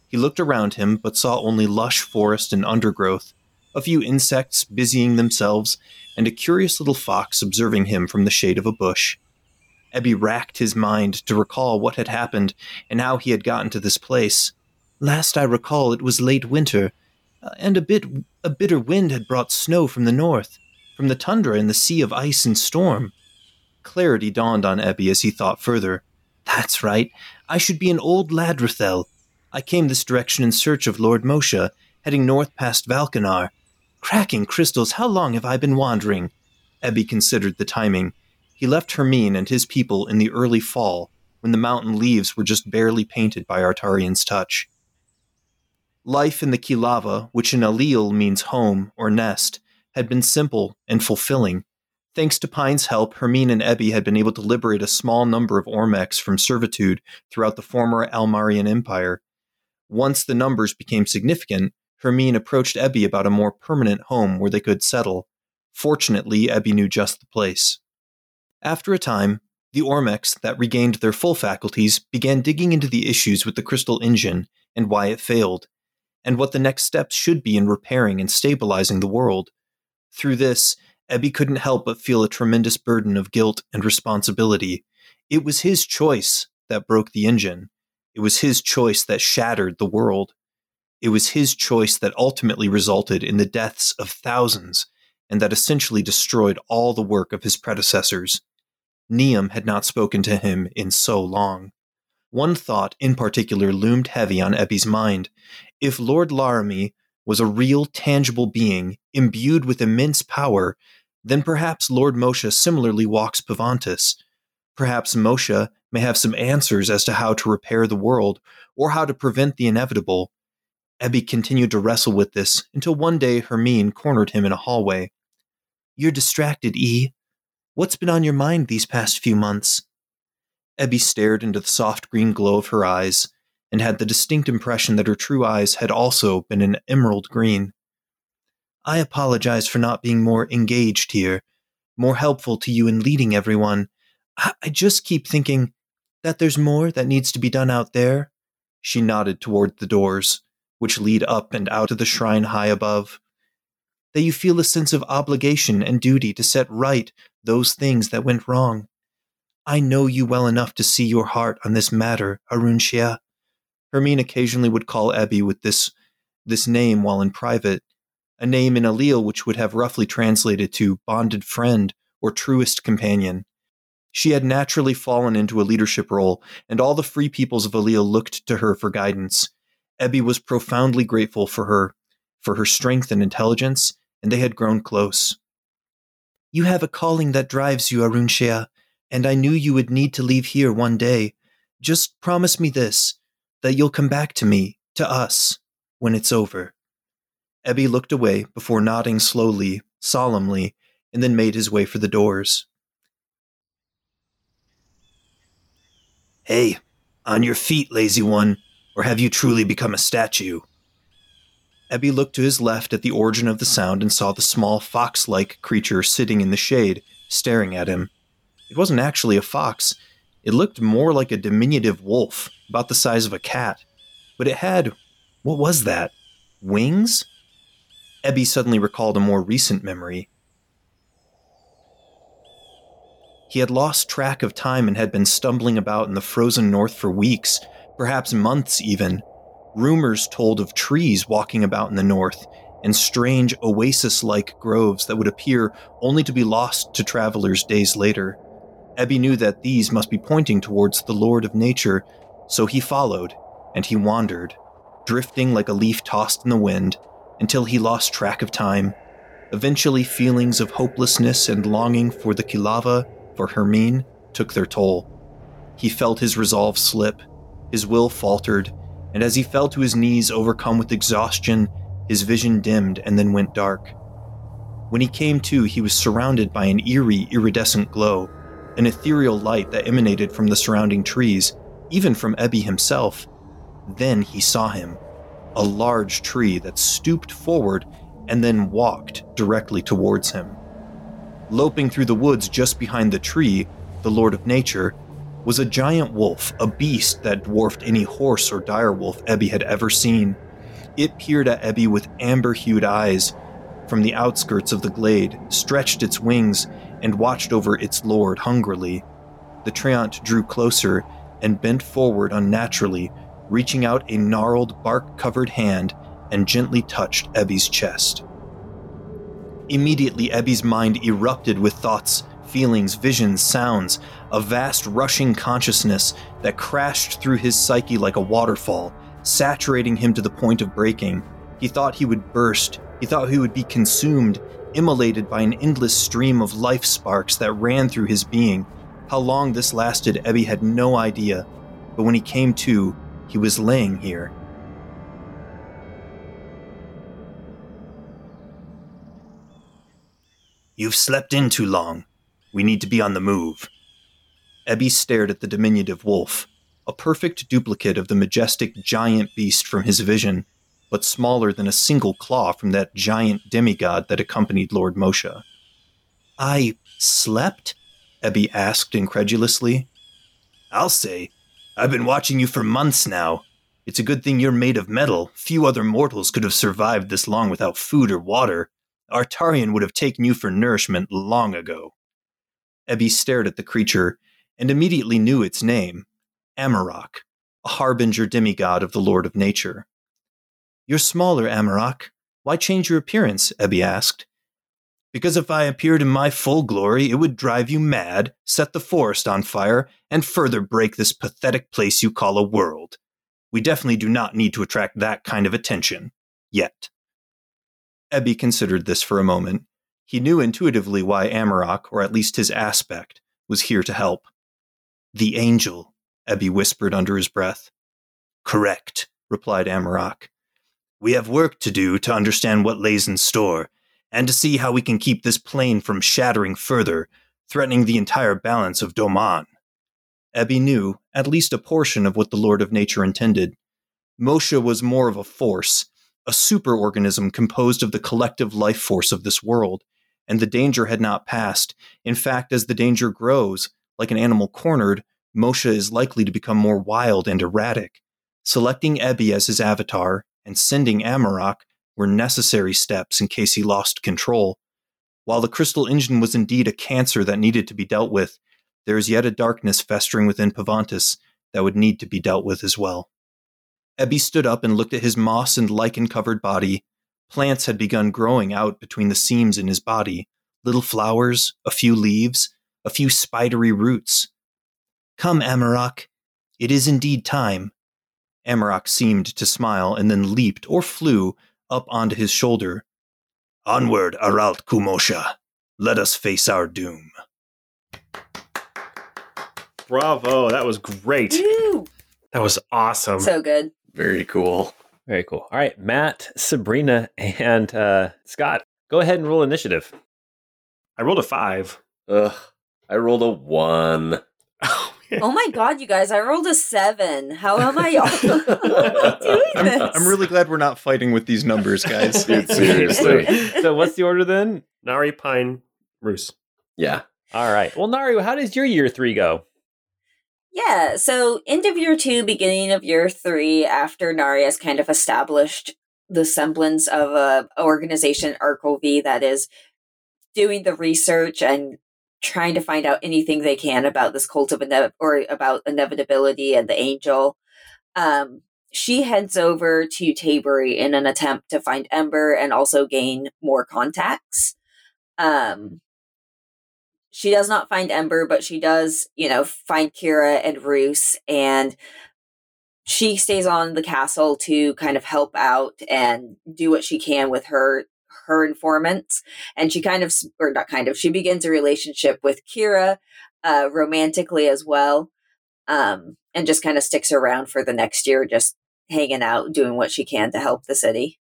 [0.06, 3.32] He looked around him, but saw only lush forest and undergrowth,
[3.74, 5.78] a few insects busying themselves,
[6.16, 9.18] and a curious little fox observing him from the shade of a bush.
[9.94, 12.54] Ebby racked his mind to recall what had happened
[12.90, 14.52] and how he had gotten to this place.
[14.98, 16.92] Last I recall, it was late winter,
[17.42, 18.04] uh, and a bit
[18.42, 20.58] a bitter wind had brought snow from the north,
[20.96, 23.12] from the tundra and the sea of ice and storm.
[23.82, 26.02] Clarity dawned on Ebby as he thought further.
[26.44, 27.10] That's right.
[27.48, 29.04] I should be an old Ladrathel.
[29.52, 31.70] I came this direction in search of Lord Moshe,
[32.02, 33.50] heading north past Valkanar.
[34.04, 36.30] Cracking crystals, how long have I been wandering?
[36.82, 38.12] Ebby considered the timing.
[38.52, 42.44] He left Hermine and his people in the early fall, when the mountain leaves were
[42.44, 44.68] just barely painted by Artarian's touch.
[46.04, 49.60] Life in the Kilava, which in Alil means home or nest,
[49.94, 51.64] had been simple and fulfilling.
[52.14, 55.56] Thanks to Pine's help, Hermine and Ebby had been able to liberate a small number
[55.56, 57.00] of Ormecs from servitude
[57.30, 59.22] throughout the former Almarian Empire.
[59.88, 61.72] Once the numbers became significant,
[62.04, 65.26] Hermine approached Ebby about a more permanent home where they could settle.
[65.72, 67.80] Fortunately, Ebby knew just the place.
[68.62, 69.40] After a time,
[69.72, 73.98] the Ormecs that regained their full faculties began digging into the issues with the crystal
[74.02, 74.46] engine
[74.76, 75.66] and why it failed,
[76.24, 79.50] and what the next steps should be in repairing and stabilizing the world.
[80.12, 80.76] Through this,
[81.10, 84.84] Ebby couldn't help but feel a tremendous burden of guilt and responsibility.
[85.30, 87.70] It was his choice that broke the engine.
[88.14, 90.34] It was his choice that shattered the world.
[91.04, 94.86] It was his choice that ultimately resulted in the deaths of thousands
[95.28, 98.40] and that essentially destroyed all the work of his predecessors.
[99.10, 101.72] Niam had not spoken to him in so long.
[102.30, 105.28] One thought in particular loomed heavy on Ebby's mind.
[105.78, 106.94] If Lord Laramie
[107.26, 110.74] was a real, tangible being, imbued with immense power,
[111.22, 114.16] then perhaps Lord Moshe similarly walks Pavantis.
[114.74, 118.40] Perhaps Moshe may have some answers as to how to repair the world,
[118.74, 120.30] or how to prevent the inevitable.
[121.04, 125.12] Ebby continued to wrestle with this until one day Hermine cornered him in a hallway.
[125.96, 127.12] You're distracted, E.
[127.74, 129.82] What's been on your mind these past few months?
[130.80, 133.28] Ebby stared into the soft green glow of her eyes
[133.70, 137.74] and had the distinct impression that her true eyes had also been an emerald green.
[138.86, 141.42] I apologize for not being more engaged here,
[141.98, 143.88] more helpful to you in leading everyone.
[144.38, 145.74] I, I just keep thinking
[146.22, 148.32] that there's more that needs to be done out there.
[148.80, 150.42] She nodded toward the doors,
[150.78, 153.20] which lead up and out of the shrine high above.
[154.12, 157.12] That you feel a sense of obligation and duty to set right
[157.42, 158.88] those things that went wrong.
[159.66, 163.18] I know you well enough to see your heart on this matter, Arun Shia.
[163.92, 165.90] Hermine occasionally would call Ebby with this,
[166.44, 167.82] this name while in private,
[168.38, 173.44] a name in Alil which would have roughly translated to bonded friend or truest companion.
[174.12, 178.04] She had naturally fallen into a leadership role, and all the free peoples of Alil
[178.04, 179.48] looked to her for guidance.
[180.00, 181.94] Ebby was profoundly grateful for her,
[182.40, 185.38] for her strength and intelligence, and they had grown close.
[186.52, 188.66] You have a calling that drives you, Arun Shea,
[189.10, 191.34] and I knew you would need to leave here one day.
[191.80, 193.18] Just promise me this
[193.62, 195.58] that you'll come back to me, to us,
[195.98, 196.74] when it's over.
[197.66, 200.74] Ebby looked away before nodding slowly, solemnly,
[201.12, 202.66] and then made his way for the doors.
[206.42, 206.78] Hey,
[207.24, 208.58] on your feet, lazy one,
[208.96, 210.60] or have you truly become a statue?
[211.90, 214.80] Ebby looked to his left at the origin of the sound and saw the small
[214.80, 218.10] fox like creature sitting in the shade, staring at him.
[218.70, 219.94] It wasn't actually a fox,
[220.42, 223.84] it looked more like a diminutive wolf, about the size of a cat.
[224.36, 224.92] But it had.
[225.42, 226.10] What was that?
[226.60, 227.24] Wings?
[228.24, 230.28] Ebby suddenly recalled a more recent memory.
[233.48, 236.94] He had lost track of time and had been stumbling about in the frozen north
[236.94, 237.60] for weeks,
[237.96, 239.22] perhaps months even.
[239.74, 242.46] Rumors told of trees walking about in the north,
[242.82, 245.72] and strange oasis like groves that would appear
[246.02, 248.38] only to be lost to travelers days later.
[248.96, 252.04] Ebby knew that these must be pointing towards the Lord of Nature,
[252.46, 253.34] so he followed,
[253.74, 254.54] and he wandered,
[255.06, 256.96] drifting like a leaf tossed in the wind,
[257.40, 258.94] until he lost track of time.
[259.52, 265.10] Eventually, feelings of hopelessness and longing for the Kilava, for Hermine, took their toll.
[265.76, 267.20] He felt his resolve slip,
[267.72, 268.72] his will faltered,
[269.14, 271.68] and as he fell to his knees, overcome with exhaustion,
[272.08, 273.90] his vision dimmed and then went dark.
[274.90, 278.28] When he came to, he was surrounded by an eerie, iridescent glow
[278.76, 281.56] an ethereal light that emanated from the surrounding trees,
[281.90, 283.26] even from Ebby himself.
[283.96, 284.96] Then he saw him
[285.56, 287.84] a large tree that stooped forward
[288.26, 290.56] and then walked directly towards him.
[291.50, 293.68] Loping through the woods just behind the tree,
[294.02, 294.96] the Lord of Nature,
[295.44, 299.62] was a giant wolf, a beast that dwarfed any horse or dire wolf Ebby had
[299.62, 300.36] ever seen.
[300.96, 303.34] It peered at Ebby with amber hued eyes
[303.88, 306.66] from the outskirts of the glade, stretched its wings,
[307.02, 309.04] and watched over its lord hungrily.
[309.64, 311.04] the Treant drew closer
[311.42, 313.10] and bent forward unnaturally,
[313.50, 315.94] reaching out a gnarled, bark covered hand
[316.30, 318.24] and gently touched Ebby's chest.
[319.68, 322.24] Immediately, Ebby's mind erupted with thoughts,
[322.54, 323.98] feelings, visions, sounds,
[324.30, 328.94] a vast rushing consciousness that crashed through his psyche like a waterfall,
[329.24, 331.20] saturating him to the point of breaking.
[331.58, 334.40] He thought he would burst, he thought he would be consumed,
[334.74, 338.64] immolated by an endless stream of life sparks that ran through his being.
[339.08, 341.44] How long this lasted, Ebby had no idea,
[341.96, 342.94] but when he came to,
[343.26, 344.30] he was laying here.
[350.76, 352.04] You've slept in too long.
[352.54, 353.68] We need to be on the move.
[354.68, 356.46] Ebby stared at the diminutive wolf,
[356.86, 360.46] a perfect duplicate of the majestic giant beast from his vision,
[360.88, 365.42] but smaller than a single claw from that giant demigod that accompanied Lord Moshe.
[366.38, 367.74] I slept?
[368.22, 369.88] Ebby asked incredulously.
[370.70, 371.30] I'll say.
[371.76, 373.42] I've been watching you for months now.
[373.84, 375.32] It's a good thing you're made of metal.
[375.34, 378.70] Few other mortals could have survived this long without food or water.
[379.10, 381.93] Artarian would have taken you for nourishment long ago.
[382.88, 384.18] Ebby stared at the creature
[384.58, 386.06] and immediately knew its name
[386.58, 387.22] Amarok,
[387.64, 389.86] a harbinger demigod of the Lord of Nature.
[390.86, 392.10] You're smaller, Amarok.
[392.42, 393.52] Why change your appearance?
[393.58, 394.26] Ebby asked.
[395.12, 398.80] Because if I appeared in my full glory, it would drive you mad, set the
[398.80, 402.98] forest on fire, and further break this pathetic place you call a world.
[403.52, 406.10] We definitely do not need to attract that kind of attention.
[406.50, 406.90] Yet.
[408.12, 409.62] Ebby considered this for a moment.
[410.06, 414.26] He knew intuitively why Amarok, or at least his aspect, was here to help.
[415.12, 415.94] The angel,
[416.28, 417.70] Ebby whispered under his breath.
[418.44, 420.28] Correct, replied Amarok.
[421.00, 423.70] We have work to do to understand what lays in store,
[424.12, 427.08] and to see how we can keep this plane from shattering further,
[427.48, 429.46] threatening the entire balance of Doman.
[430.34, 433.56] Ebby knew at least a portion of what the Lord of Nature intended.
[434.20, 435.86] Moshe was more of a force,
[436.26, 439.82] a superorganism composed of the collective life force of this world,
[440.26, 441.74] and the danger had not passed.
[442.04, 445.04] In fact, as the danger grows, like an animal cornered,
[445.36, 448.00] Moshe is likely to become more wild and erratic.
[448.44, 451.62] Selecting Ebby as his avatar and sending Amarok
[451.96, 454.58] were necessary steps in case he lost control.
[455.24, 458.38] While the crystal engine was indeed a cancer that needed to be dealt with,
[458.86, 461.16] there is yet a darkness festering within Pavantis
[461.52, 463.08] that would need to be dealt with as well.
[463.98, 466.84] Ebby stood up and looked at his moss and lichen covered body.
[467.30, 470.28] Plants had begun growing out between the seams in his body
[470.64, 472.54] little flowers, a few leaves,
[472.84, 474.28] a few spidery roots.
[475.18, 476.06] Come, Amarok.
[476.58, 477.72] It is indeed time.
[478.46, 481.36] Amarok seemed to smile and then leaped or flew
[481.70, 482.84] up onto his shoulder.
[483.66, 485.34] Onward, Aralt Kumosha.
[485.78, 487.10] Let us face our doom.
[489.88, 490.50] Bravo.
[490.50, 491.34] That was great.
[491.34, 491.86] Woo!
[492.32, 493.20] That was awesome.
[493.20, 493.72] So good.
[493.92, 494.74] Very cool.
[495.06, 495.46] Very cool.
[495.50, 499.92] All right, Matt, Sabrina, and uh, Scott, go ahead and roll initiative.
[500.98, 501.82] I rolled a five.
[502.08, 502.34] Ugh.
[502.88, 504.20] I rolled a one.
[505.20, 506.10] Oh my god, you guys!
[506.10, 507.30] I rolled a seven.
[507.30, 509.90] How am I, how am I doing I'm.
[509.94, 512.24] I'm really glad we're not fighting with these numbers, guys.
[512.26, 513.24] Dude, seriously.
[513.62, 514.64] so, what's the order then?
[514.82, 515.62] Nari Pine
[516.00, 516.32] Roos.
[516.76, 517.02] Yeah.
[517.32, 517.76] All right.
[517.76, 519.44] Well, Nari, how does your year three go?
[520.54, 524.88] Yeah, so end of year two, beginning of year three, after Nari has kind of
[524.88, 525.74] established
[526.08, 529.48] the semblance of a organization, Arcovy, that is
[530.32, 531.78] doing the research and
[532.22, 536.54] trying to find out anything they can about this cult of inev- or about inevitability
[536.54, 537.36] and the angel.
[537.96, 538.42] Um,
[538.72, 543.64] she heads over to Tabery in an attempt to find Ember and also gain more
[543.64, 544.54] contacts.
[545.18, 545.80] Um,
[547.16, 551.76] she does not find Ember, but she does, you know, find Kira and Roos, and
[552.82, 557.30] she stays on the castle to kind of help out and do what she can
[557.30, 557.84] with her
[558.26, 559.22] her informants.
[559.56, 562.96] And she kind of, or not kind of, she begins a relationship with Kira,
[563.44, 565.12] uh, romantically as well,
[565.68, 568.56] um, and just kind of sticks around for the next year, just
[568.90, 571.20] hanging out, doing what she can to help the city.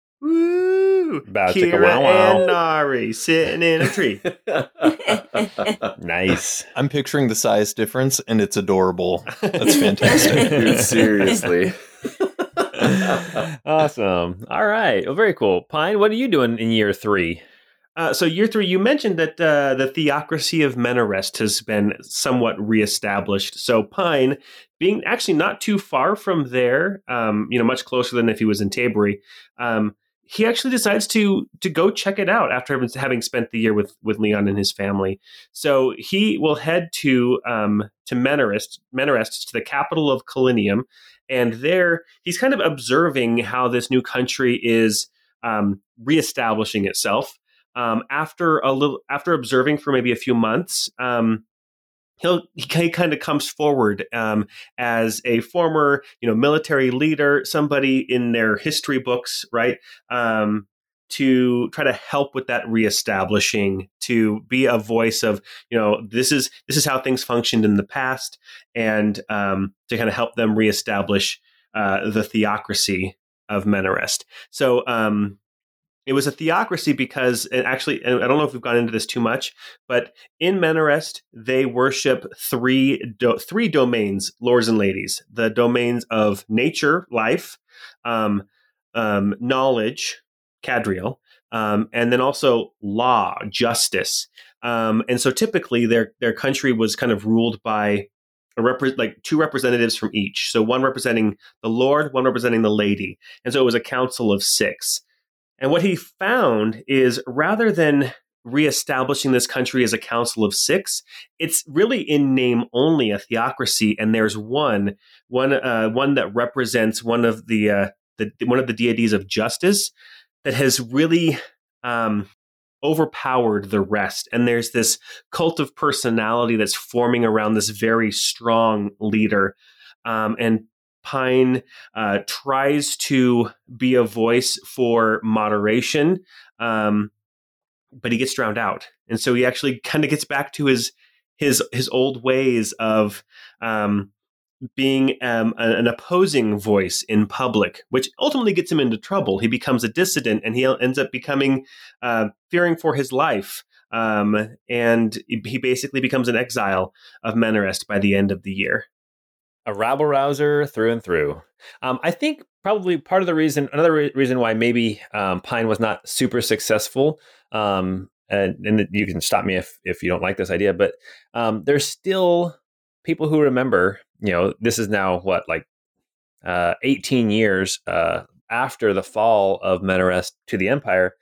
[1.11, 1.24] Woo!
[1.26, 2.36] About to take Kira wow wow.
[2.38, 4.20] and Nari sitting in a tree.
[5.98, 6.64] Nice.
[6.76, 9.24] I'm picturing the size difference, and it's adorable.
[9.40, 10.50] That's fantastic.
[10.50, 11.72] Dude, seriously.
[13.64, 14.44] awesome.
[14.50, 15.04] All right.
[15.06, 15.62] Well, very cool.
[15.62, 17.42] Pine, what are you doing in year three?
[17.96, 22.56] Uh, so year three, you mentioned that uh, the theocracy of Menarest has been somewhat
[22.58, 23.58] reestablished.
[23.58, 24.38] So Pine,
[24.78, 28.44] being actually not too far from there, um, you know, much closer than if he
[28.44, 29.18] was in Tabery,
[29.58, 29.94] um,
[30.32, 33.96] he actually decides to to go check it out after having spent the year with
[34.02, 35.18] with Leon and his family.
[35.50, 40.82] So he will head to um, to Menarest, Menarest to the capital of Kalinium,
[41.28, 45.08] and there he's kind of observing how this new country is
[45.42, 47.36] um, reestablishing itself.
[47.74, 51.44] Um, after a little, after observing for maybe a few months, um,
[52.20, 54.46] he'll he kind of comes forward um,
[54.78, 59.78] as a former you know military leader somebody in their history books right
[60.10, 60.66] um,
[61.08, 66.30] to try to help with that reestablishing to be a voice of you know this
[66.32, 68.38] is this is how things functioned in the past
[68.74, 71.40] and um, to kind of help them reestablish
[71.74, 73.16] uh, the theocracy
[73.48, 74.24] of Menarest.
[74.50, 75.38] So um,
[76.11, 79.06] it was a theocracy because and actually i don't know if we've gone into this
[79.06, 79.54] too much
[79.86, 86.44] but in menarest they worship three do, three domains lords and ladies the domains of
[86.48, 87.58] nature life
[88.04, 88.42] um,
[88.94, 90.20] um, knowledge
[90.64, 91.18] cadriel
[91.52, 94.28] um, and then also law justice.
[94.62, 98.08] Um, and so typically their their country was kind of ruled by
[98.56, 100.50] a repre- like two representatives from each.
[100.50, 103.18] So one representing the lord one representing the lady.
[103.44, 105.00] And so it was a council of six
[105.61, 108.12] and what he found is rather than
[108.44, 111.02] reestablishing this country as a council of six,
[111.38, 114.96] it's really in name only a theocracy, and there's one
[115.28, 117.88] one uh, one that represents one of the, uh,
[118.18, 119.92] the one of the deities of justice
[120.44, 121.38] that has really
[121.84, 122.26] um,
[122.82, 124.28] overpowered the rest.
[124.32, 124.98] And there's this
[125.30, 129.54] cult of personality that's forming around this very strong leader.
[130.06, 130.61] Um, and
[131.03, 131.62] Pine
[131.94, 136.20] uh, tries to be a voice for moderation,
[136.59, 137.11] um,
[137.92, 140.92] but he gets drowned out, and so he actually kind of gets back to his
[141.36, 143.24] his his old ways of
[143.61, 144.11] um,
[144.76, 149.38] being um, an opposing voice in public, which ultimately gets him into trouble.
[149.38, 151.64] He becomes a dissident, and he ends up becoming
[152.03, 153.64] uh, fearing for his life.
[153.92, 156.92] Um, and he basically becomes an exile
[157.24, 158.84] of Menarest by the end of the year
[159.66, 161.40] a rabble rouser through and through.
[161.82, 165.68] Um, I think probably part of the reason, another re- reason why maybe um, Pine
[165.68, 167.20] was not super successful,
[167.52, 170.94] um, and, and, you can stop me if if you don't like this idea, but
[171.34, 172.56] um, there's still
[173.04, 173.98] people who remember.
[174.20, 175.66] You know, this is now what like
[176.44, 181.14] uh, 18 years uh, after the fall of Menarest to the Empire.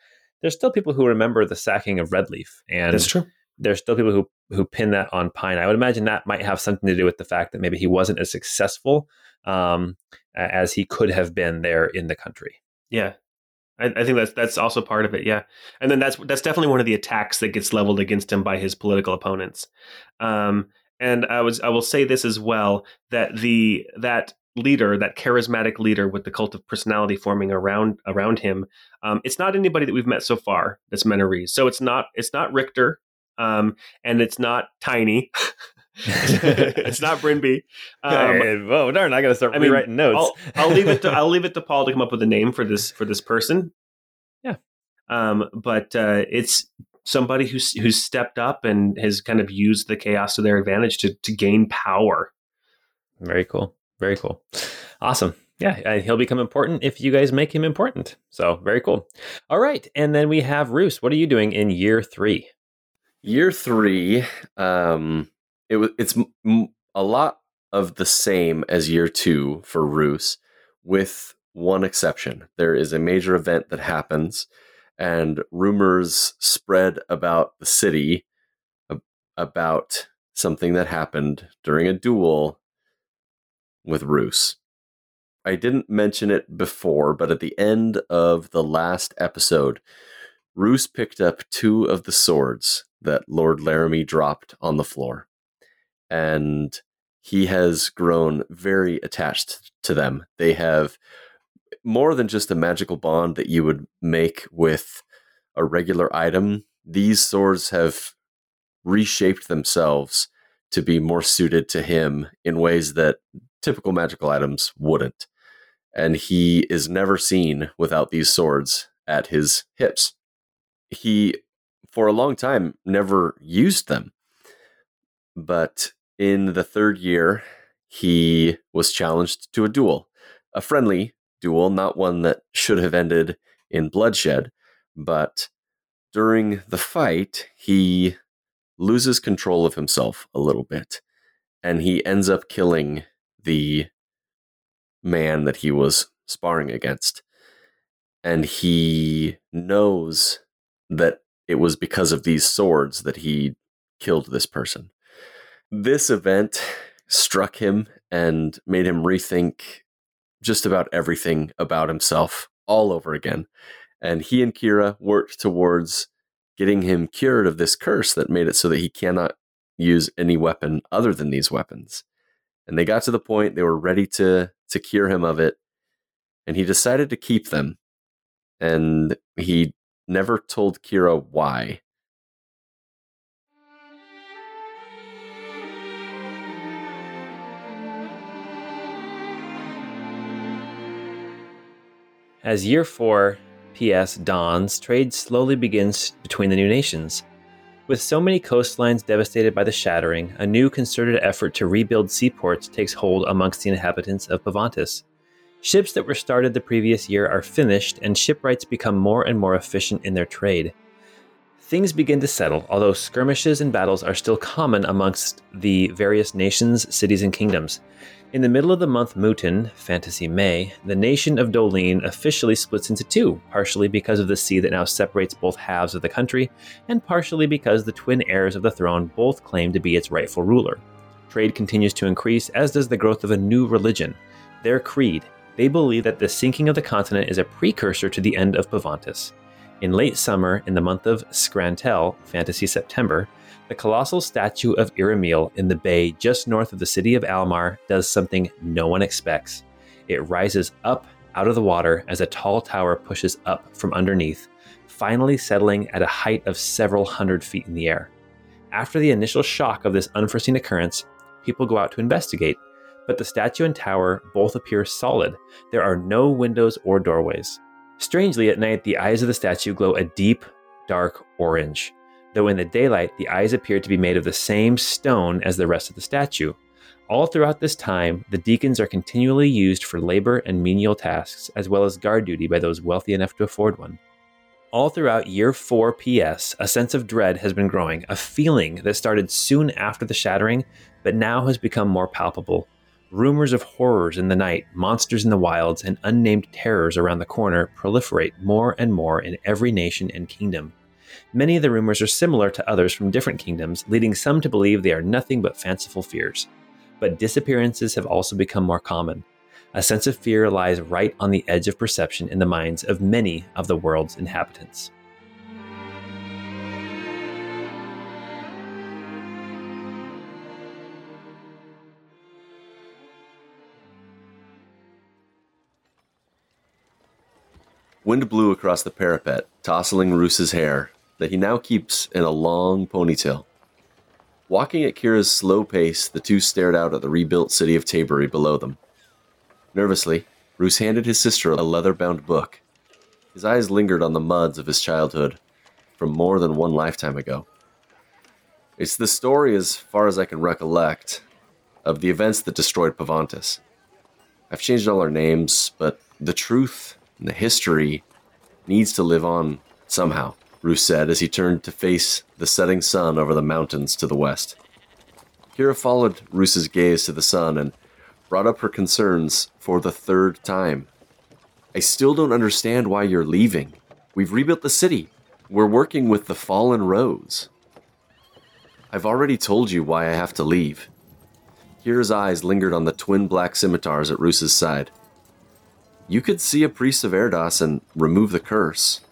[0.43, 3.27] There's still people who remember the sacking of Redleaf, and that's true
[3.59, 5.59] there's still people who who pin that on Pine.
[5.59, 7.87] I would imagine that might have something to do with the fact that maybe he
[7.87, 9.09] wasn't as successful
[9.45, 9.97] um,
[10.35, 12.57] as he could have been there in the country.
[12.91, 13.15] Yeah,
[13.79, 15.27] I, I, think that's that's also part of it.
[15.27, 15.43] Yeah,
[15.81, 18.59] and then that's that's definitely one of the attacks that gets leveled against him by
[18.59, 19.67] his political opponents.
[20.21, 20.69] Um,
[21.01, 25.79] and I was I will say this as well that the that leader, that charismatic
[25.79, 28.67] leader with the cult of personality forming around around him,
[29.03, 30.81] um, it's not anybody that we've met so far.
[30.91, 31.51] That's Menarese.
[31.51, 33.01] So it's not it's not Richter
[33.39, 35.31] um, and it's not tiny.
[36.07, 37.63] it's not Brinby.
[38.03, 39.13] Um, oh darn!
[39.13, 40.33] I got to start I mean, rewriting notes.
[40.55, 41.03] I'll, I'll, leave it.
[41.03, 43.05] To, I'll leave it to Paul to come up with a name for this for
[43.05, 43.73] this person.
[44.45, 44.57] Yeah.
[45.09, 46.71] Um, but uh, it's
[47.05, 50.99] somebody who's who's stepped up and has kind of used the chaos to their advantage
[50.99, 52.33] to to gain power.
[53.21, 53.75] Very cool.
[53.99, 54.43] Very cool.
[55.01, 55.35] Awesome.
[55.59, 58.15] Yeah, he'll become important if you guys make him important.
[58.31, 59.09] So very cool.
[59.51, 61.03] All right, and then we have Roos.
[61.03, 62.49] What are you doing in year three?
[63.23, 64.25] Year three,
[64.57, 65.31] um,
[65.69, 66.17] it was it's
[66.47, 67.41] m- a lot
[67.73, 70.39] of the same as year two for Roos,
[70.85, 72.49] with one exception.
[72.57, 74.47] There is a major event that happens,
[74.99, 78.25] and rumors spread about the city
[79.37, 82.61] about something that happened during a duel
[83.85, 84.57] with Roos.
[85.45, 89.81] I didn't mention it before, but at the end of the last episode,
[90.55, 95.27] Roos picked up two of the swords that Lord Laramie dropped on the floor.
[96.11, 96.75] And
[97.21, 100.25] he has grown very attached to them.
[100.39, 100.97] They have
[101.85, 105.03] more than just a magical bond that you would make with
[105.57, 106.65] a regular item.
[106.85, 108.15] These swords have
[108.85, 110.29] reshaped themselves
[110.71, 113.17] to be more suited to him in ways that
[113.63, 115.27] typical magical items wouldn't.
[115.95, 120.15] And he is never seen without these swords at his hips.
[120.91, 121.37] He
[121.99, 124.13] for a long time never used them.
[125.35, 127.43] But in the third year,
[127.89, 130.09] he was challenged to a duel,
[130.55, 133.37] a friendly duel, not one that should have ended
[133.69, 134.53] in bloodshed.
[134.95, 135.49] But
[136.13, 138.15] during the fight, he
[138.79, 141.01] loses control of himself a little bit
[141.65, 143.03] and he ends up killing
[143.43, 143.87] the
[145.03, 147.25] man that he was sparring against.
[148.23, 150.39] and he knows
[150.91, 153.57] that it was because of these swords that he
[153.99, 154.91] killed this person.
[155.71, 156.63] This event
[157.09, 159.83] struck him and made him rethink
[160.43, 163.47] just about everything about himself all over again.
[164.01, 166.09] And he and Kira worked towards
[166.57, 169.33] getting him cured of this curse that made it so that he cannot
[169.77, 172.05] use any weapon other than these weapons.
[172.67, 175.55] And they got to the point they were ready to to cure him of it,
[176.47, 177.79] and he decided to keep them.
[178.61, 179.73] And he
[180.09, 181.81] never told Kira why.
[192.43, 193.37] As year 4
[193.75, 197.23] PS dawns, trade slowly begins between the new nations.
[197.89, 202.69] With so many coastlines devastated by the shattering, a new concerted effort to rebuild seaports
[202.69, 205.05] takes hold amongst the inhabitants of Pavantis.
[205.61, 209.57] Ships that were started the previous year are finished, and shipwrights become more and more
[209.57, 210.73] efficient in their trade.
[211.61, 216.95] Things begin to settle, although skirmishes and battles are still common amongst the various nations,
[216.95, 217.81] cities, and kingdoms.
[218.33, 222.89] In the middle of the month Mutin, Fantasy May, the nation of Dolene officially splits
[222.89, 226.51] into two, partially because of the sea that now separates both halves of the country,
[226.89, 230.43] and partially because the twin heirs of the throne both claim to be its rightful
[230.43, 230.79] ruler.
[231.29, 234.15] Trade continues to increase, as does the growth of a new religion.
[234.63, 235.25] Their creed.
[235.59, 238.71] They believe that the sinking of the continent is a precursor to the end of
[238.71, 239.33] Pavantis.
[239.81, 243.29] In late summer, in the month of Scrantel, Fantasy September,
[243.69, 247.77] the colossal statue of Iramil in the bay just north of the city of Almar
[247.89, 249.65] does something no one expects.
[250.07, 254.47] It rises up out of the water as a tall tower pushes up from underneath,
[254.87, 258.11] finally settling at a height of several hundred feet in the air.
[258.71, 261.05] After the initial shock of this unforeseen occurrence,
[261.45, 262.57] people go out to investigate,
[263.09, 265.35] but the statue and tower both appear solid.
[265.73, 267.59] There are no windows or doorways.
[267.97, 270.45] Strangely, at night, the eyes of the statue glow a deep,
[270.87, 271.93] dark orange
[272.35, 275.57] though in the daylight the eyes appear to be made of the same stone as
[275.57, 276.53] the rest of the statue.
[277.09, 281.69] All throughout this time, the deacons are continually used for labor and menial tasks, as
[281.69, 283.99] well as guard duty by those wealthy enough to afford one.
[284.71, 288.95] All throughout year 4 PS, a sense of dread has been growing, a feeling that
[288.95, 290.67] started soon after the shattering,
[291.03, 292.69] but now has become more palpable.
[293.11, 297.25] Rumors of horrors in the night, monsters in the wilds, and unnamed terrors around the
[297.25, 300.75] corner proliferate more and more in every nation and kingdom.
[301.33, 304.83] Many of the rumors are similar to others from different kingdoms, leading some to believe
[304.83, 306.49] they are nothing but fanciful fears.
[307.01, 309.25] But disappearances have also become more common.
[309.73, 313.01] A sense of fear lies right on the edge of perception in the minds of
[313.01, 314.91] many of the world's inhabitants.
[328.05, 332.87] Wind blew across the parapet, tousling Roos's hair, that he now keeps in a long
[332.87, 333.45] ponytail.
[334.49, 338.31] Walking at Kira's slow pace, the two stared out at the rebuilt city of Tabery
[338.31, 338.79] below them.
[339.75, 340.27] Nervously,
[340.57, 342.61] Roos handed his sister a leather bound book.
[343.35, 345.39] His eyes lingered on the muds of his childhood
[345.97, 347.47] from more than one lifetime ago.
[348.79, 351.23] It's the story, as far as I can recollect,
[351.85, 353.59] of the events that destroyed Pavantis.
[354.51, 358.03] I've changed all our names, but the truth and the history
[358.67, 360.35] needs to live on somehow.
[360.63, 364.17] Roos said as he turned to face the setting sun over the mountains to the
[364.17, 364.57] west.
[365.57, 367.73] Kira followed Roos's gaze to the sun and
[368.29, 370.87] brought up her concerns for the third time.
[371.75, 373.73] I still don't understand why you're leaving.
[374.15, 375.09] We've rebuilt the city.
[375.49, 377.49] We're working with the fallen rose.
[378.93, 380.89] I've already told you why I have to leave.
[381.85, 384.91] Kira's eyes lingered on the twin black scimitars at Roos's side.
[386.09, 389.03] You could see a priest of Erdos and remove the curse.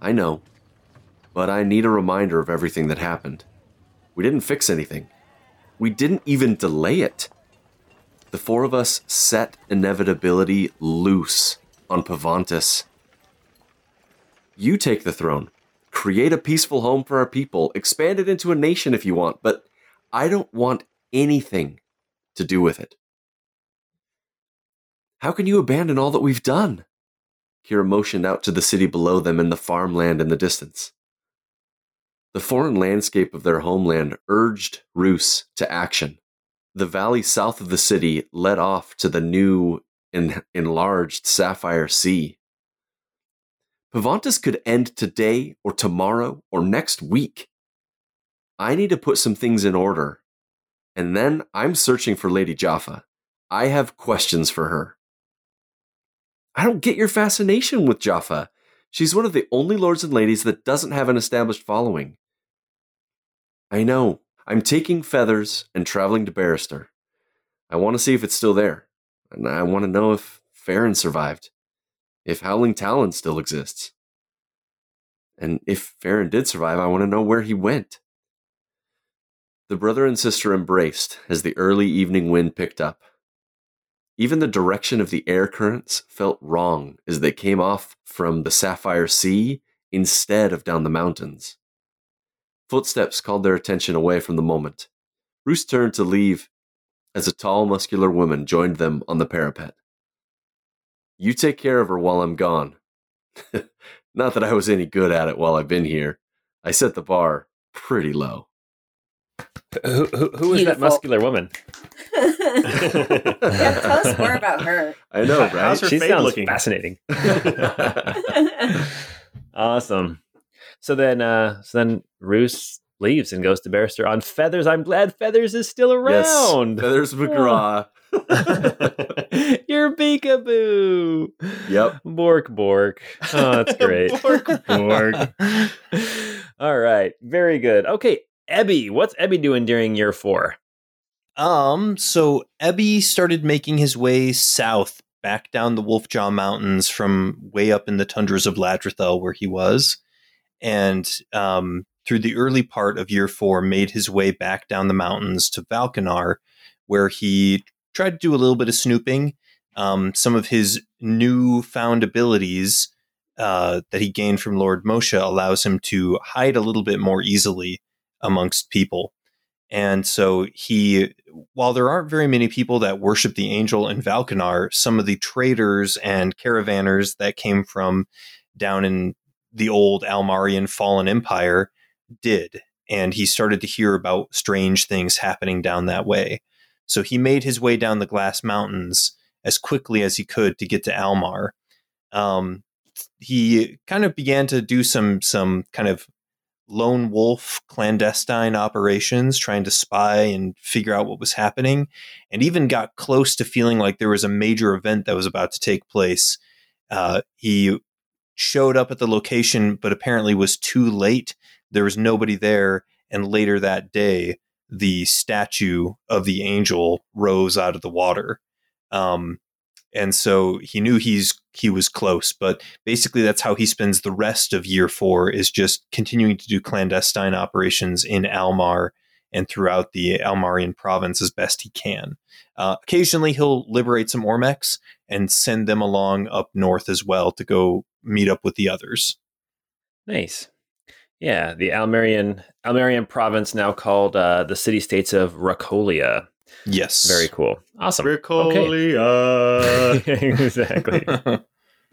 [0.00, 0.42] I know.
[1.32, 3.44] But I need a reminder of everything that happened.
[4.14, 5.08] We didn't fix anything.
[5.78, 7.30] We didn't even delay it.
[8.30, 11.58] The four of us set inevitability loose
[11.88, 12.84] on Pavantis.
[14.56, 15.50] You take the throne.
[15.90, 17.72] Create a peaceful home for our people.
[17.74, 19.66] Expand it into a nation if you want, but
[20.12, 21.80] I don't want anything
[22.34, 22.96] to do with it.
[25.20, 26.84] How can you abandon all that we've done?
[27.66, 30.92] Kira motioned out to the city below them and the farmland in the distance.
[32.34, 36.18] The foreign landscape of their homeland urged Roos to action.
[36.74, 39.80] The valley south of the city led off to the new
[40.12, 42.36] and enlarged Sapphire Sea.
[43.94, 47.48] Pavantis could end today or tomorrow or next week.
[48.58, 50.20] I need to put some things in order.
[50.94, 53.04] And then I'm searching for Lady Jaffa.
[53.50, 54.95] I have questions for her.
[56.56, 58.48] I don't get your fascination with Jaffa.
[58.90, 62.16] She's one of the only lords and ladies that doesn't have an established following.
[63.70, 64.20] I know.
[64.46, 66.88] I'm taking feathers and traveling to Barrister.
[67.68, 68.86] I want to see if it's still there.
[69.30, 71.50] And I want to know if Farron survived.
[72.24, 73.92] If Howling Talon still exists.
[75.36, 78.00] And if Farron did survive, I want to know where he went.
[79.68, 83.00] The brother and sister embraced as the early evening wind picked up.
[84.18, 88.50] Even the direction of the air currents felt wrong as they came off from the
[88.50, 89.60] sapphire sea
[89.92, 91.56] instead of down the mountains.
[92.68, 94.88] Footsteps called their attention away from the moment.
[95.44, 96.48] Roos turned to leave
[97.16, 99.74] as a tall, muscular woman joined them on the parapet.
[101.16, 102.76] You take care of her while I'm gone.
[104.14, 106.18] Not that I was any good at it while I've been here.
[106.62, 108.48] I set the bar pretty low.
[109.84, 111.50] Who, who, who is that muscular woman?
[112.16, 114.94] yeah, tell us more about her.
[115.12, 115.80] I know, How's right?
[115.80, 116.46] her she sounds looking?
[116.46, 116.98] fascinating.
[119.54, 120.20] awesome.
[120.80, 124.66] So then, uh, so then Roos leaves and goes to Barrister on Feathers.
[124.66, 126.80] I'm glad Feathers is still around.
[126.80, 127.86] Feathers McGraw.
[129.68, 131.28] You're Peekaboo.
[131.68, 132.00] Yep.
[132.04, 133.02] Bork Bork.
[133.34, 134.10] Oh, that's great.
[134.22, 135.14] Bork, bork.
[136.58, 137.12] All right.
[137.20, 137.84] Very good.
[137.86, 138.20] Okay.
[138.50, 140.56] Ebby, what's Ebby doing during year four?
[141.36, 147.72] Um, so Ebby started making his way south back down the Wolfjaw Mountains from way
[147.72, 149.98] up in the tundras of Ladrathel where he was.
[150.62, 154.94] And um, through the early part of year four, made his way back down the
[154.94, 156.36] mountains to Valkanar,
[156.86, 159.34] where he tried to do a little bit of snooping.
[159.76, 162.88] Um, some of his newfound abilities
[163.36, 167.20] uh, that he gained from Lord Moshe allows him to hide a little bit more
[167.20, 167.80] easily
[168.22, 169.12] amongst people.
[169.70, 171.12] And so he,
[171.54, 175.16] while there aren't very many people that worship the angel in Valkanar, some of the
[175.16, 178.06] traders and caravanners that came from
[178.56, 179.14] down in
[179.52, 181.70] the old Almarian fallen empire
[182.22, 182.60] did.
[182.88, 186.40] And he started to hear about strange things happening down that way.
[186.86, 190.66] So he made his way down the Glass Mountains as quickly as he could to
[190.66, 191.54] get to Almar.
[192.12, 192.62] Um,
[193.18, 196.06] he kind of began to do some some kind of
[196.68, 201.86] lone wolf clandestine operations trying to spy and figure out what was happening
[202.30, 205.52] and even got close to feeling like there was a major event that was about
[205.52, 206.38] to take place.
[206.90, 207.78] Uh, he
[208.34, 211.36] showed up at the location but apparently was too late.
[211.70, 214.38] There was nobody there and later that day
[214.68, 218.40] the statue of the angel rose out of the water.
[218.90, 219.38] Um,
[219.96, 224.12] and so he knew he's he was close but basically that's how he spends the
[224.12, 228.92] rest of year four is just continuing to do clandestine operations in almar
[229.32, 232.16] and throughout the almarian province as best he can
[232.56, 234.78] uh, occasionally he'll liberate some ormex
[235.08, 239.16] and send them along up north as well to go meet up with the others
[240.06, 240.48] Nice.
[241.20, 246.28] Yeah, the Almerian Almerian province now called uh, the city states of Racolia.
[246.64, 247.58] Yes Very cool.
[247.78, 248.06] Awesome.
[248.06, 250.06] Ricolia.
[250.06, 251.04] exactly.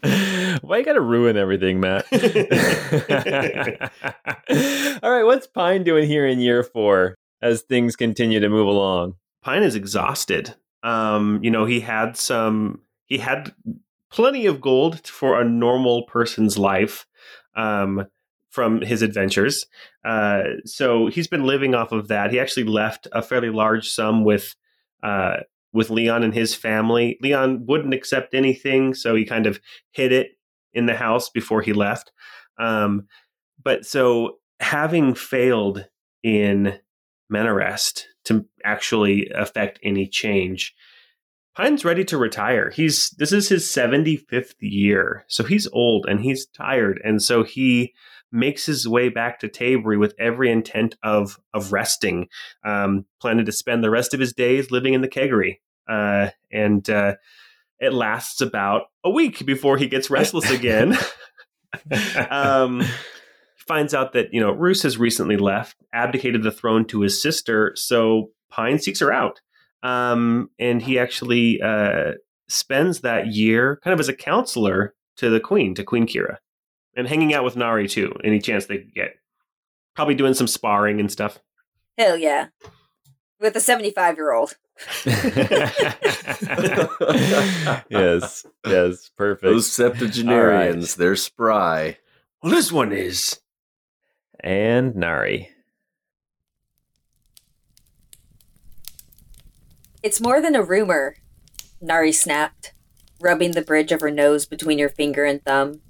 [0.60, 2.06] Why you gotta ruin everything, Matt?
[5.02, 9.14] All right, what's Pine doing here in year four as things continue to move along?
[9.42, 10.54] Pine is exhausted.
[10.82, 13.54] Um, you know, he had some he had
[14.10, 17.06] plenty of gold for a normal person's life
[17.56, 18.06] um,
[18.54, 19.66] from his adventures.
[20.04, 22.30] Uh, so he's been living off of that.
[22.30, 24.54] He actually left a fairly large sum with
[25.02, 25.38] uh,
[25.72, 27.18] with Leon and his family.
[27.20, 29.58] Leon wouldn't accept anything, so he kind of
[29.90, 30.38] hid it
[30.72, 32.12] in the house before he left.
[32.60, 33.08] Um,
[33.60, 35.86] but so having failed
[36.22, 36.78] in
[37.32, 40.76] Menarest to actually affect any change.
[41.56, 42.70] Pine's ready to retire.
[42.70, 45.24] He's this is his 75th year.
[45.28, 47.94] So he's old and he's tired and so he
[48.32, 52.28] makes his way back to Tabery with every intent of of resting.
[52.64, 55.60] Um, planning to spend the rest of his days living in the keggery.
[55.88, 57.14] Uh, and uh,
[57.78, 60.96] it lasts about a week before he gets restless again.
[62.30, 62.82] um,
[63.56, 67.72] finds out that you know Roos has recently left, abdicated the throne to his sister,
[67.76, 69.40] so Pine seeks her out,
[69.84, 72.12] um, and he actually uh,
[72.48, 76.38] spends that year kind of as a counselor to the queen, to Queen Kira,
[76.96, 79.14] and hanging out with Nari too, any chance they get.
[79.94, 81.38] Probably doing some sparring and stuff.
[81.96, 82.48] Hell yeah.
[83.38, 84.56] With a 75 year old.
[87.88, 89.44] yes, yes, perfect.
[89.44, 91.98] Those septuagenarians, they're spry.
[92.42, 93.38] Well, this one is.
[94.40, 95.50] and Nari.
[100.04, 101.16] It's more than a rumor,
[101.80, 102.74] Nari snapped.
[103.20, 105.80] rubbing the bridge of her nose between her finger and thumb.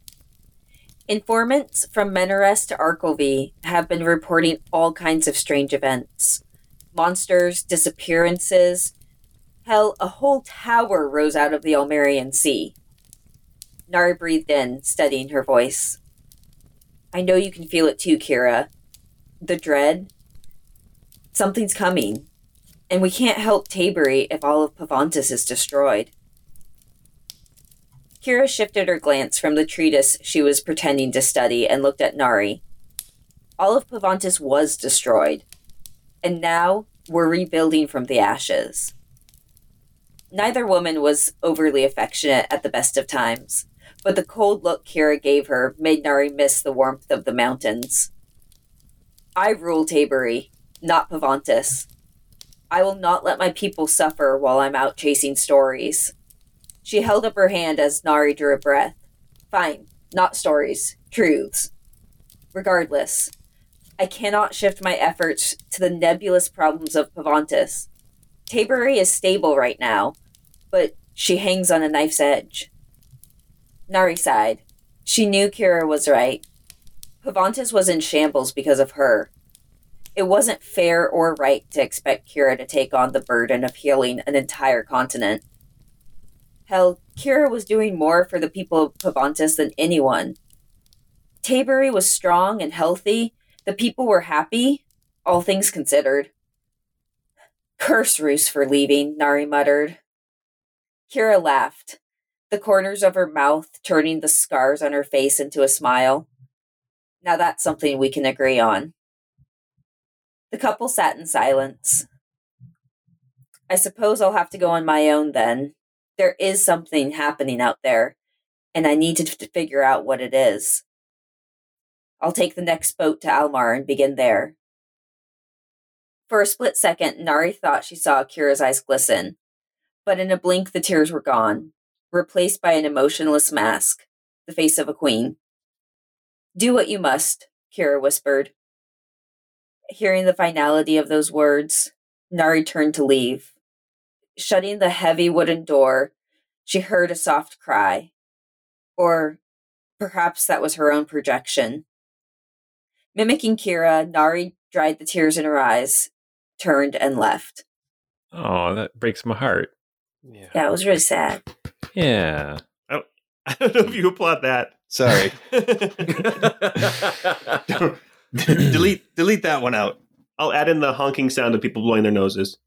[1.09, 6.45] Informants from Menares to Arkelvy have been reporting all kinds of strange events
[6.95, 8.93] monsters, disappearances.
[9.63, 12.73] Hell, a whole tower rose out of the Almerian Sea.
[13.89, 15.99] Nari breathed in, steadying her voice.
[17.13, 18.69] I know you can feel it too, Kira.
[19.43, 20.13] The dread.
[21.33, 22.29] Something's coming.
[22.95, 26.13] And we can't help Tabery if all of Pavantis is destroyed.
[28.25, 32.17] Kira shifted her glance from the treatise she was pretending to study and looked at
[32.17, 32.63] Nari.
[33.59, 35.43] All of Pavantis was destroyed,
[36.23, 38.95] and now we're rebuilding from the ashes.
[40.31, 43.67] Neither woman was overly affectionate at the best of times,
[44.05, 48.13] but the cold look Kira gave her made Nari miss the warmth of the mountains.
[49.35, 50.51] I rule Tabery,
[50.81, 51.89] not Pavantis.
[52.75, 56.13] I will not let my people suffer while I'm out chasing stories.
[56.83, 58.97] She held up her hand as Nari drew a breath.
[59.49, 61.71] Fine, not stories, truths.
[62.53, 63.31] Regardless,
[63.97, 67.87] I cannot shift my efforts to the nebulous problems of Pavantis.
[68.51, 70.15] Tabery is stable right now,
[70.73, 72.73] but she hangs on a knife's edge.
[73.89, 74.63] Nari sighed.
[75.05, 76.45] She knew Kira was right.
[77.25, 79.31] Pavantis was in shambles because of her.
[80.17, 84.21] It wasn't fair or right to expect Kira to take on the burden of healing
[84.21, 85.43] an entire continent.
[86.67, 90.37] Hell, Kira was doing more for the people of Pavantis than anyone.
[91.43, 93.35] Tabery was strong and healthy.
[93.67, 94.85] The people were happy,
[95.27, 96.31] all things considered.
[97.79, 99.99] Curse Roos for leaving, Nari muttered.
[101.13, 101.99] Kira laughed,
[102.51, 106.29] the corners of her mouth turning the scars on her face into a smile.
[107.23, 108.95] Now that's something we can agree on.
[110.55, 112.07] The couple sat in silence.
[113.69, 115.75] I suppose I'll have to go on my own then,
[116.17, 118.15] there is something happening out there,
[118.73, 120.85] and I need to, to figure out what it is.
[122.21, 124.55] I'll take the next boat to Almar and begin there.
[126.29, 129.37] For a split second, Nari thought she saw Kira's eyes glisten,
[130.07, 131.73] but in a blink the tears were gone,
[132.13, 134.03] replaced by an emotionless mask,
[134.47, 135.35] the face of a queen.
[136.57, 138.53] Do what you must, Kira whispered.
[139.95, 141.93] Hearing the finality of those words,
[142.29, 143.53] Nari turned to leave,
[144.37, 146.11] shutting the heavy wooden door,
[146.65, 148.11] she heard a soft cry.
[148.97, 149.39] Or
[150.01, 151.85] perhaps that was her own projection.
[153.15, 156.11] Mimicking Kira, Nari dried the tears in her eyes,
[156.61, 157.65] turned, and left.
[158.33, 159.77] Oh, that breaks my heart.
[160.29, 160.49] Yeah.
[160.55, 161.41] that was really sad.
[161.95, 162.59] Yeah.
[162.91, 163.05] I
[163.61, 164.73] don't know if you applaud that.
[164.89, 165.31] Sorry.
[168.47, 170.01] delete delete that one out.
[170.39, 172.59] I'll add in the honking sound of people blowing their noses.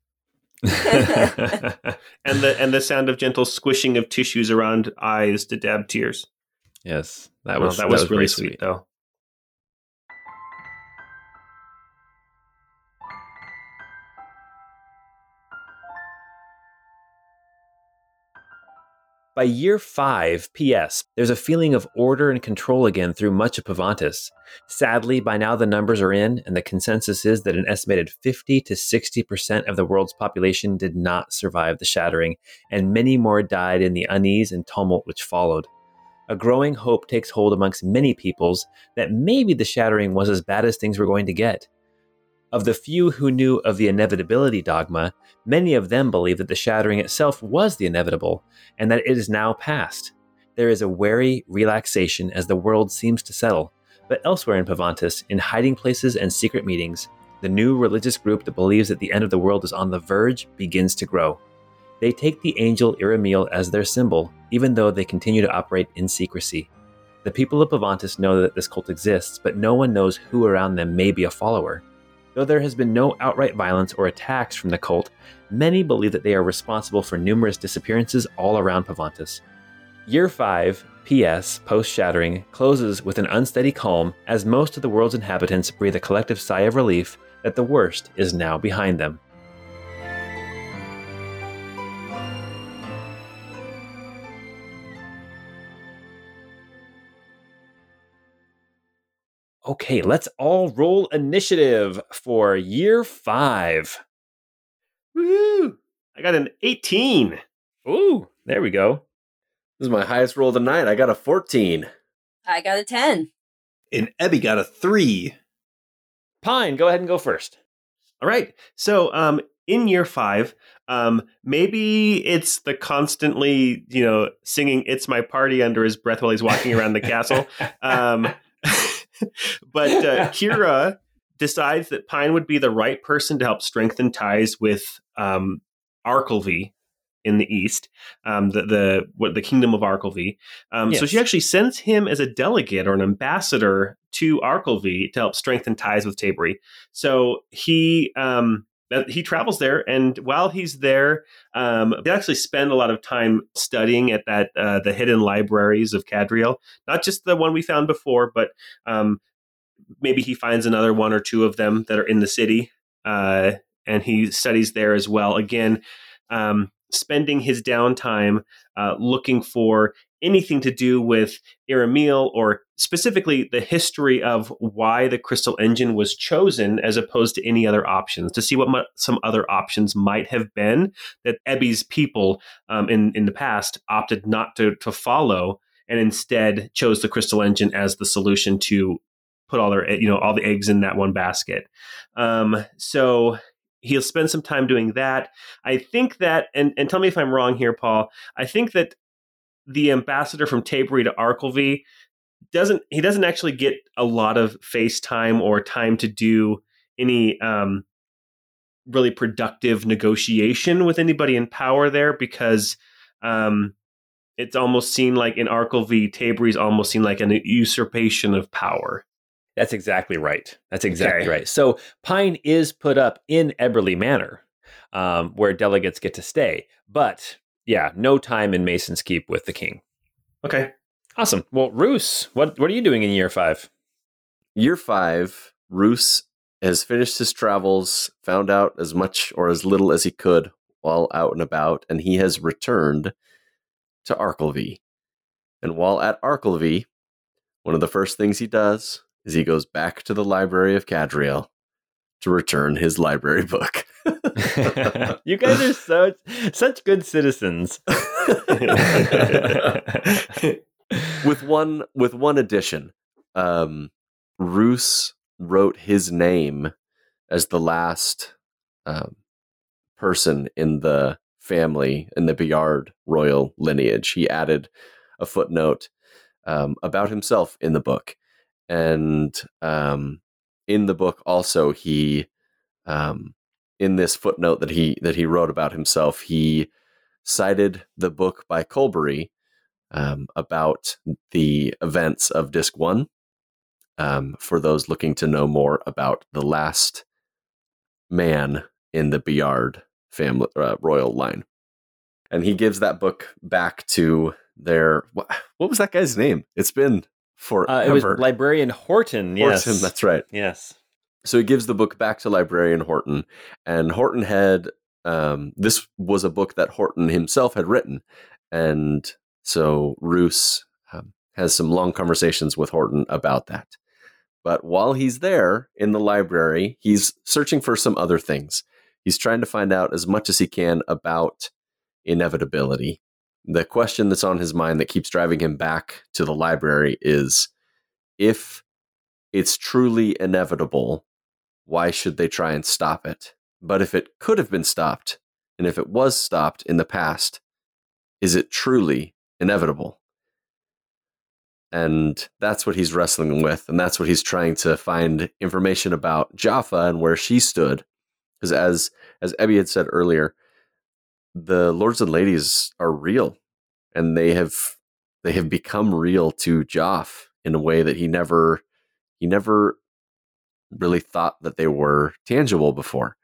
[0.63, 0.71] and
[2.25, 6.25] the and the sound of gentle squishing of tissues around eyes to dab tears.
[6.83, 8.86] yes, that was that was, very really sweet, though.
[19.37, 23.65] By year five, P.S., there's a feeling of order and control again through much of
[23.65, 24.31] Pavantis.
[24.65, 28.61] Sadly, by now the numbers are in, and the consensus is that an estimated 50
[28.61, 32.37] to 60% of the world's population did not survive the shattering,
[32.71, 35.67] and many more died in the unease and tumult which followed.
[36.29, 38.65] A growing hope takes hold amongst many peoples
[38.95, 41.67] that maybe the shattering was as bad as things were going to get.
[42.57, 45.13] Of the few who knew of the inevitability dogma,
[45.45, 48.43] many of them believe that the shattering itself was the inevitable
[48.79, 50.13] and that it is now past.
[50.55, 53.73] There is a wary relaxation as the world seems to settle,
[54.09, 57.09] but elsewhere in Pavantis, in hiding places and secret meetings,
[57.41, 59.99] the new religious group that believes that the end of the world is on the
[59.99, 61.39] verge begins to grow.
[62.01, 66.07] They take the angel Iramil as their symbol, even though they continue to operate in
[66.07, 66.71] secrecy.
[67.23, 70.73] The people of Pavantis know that this cult exists, but no one knows who around
[70.73, 71.83] them may be a follower.
[72.37, 75.09] Though there has been no outright violence or attacks from the cult,
[75.49, 79.41] many believe that they are responsible for numerous disappearances all around Pavantis.
[80.05, 85.15] Year 5, PS, post shattering, closes with an unsteady calm as most of the world's
[85.15, 89.19] inhabitants breathe a collective sigh of relief that the worst is now behind them.
[99.67, 103.99] Okay, let's all roll initiative for year five.
[105.13, 105.77] Woo!
[106.15, 107.37] I got an 18.
[107.89, 109.03] Ooh, there we go.
[109.77, 110.87] This is my highest roll tonight.
[110.87, 111.85] I got a 14.
[112.45, 113.29] I got a 10.
[113.91, 115.35] And Ebby got a three.
[116.41, 117.57] Pine, go ahead and go first.
[118.21, 118.53] All right.
[118.77, 120.55] So, um, in year five,
[120.87, 126.31] um, maybe it's the constantly, you know, singing "It's My Party" under his breath while
[126.31, 127.45] he's walking around the castle.
[127.81, 128.33] Um,
[129.73, 130.97] but uh, Kira
[131.37, 135.61] decides that Pine would be the right person to help strengthen ties with um,
[136.05, 136.73] Arkelvy
[137.23, 137.89] in the east,
[138.25, 140.37] um, the the what the kingdom of Arkelvy.
[140.71, 141.01] Um, Yes.
[141.01, 145.35] So she actually sends him as a delegate or an ambassador to Arkelvy to help
[145.35, 146.55] strengthen ties with Tabery.
[146.93, 148.65] So he um,
[149.07, 151.23] he travels there, and while he's there,
[151.53, 155.93] um, they actually spend a lot of time studying at that uh, the hidden libraries
[155.93, 156.55] of Cadriel.
[156.87, 158.49] Not just the one we found before, but
[158.85, 159.19] um,
[160.01, 162.71] maybe he finds another one or two of them that are in the city,
[163.05, 163.53] uh,
[163.85, 165.35] and he studies there as well.
[165.35, 165.81] Again,
[166.29, 168.43] um, spending his downtime
[168.77, 171.39] uh, looking for anything to do with
[171.69, 177.47] Iramil or specifically the history of why the crystal engine was chosen as opposed to
[177.47, 180.91] any other options to see what some other options might have been
[181.23, 186.69] that Ebby's people um, in, in the past opted not to, to follow and instead
[186.73, 188.99] chose the crystal engine as the solution to
[189.47, 191.67] put all their you know all the eggs in that one basket.
[192.15, 193.37] Um, so
[193.81, 195.29] he'll spend some time doing that.
[195.63, 198.95] I think that and, and tell me if i'm wrong here paul i think that
[199.67, 201.83] the ambassador from Tabery to Arkelvy
[202.53, 206.63] doesn't he doesn't actually get a lot of face time or time to do
[206.97, 207.83] any um,
[208.87, 212.77] really productive negotiation with anybody in power there because
[213.21, 213.73] um,
[214.37, 219.05] it's almost seen like in Arkelvy, Tabery's almost seen like an usurpation of power.
[219.55, 220.57] That's exactly right.
[220.71, 221.29] That's exactly Okay.
[221.29, 221.47] right.
[221.47, 224.43] So Pine is put up in Eberly Manor,
[224.93, 226.67] um, where delegates get to stay.
[226.87, 227.37] But
[227.67, 229.81] yeah, no time in Mason's Keep with the king.
[230.43, 230.71] Okay.
[231.17, 231.43] Awesome.
[231.51, 233.69] Well, Roos, what what are you doing in year five?
[234.55, 236.23] Year five, Roos
[236.61, 241.07] has finished his travels, found out as much or as little as he could while
[241.13, 243.13] out and about, and he has returned
[244.05, 244.77] to Arkelvy.
[245.61, 246.85] And while at Arkelvy,
[247.63, 250.85] one of the first things he does is he goes back to the Library of
[250.85, 251.47] Cadriel
[252.21, 253.85] to return his library book.
[255.25, 256.13] you guys are so
[256.53, 257.79] such good citizens.
[261.25, 262.91] with one with one addition.
[263.35, 263.91] Um,
[264.39, 266.71] Roos wrote his name
[267.29, 268.33] as the last
[268.85, 269.15] um,
[269.97, 274.11] person in the family in the Bayard royal lineage.
[274.11, 274.69] He added
[275.19, 275.89] a footnote
[276.45, 278.15] um, about himself in the book,
[278.69, 280.21] and um,
[280.67, 282.27] in the book also he
[282.85, 283.33] um,
[283.79, 286.69] in this footnote that he that he wrote about himself he
[287.27, 289.31] cited the book by Colbury
[289.91, 290.97] um, about
[291.31, 293.07] the events of Disc One.
[293.99, 297.03] Um, for those looking to know more about the last
[298.11, 298.63] man
[298.93, 299.81] in the Bayard
[300.11, 301.45] family uh, royal line,
[302.29, 306.43] and he gives that book back to their what, what was that guy's name?
[306.55, 307.05] It's been
[307.37, 307.71] forever.
[307.71, 309.37] Uh, it was librarian Horton.
[309.37, 310.23] Yes, Horton, that's right.
[310.31, 310.73] yes.
[311.25, 313.25] So he gives the book back to librarian Horton,
[313.65, 314.69] and Horton had
[315.05, 318.01] um, this was a book that Horton himself had written,
[318.51, 319.09] and
[319.43, 323.67] so Roos um, has some long conversations with Horton about that.
[324.43, 328.63] But while he's there in the library, he's searching for some other things.
[329.03, 331.49] He's trying to find out as much as he can about
[332.05, 333.01] inevitability.
[333.47, 337.47] The question that's on his mind that keeps driving him back to the library is
[338.17, 338.61] if
[339.31, 341.05] it's truly inevitable,
[341.65, 343.35] why should they try and stop it?
[343.61, 345.19] But if it could have been stopped,
[345.57, 347.39] and if it was stopped in the past,
[348.19, 349.99] is it truly inevitable?
[351.71, 356.35] And that's what he's wrestling with, and that's what he's trying to find information about
[356.35, 357.83] Jaffa and where she stood.
[358.39, 358.91] Because as
[359.21, 360.35] as Ebby had said earlier,
[361.45, 363.37] the lords and ladies are real,
[363.93, 364.53] and they have
[365.23, 368.61] they have become real to Joff in a way that he never
[369.19, 369.77] he never
[370.71, 373.15] really thought that they were tangible before.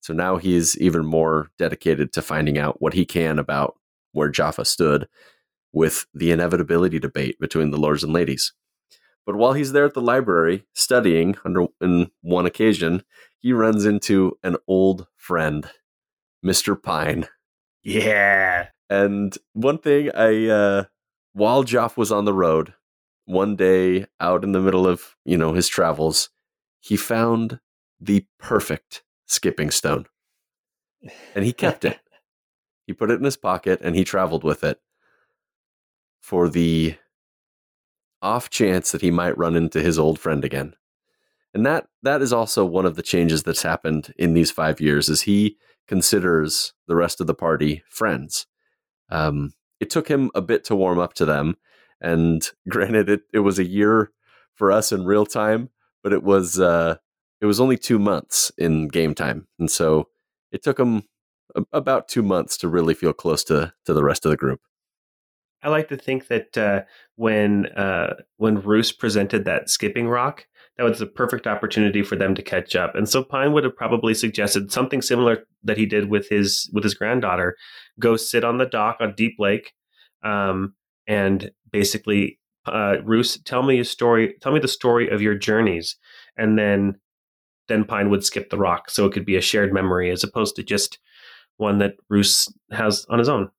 [0.00, 3.76] So now he's even more dedicated to finding out what he can about
[4.12, 5.08] where Jaffa stood
[5.72, 8.52] with the inevitability debate between the lords and ladies.
[9.24, 13.04] But while he's there at the library studying, under in one occasion,
[13.38, 15.68] he runs into an old friend,
[16.44, 16.80] Mr.
[16.80, 17.28] Pine.
[17.82, 18.68] Yeah.
[18.90, 20.84] And one thing I uh
[21.32, 22.74] while Joff was on the road,
[23.24, 26.28] one day out in the middle of, you know, his travels,
[26.80, 27.58] he found
[28.00, 30.06] the perfect skipping stone.
[31.34, 31.98] And he kept it.
[32.86, 34.80] he put it in his pocket and he traveled with it
[36.20, 36.94] for the
[38.20, 40.74] off chance that he might run into his old friend again.
[41.54, 45.08] And that that is also one of the changes that's happened in these 5 years
[45.08, 45.56] is he
[45.88, 48.46] considers the rest of the party friends.
[49.10, 51.56] Um, it took him a bit to warm up to them,
[52.00, 54.12] and granted, it, it was a year
[54.54, 55.70] for us in real time,
[56.02, 56.96] but it was uh,
[57.40, 60.08] it was only two months in game time, and so
[60.50, 61.02] it took him
[61.54, 64.60] a- about two months to really feel close to to the rest of the group.
[65.62, 66.82] I like to think that uh,
[67.16, 70.46] when uh, when Roos presented that skipping rock,
[70.78, 72.94] that was the perfect opportunity for them to catch up.
[72.94, 76.84] And so Pine would have probably suggested something similar that he did with his with
[76.84, 77.56] his granddaughter:
[77.98, 79.72] go sit on the dock on Deep Lake,
[80.22, 80.74] um,
[81.06, 84.34] and basically, uh, Roos, tell me a story.
[84.40, 85.96] Tell me the story of your journeys,
[86.36, 86.94] and then
[87.68, 90.56] then Pine would skip the rock, so it could be a shared memory as opposed
[90.56, 90.98] to just
[91.58, 93.50] one that Roos has on his own.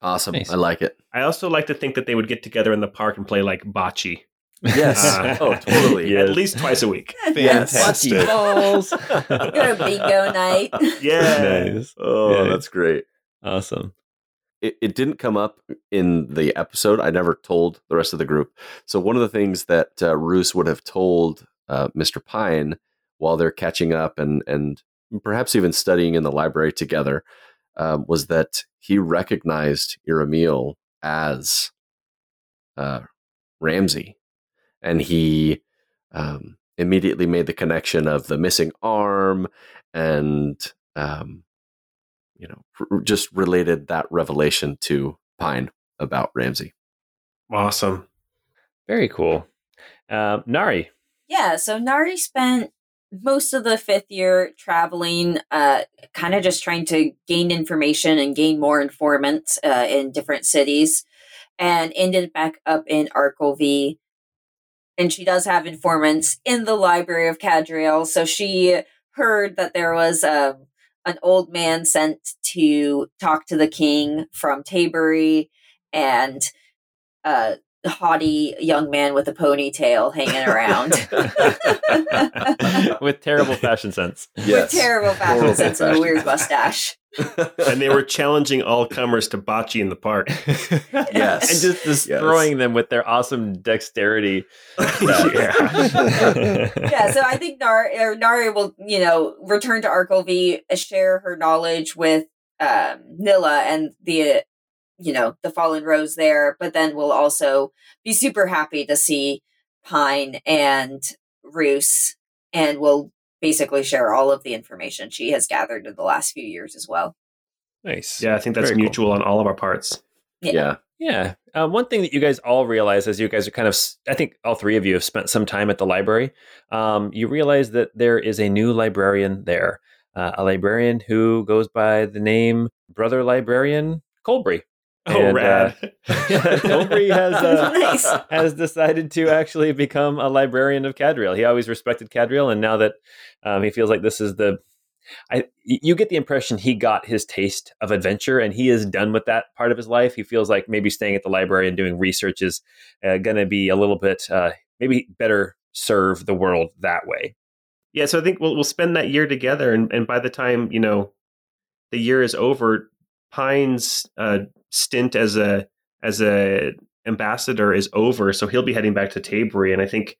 [0.00, 0.50] Awesome, Nice.
[0.50, 0.96] I like it.
[1.12, 3.42] I also like to think that they would get together in the park and play
[3.42, 4.22] like bocce
[4.62, 6.12] Yes, Uh, oh totally.
[6.12, 6.28] Yes.
[6.30, 7.14] at least twice a week.
[7.34, 7.72] Yes.
[7.72, 8.26] Fantastic.
[8.26, 8.90] balls.
[9.28, 10.70] Go to bingo night.
[11.00, 11.70] Yeah.
[11.74, 11.94] nice.
[11.98, 12.50] Oh, Yeah.
[12.50, 13.04] that's great.
[13.42, 13.92] Awesome.
[14.60, 15.58] it, it didn't come up
[15.90, 17.00] in the episode.
[17.00, 18.52] I never told the rest of the group.
[18.86, 22.24] So one of the things that uh, Roos would have told uh, Mr.
[22.24, 22.76] Pine
[23.18, 24.80] while they're catching up and and
[25.24, 27.24] perhaps even studying in the library together
[27.76, 31.70] um, was that he recognized Iramil as
[32.76, 33.00] uh,
[33.60, 34.16] Ramsey,
[34.82, 35.62] and he
[36.12, 39.48] um, immediately made the connection of the missing arm
[39.94, 41.44] and um,
[42.36, 46.74] you know r- just related that revelation to Pine about Ramsey.
[47.50, 48.08] Awesome.
[48.88, 49.46] Very cool.
[50.08, 50.90] Um, Nari.
[51.28, 52.72] Yeah, so Nari spent
[53.12, 55.82] most of the fifth year traveling, uh,
[56.14, 61.04] kind of just trying to gain information and gain more informants uh, in different cities,
[61.58, 63.98] and ended back up in Arkovie.
[65.02, 68.82] And she does have informants in the Library of Cadriel, so she
[69.14, 70.66] heard that there was um,
[71.04, 72.20] an old man sent
[72.52, 75.50] to talk to the king from Tabery,
[75.92, 76.40] and
[77.24, 80.92] uh, a haughty young man with a ponytail hanging around.
[83.00, 84.28] With terrible fashion sense.
[84.36, 86.96] with terrible fashion Horrible sense and a weird mustache.
[87.18, 90.28] And they were challenging all comers to bocce in the park.
[91.12, 91.50] Yes.
[91.50, 94.44] and just destroying them with their awesome dexterity.
[94.78, 94.88] yeah.
[96.76, 101.18] yeah, so I think Nar- or Nari will, you know, return to Arkovie, uh, share
[101.20, 102.24] her knowledge with
[102.60, 104.40] um, Nilla and the, uh,
[104.98, 107.72] you know, the Fallen Rose there, but then we'll also
[108.04, 109.42] be super happy to see
[109.84, 111.02] Pine and
[111.42, 112.16] Roos,
[112.52, 113.12] and we'll
[113.42, 116.88] basically share all of the information she has gathered in the last few years as
[116.88, 117.14] well.
[117.84, 118.22] Nice.
[118.22, 118.84] Yeah, I think that's Very cool.
[118.84, 120.02] mutual on all of our parts.
[120.40, 120.52] Yeah.
[120.52, 120.76] yeah.
[120.98, 121.34] Yeah.
[121.52, 123.76] Uh, one thing that you guys all realize as you guys are kind of,
[124.08, 126.30] I think all three of you have spent some time at the library.
[126.70, 129.80] Um, you realize that there is a new librarian there,
[130.14, 134.62] uh, a librarian who goes by the name Brother Librarian Colbury.
[135.06, 135.92] Oh, And, rad.
[136.60, 138.06] Colbury has uh, Nice.
[138.30, 141.36] has decided to actually become a librarian of Cadriel.
[141.36, 142.94] He always respected Cadriel, and now that
[143.42, 144.58] um, he feels like this is the,
[145.28, 148.86] I y- you get the impression he got his taste of adventure, and he is
[148.86, 150.14] done with that part of his life.
[150.14, 152.62] He feels like maybe staying at the library and doing research is
[153.04, 157.34] uh, going to be a little bit uh, maybe better serve the world that way.
[157.92, 160.70] Yeah, so I think we'll we'll spend that year together, and, and by the time
[160.70, 161.12] you know
[161.90, 162.88] the year is over,
[163.32, 164.40] Pine's uh,
[164.70, 165.66] stint as a
[166.02, 166.72] as a
[167.06, 170.16] ambassador is over, so he'll be heading back to Tabery, and I think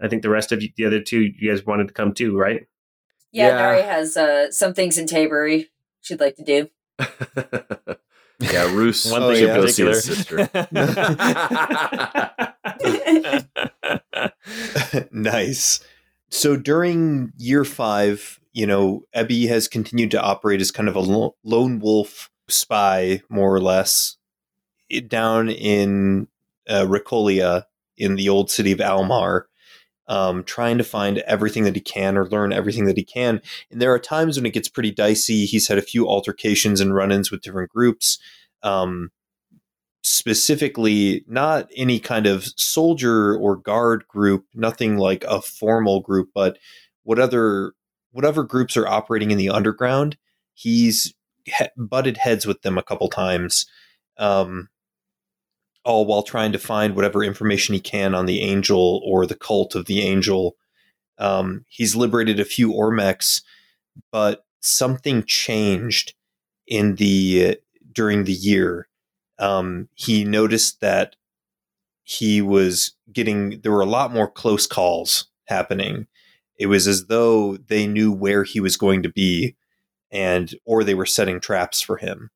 [0.00, 2.36] I think the rest of you, the other two, you guys wanted to come too,
[2.36, 2.62] right?
[3.32, 3.56] Yeah, Yeah.
[3.58, 5.66] Nari has uh, some things in Tabery
[6.00, 6.68] she'd like to do.
[8.40, 9.10] yeah, Roos.
[9.10, 9.54] One Oh, thing yeah.
[9.54, 10.00] in Go see particular.
[10.00, 10.48] sister.
[15.12, 15.80] nice.
[16.30, 21.00] So during year five, you know, Ebby has continued to operate as kind of a
[21.00, 24.16] lo- lone wolf spy, more or less,
[25.08, 26.28] down in
[26.68, 27.64] uh, Ricolia
[27.96, 29.46] in the old city of Almar,
[30.08, 33.40] um, trying to find everything that he can or learn everything that he can.
[33.70, 35.46] And there are times when it gets pretty dicey.
[35.46, 38.18] He's had a few altercations and run ins with different groups.
[38.62, 39.10] Um,
[40.02, 46.58] specifically not any kind of soldier or guard group, nothing like a formal group, but
[47.04, 47.72] what other
[48.12, 50.16] whatever groups are operating in the underground,
[50.52, 51.14] he's
[51.76, 53.66] butted heads with them a couple times,
[54.18, 54.68] um,
[55.84, 59.74] all while trying to find whatever information he can on the angel or the cult
[59.74, 60.56] of the angel.
[61.18, 63.42] Um, he's liberated a few Ormex,
[64.10, 66.14] but something changed
[66.66, 67.58] in the
[67.92, 68.88] during the year.
[69.38, 71.16] Um, he noticed that
[72.02, 76.06] he was getting there were a lot more close calls happening.
[76.58, 79.56] It was as though they knew where he was going to be
[80.14, 82.30] and or they were setting traps for him.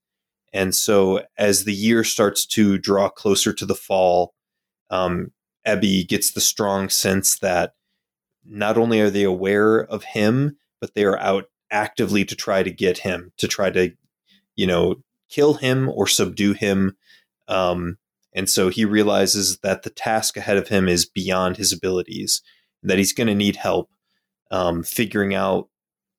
[0.52, 4.34] And so as the year starts to draw closer to the fall,
[4.90, 5.32] um,
[5.66, 7.74] Ebby gets the strong sense that
[8.44, 12.70] not only are they aware of him, but they are out actively to try to
[12.70, 13.92] get him, to try to,
[14.56, 14.96] you know,
[15.28, 16.96] kill him or subdue him.
[17.46, 17.98] Um,
[18.34, 22.42] and so he realizes that the task ahead of him is beyond his abilities,
[22.82, 23.90] that he's going to need help
[24.50, 25.68] um, figuring out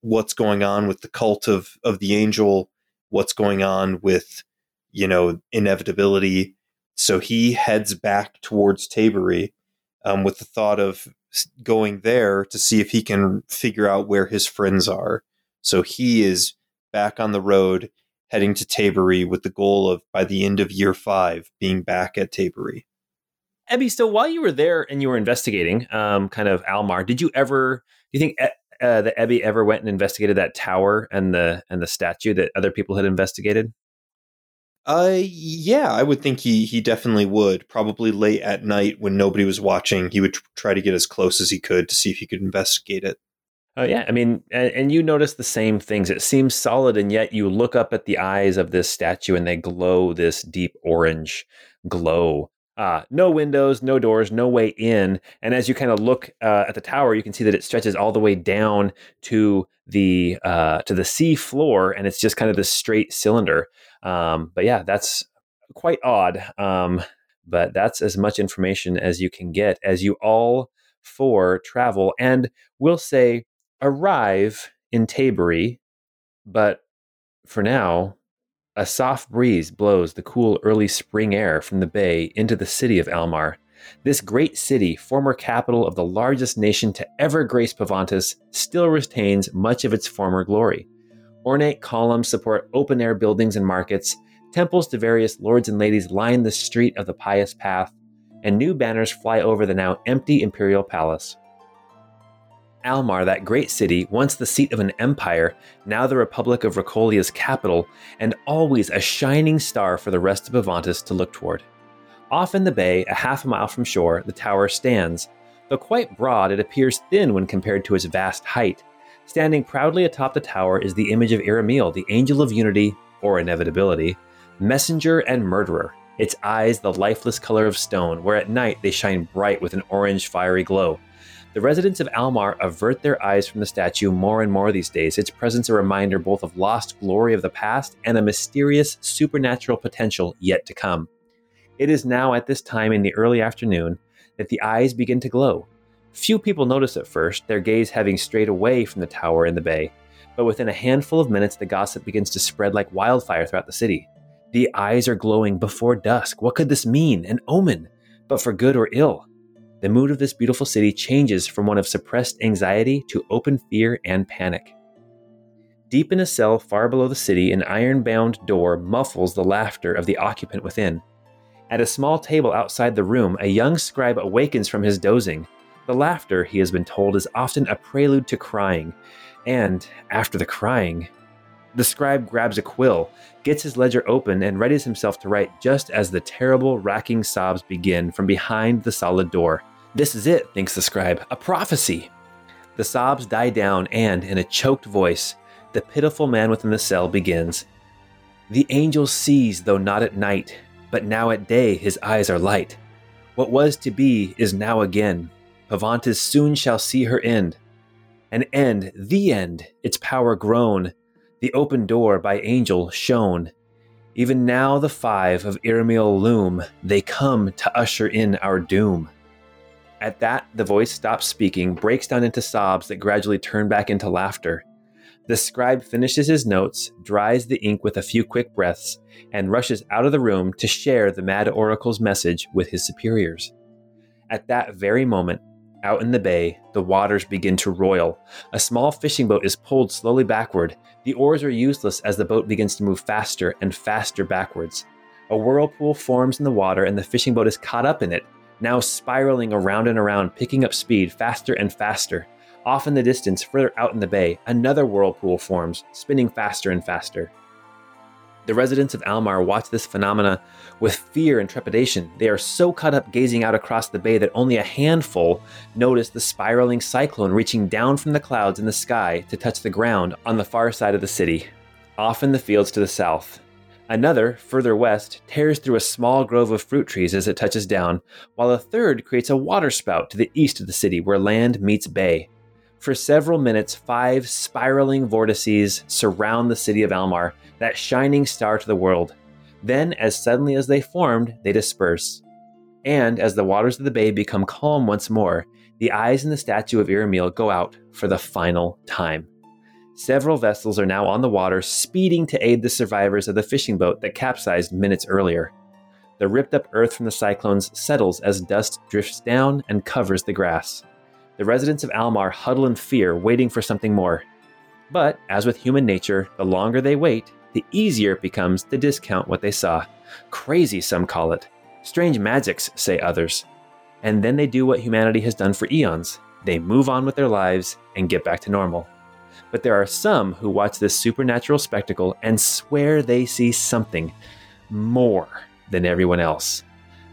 [0.02, 2.70] what's going on with the cult of, of the angel,
[3.10, 4.44] what's going on with,
[4.92, 6.56] you know, inevitability.
[6.96, 9.54] So he heads back towards Tabery
[10.06, 11.08] um, with the thought of
[11.64, 15.24] going there to see if he can figure out where his friends are.
[15.62, 16.54] So he is
[16.92, 17.92] back on the road
[18.30, 22.18] heading to Tabery with the goal of by the end of year five being back
[22.18, 22.86] at Tabery.
[23.72, 27.22] Ebby, so while you were there and you were investigating, um, kind of Almar, did
[27.22, 27.84] you ever?
[28.12, 28.38] Do you think
[28.81, 32.51] uh, that Ebby ever went and investigated that tower and the and the statue that
[32.56, 33.73] other people had investigated?
[34.85, 37.68] Uh, yeah, I would think he he definitely would.
[37.68, 41.39] Probably late at night when nobody was watching, he would try to get as close
[41.39, 43.18] as he could to see if he could investigate it.
[43.77, 46.10] Oh yeah, I mean, and, and, you notice the same things.
[46.10, 49.47] It seems solid, and yet you look up at the eyes of this statue, and
[49.47, 51.45] they glow this deep orange
[51.88, 52.49] glow.
[52.80, 55.19] Uh, no windows, no doors, no way in.
[55.41, 57.65] And as you kind of look uh, at the tower, you can see that it
[57.65, 58.93] stretches all the way down
[59.23, 63.68] to the uh, to the sea floor, and it's just kind of this straight cylinder.
[64.01, 65.26] Um, but yeah, that's
[65.76, 66.41] quite odd.
[66.57, 67.03] Um,
[67.45, 70.69] but that's as much information as you can get as you all
[71.01, 72.49] four travel, and
[72.80, 73.43] we'll say
[73.81, 75.80] arrive in Tabery,
[76.45, 76.80] but
[77.45, 78.15] for now,
[78.76, 83.00] a soft breeze blows the cool early spring air from the bay into the city
[83.00, 83.58] of Almar.
[84.04, 89.54] This great city, former capital of the largest nation to ever grace Pavantis, still retains
[89.54, 90.88] much of its former glory.
[91.46, 94.16] Ornate columns support open air buildings and markets,
[94.54, 97.91] temples to various lords and ladies line the street of the pious path,
[98.44, 101.36] and new banners fly over the now empty imperial palace.
[102.85, 107.30] Almar, that great city, once the seat of an empire, now the Republic of Ricolia's
[107.31, 107.88] capital,
[108.19, 111.61] and always a shining star for the rest of Pavantis to look toward.
[112.31, 115.30] Off in the bay, a half a mile from shore, the tower stands.
[115.68, 118.84] Though quite broad, it appears thin when compared to its vast height.
[119.26, 123.39] Standing proudly atop the tower is the image of Iramil, the angel of unity, or
[123.39, 124.18] inevitability,
[124.60, 129.27] messenger and murderer, its eyes the lifeless color of stone, where at night they shine
[129.34, 130.99] bright with an orange fiery glow.
[131.56, 135.18] The residents of Almar avert their eyes from the statue more and more these days,
[135.18, 139.78] its presence a reminder both of lost glory of the past and a mysterious supernatural
[139.78, 141.08] potential yet to come.
[141.80, 143.98] It is now at this time in the early afternoon
[144.38, 145.68] that the eyes begin to glow.
[146.14, 149.62] Few people notice at first, their gaze having strayed away from the tower in the
[149.62, 149.92] bay,
[150.36, 153.72] but within a handful of minutes the gossip begins to spread like wildfire throughout the
[153.72, 154.08] city.
[154.52, 156.42] The eyes are glowing before dusk.
[156.42, 157.26] What could this mean?
[157.26, 157.88] An omen,
[158.28, 159.26] but for good or ill.
[159.81, 163.99] The mood of this beautiful city changes from one of suppressed anxiety to open fear
[164.03, 164.73] and panic.
[165.88, 169.93] Deep in a cell far below the city, an iron bound door muffles the laughter
[169.93, 171.01] of the occupant within.
[171.72, 175.47] At a small table outside the room, a young scribe awakens from his dozing.
[175.88, 178.93] The laughter, he has been told, is often a prelude to crying.
[179.47, 181.07] And, after the crying,
[181.80, 183.10] the scribe grabs a quill,
[183.43, 187.61] gets his ledger open, and readies himself to write just as the terrible, racking sobs
[187.61, 189.64] begin from behind the solid door.
[189.95, 192.11] This is it, thinks the scribe, a prophecy.
[192.76, 195.35] The sobs die down, and, in a choked voice,
[195.72, 197.64] the pitiful man within the cell begins
[198.49, 200.60] The angel sees, though not at night,
[200.91, 202.76] but now at day his eyes are light.
[203.35, 205.30] What was to be is now again.
[205.72, 207.56] Pavantis soon shall see her end.
[208.34, 210.91] An end, the end, its power grown,
[211.40, 213.52] the open door by angel shone.
[214.16, 219.10] Even now the five of Iramil loom, they come to usher in our doom.
[220.02, 224.10] At that, the voice stops speaking, breaks down into sobs that gradually turn back into
[224.10, 224.64] laughter.
[225.28, 228.98] The scribe finishes his notes, dries the ink with a few quick breaths,
[229.32, 233.53] and rushes out of the room to share the mad oracle's message with his superiors.
[234.32, 235.41] At that very moment,
[235.84, 238.19] out in the bay, the waters begin to roil.
[238.53, 240.76] A small fishing boat is pulled slowly backward.
[241.03, 244.85] The oars are useless as the boat begins to move faster and faster backwards.
[245.30, 248.26] A whirlpool forms in the water, and the fishing boat is caught up in it,
[248.61, 252.27] now spiraling around and around, picking up speed faster and faster.
[252.65, 256.85] Off in the distance, further out in the bay, another whirlpool forms, spinning faster and
[256.85, 257.31] faster.
[258.50, 260.42] The residents of Almar watch this phenomena
[260.80, 262.10] with fear and trepidation.
[262.18, 265.44] They are so caught up gazing out across the bay that only a handful
[265.76, 269.70] notice the spiraling cyclone reaching down from the clouds in the sky to touch the
[269.70, 271.46] ground on the far side of the city,
[272.00, 273.40] off in the fields to the south.
[273.88, 278.02] Another, further west, tears through a small grove of fruit trees as it touches down,
[278.34, 281.86] while a third creates a waterspout to the east of the city where land meets
[281.86, 282.30] bay.
[282.80, 288.65] For several minutes, five spiraling vortices surround the city of Almar, that shining star to
[288.65, 289.15] the world.
[289.64, 292.22] Then, as suddenly as they formed, they disperse.
[292.85, 295.45] And as the waters of the bay become calm once more,
[295.80, 299.27] the eyes in the statue of Iramil go out for the final time.
[299.95, 303.77] Several vessels are now on the water, speeding to aid the survivors of the fishing
[303.77, 305.51] boat that capsized minutes earlier.
[306.19, 310.31] The ripped up earth from the cyclones settles as dust drifts down and covers the
[310.31, 310.84] grass.
[311.40, 314.24] The residents of Almar huddle in fear, waiting for something more.
[314.91, 319.30] But, as with human nature, the longer they wait, the easier it becomes to discount
[319.30, 319.86] what they saw.
[320.32, 321.48] Crazy, some call it.
[321.82, 323.45] Strange magics, say others.
[324.03, 327.28] And then they do what humanity has done for eons they move on with their
[327.28, 328.88] lives and get back to normal.
[329.52, 334.14] But there are some who watch this supernatural spectacle and swear they see something
[334.70, 335.30] more
[335.72, 336.64] than everyone else.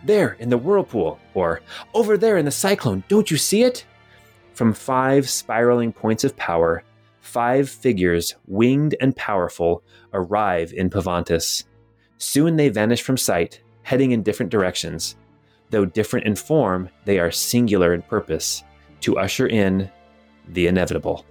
[0.05, 1.61] There in the whirlpool, or
[1.94, 3.85] over there in the cyclone, don't you see it?
[4.57, 6.83] From five spiraling points of power,
[7.20, 9.83] five figures, winged and powerful,
[10.15, 11.65] arrive in Pavantis.
[12.16, 15.16] Soon they vanish from sight, heading in different directions.
[15.69, 18.65] Though different in form, they are singular in purpose
[19.03, 19.91] to usher in
[20.49, 21.27] the inevitable.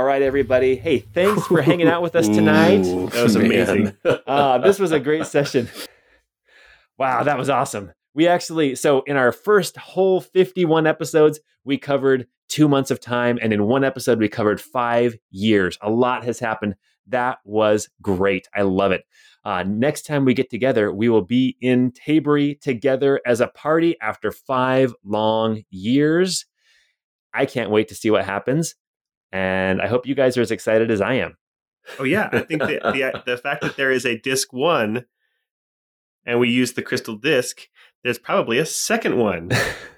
[0.00, 0.76] All right, everybody.
[0.76, 2.86] Hey, thanks for hanging out with us tonight.
[2.86, 3.94] Ooh, That was amazing.
[4.26, 5.68] Uh, this was a great session.
[6.96, 7.92] Wow, that was awesome.
[8.14, 13.38] We actually, so in our first whole 51 episodes, we covered two months of time.
[13.42, 15.76] And in one episode, we covered five years.
[15.82, 16.76] A lot has happened.
[17.06, 18.48] That was great.
[18.56, 19.04] I love it.
[19.44, 23.96] Uh, next time we get together, we will be in Tabery together as a party
[24.00, 26.46] after five long years.
[27.34, 28.74] I can't wait to see what happens.
[29.32, 31.36] And I hope you guys are as excited as I am.
[31.98, 35.06] Oh yeah, I think the, the the fact that there is a disc one,
[36.26, 37.68] and we use the crystal disc,
[38.02, 39.50] there's probably a second one.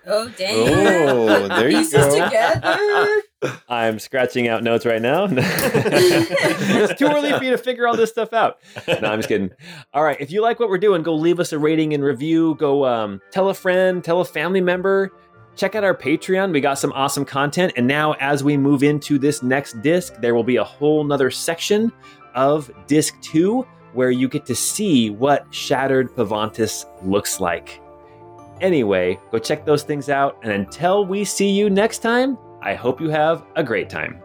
[0.06, 0.68] Oh dang!
[0.68, 2.24] Oh, there you go.
[2.24, 3.22] together.
[3.68, 5.26] I'm scratching out notes right now.
[5.30, 8.58] it's too early for you to figure all this stuff out.
[8.86, 9.50] No, I'm just kidding.
[9.92, 12.54] All right, if you like what we're doing, go leave us a rating and review.
[12.56, 15.12] Go um, tell a friend, tell a family member.
[15.54, 16.52] Check out our Patreon.
[16.52, 17.74] We got some awesome content.
[17.76, 21.30] And now, as we move into this next disc, there will be a whole nother
[21.30, 21.92] section
[22.34, 27.80] of disc two where you get to see what Shattered Pavantis looks like.
[28.62, 30.38] Anyway, go check those things out.
[30.42, 34.21] And until we see you next time, I hope you have a great time.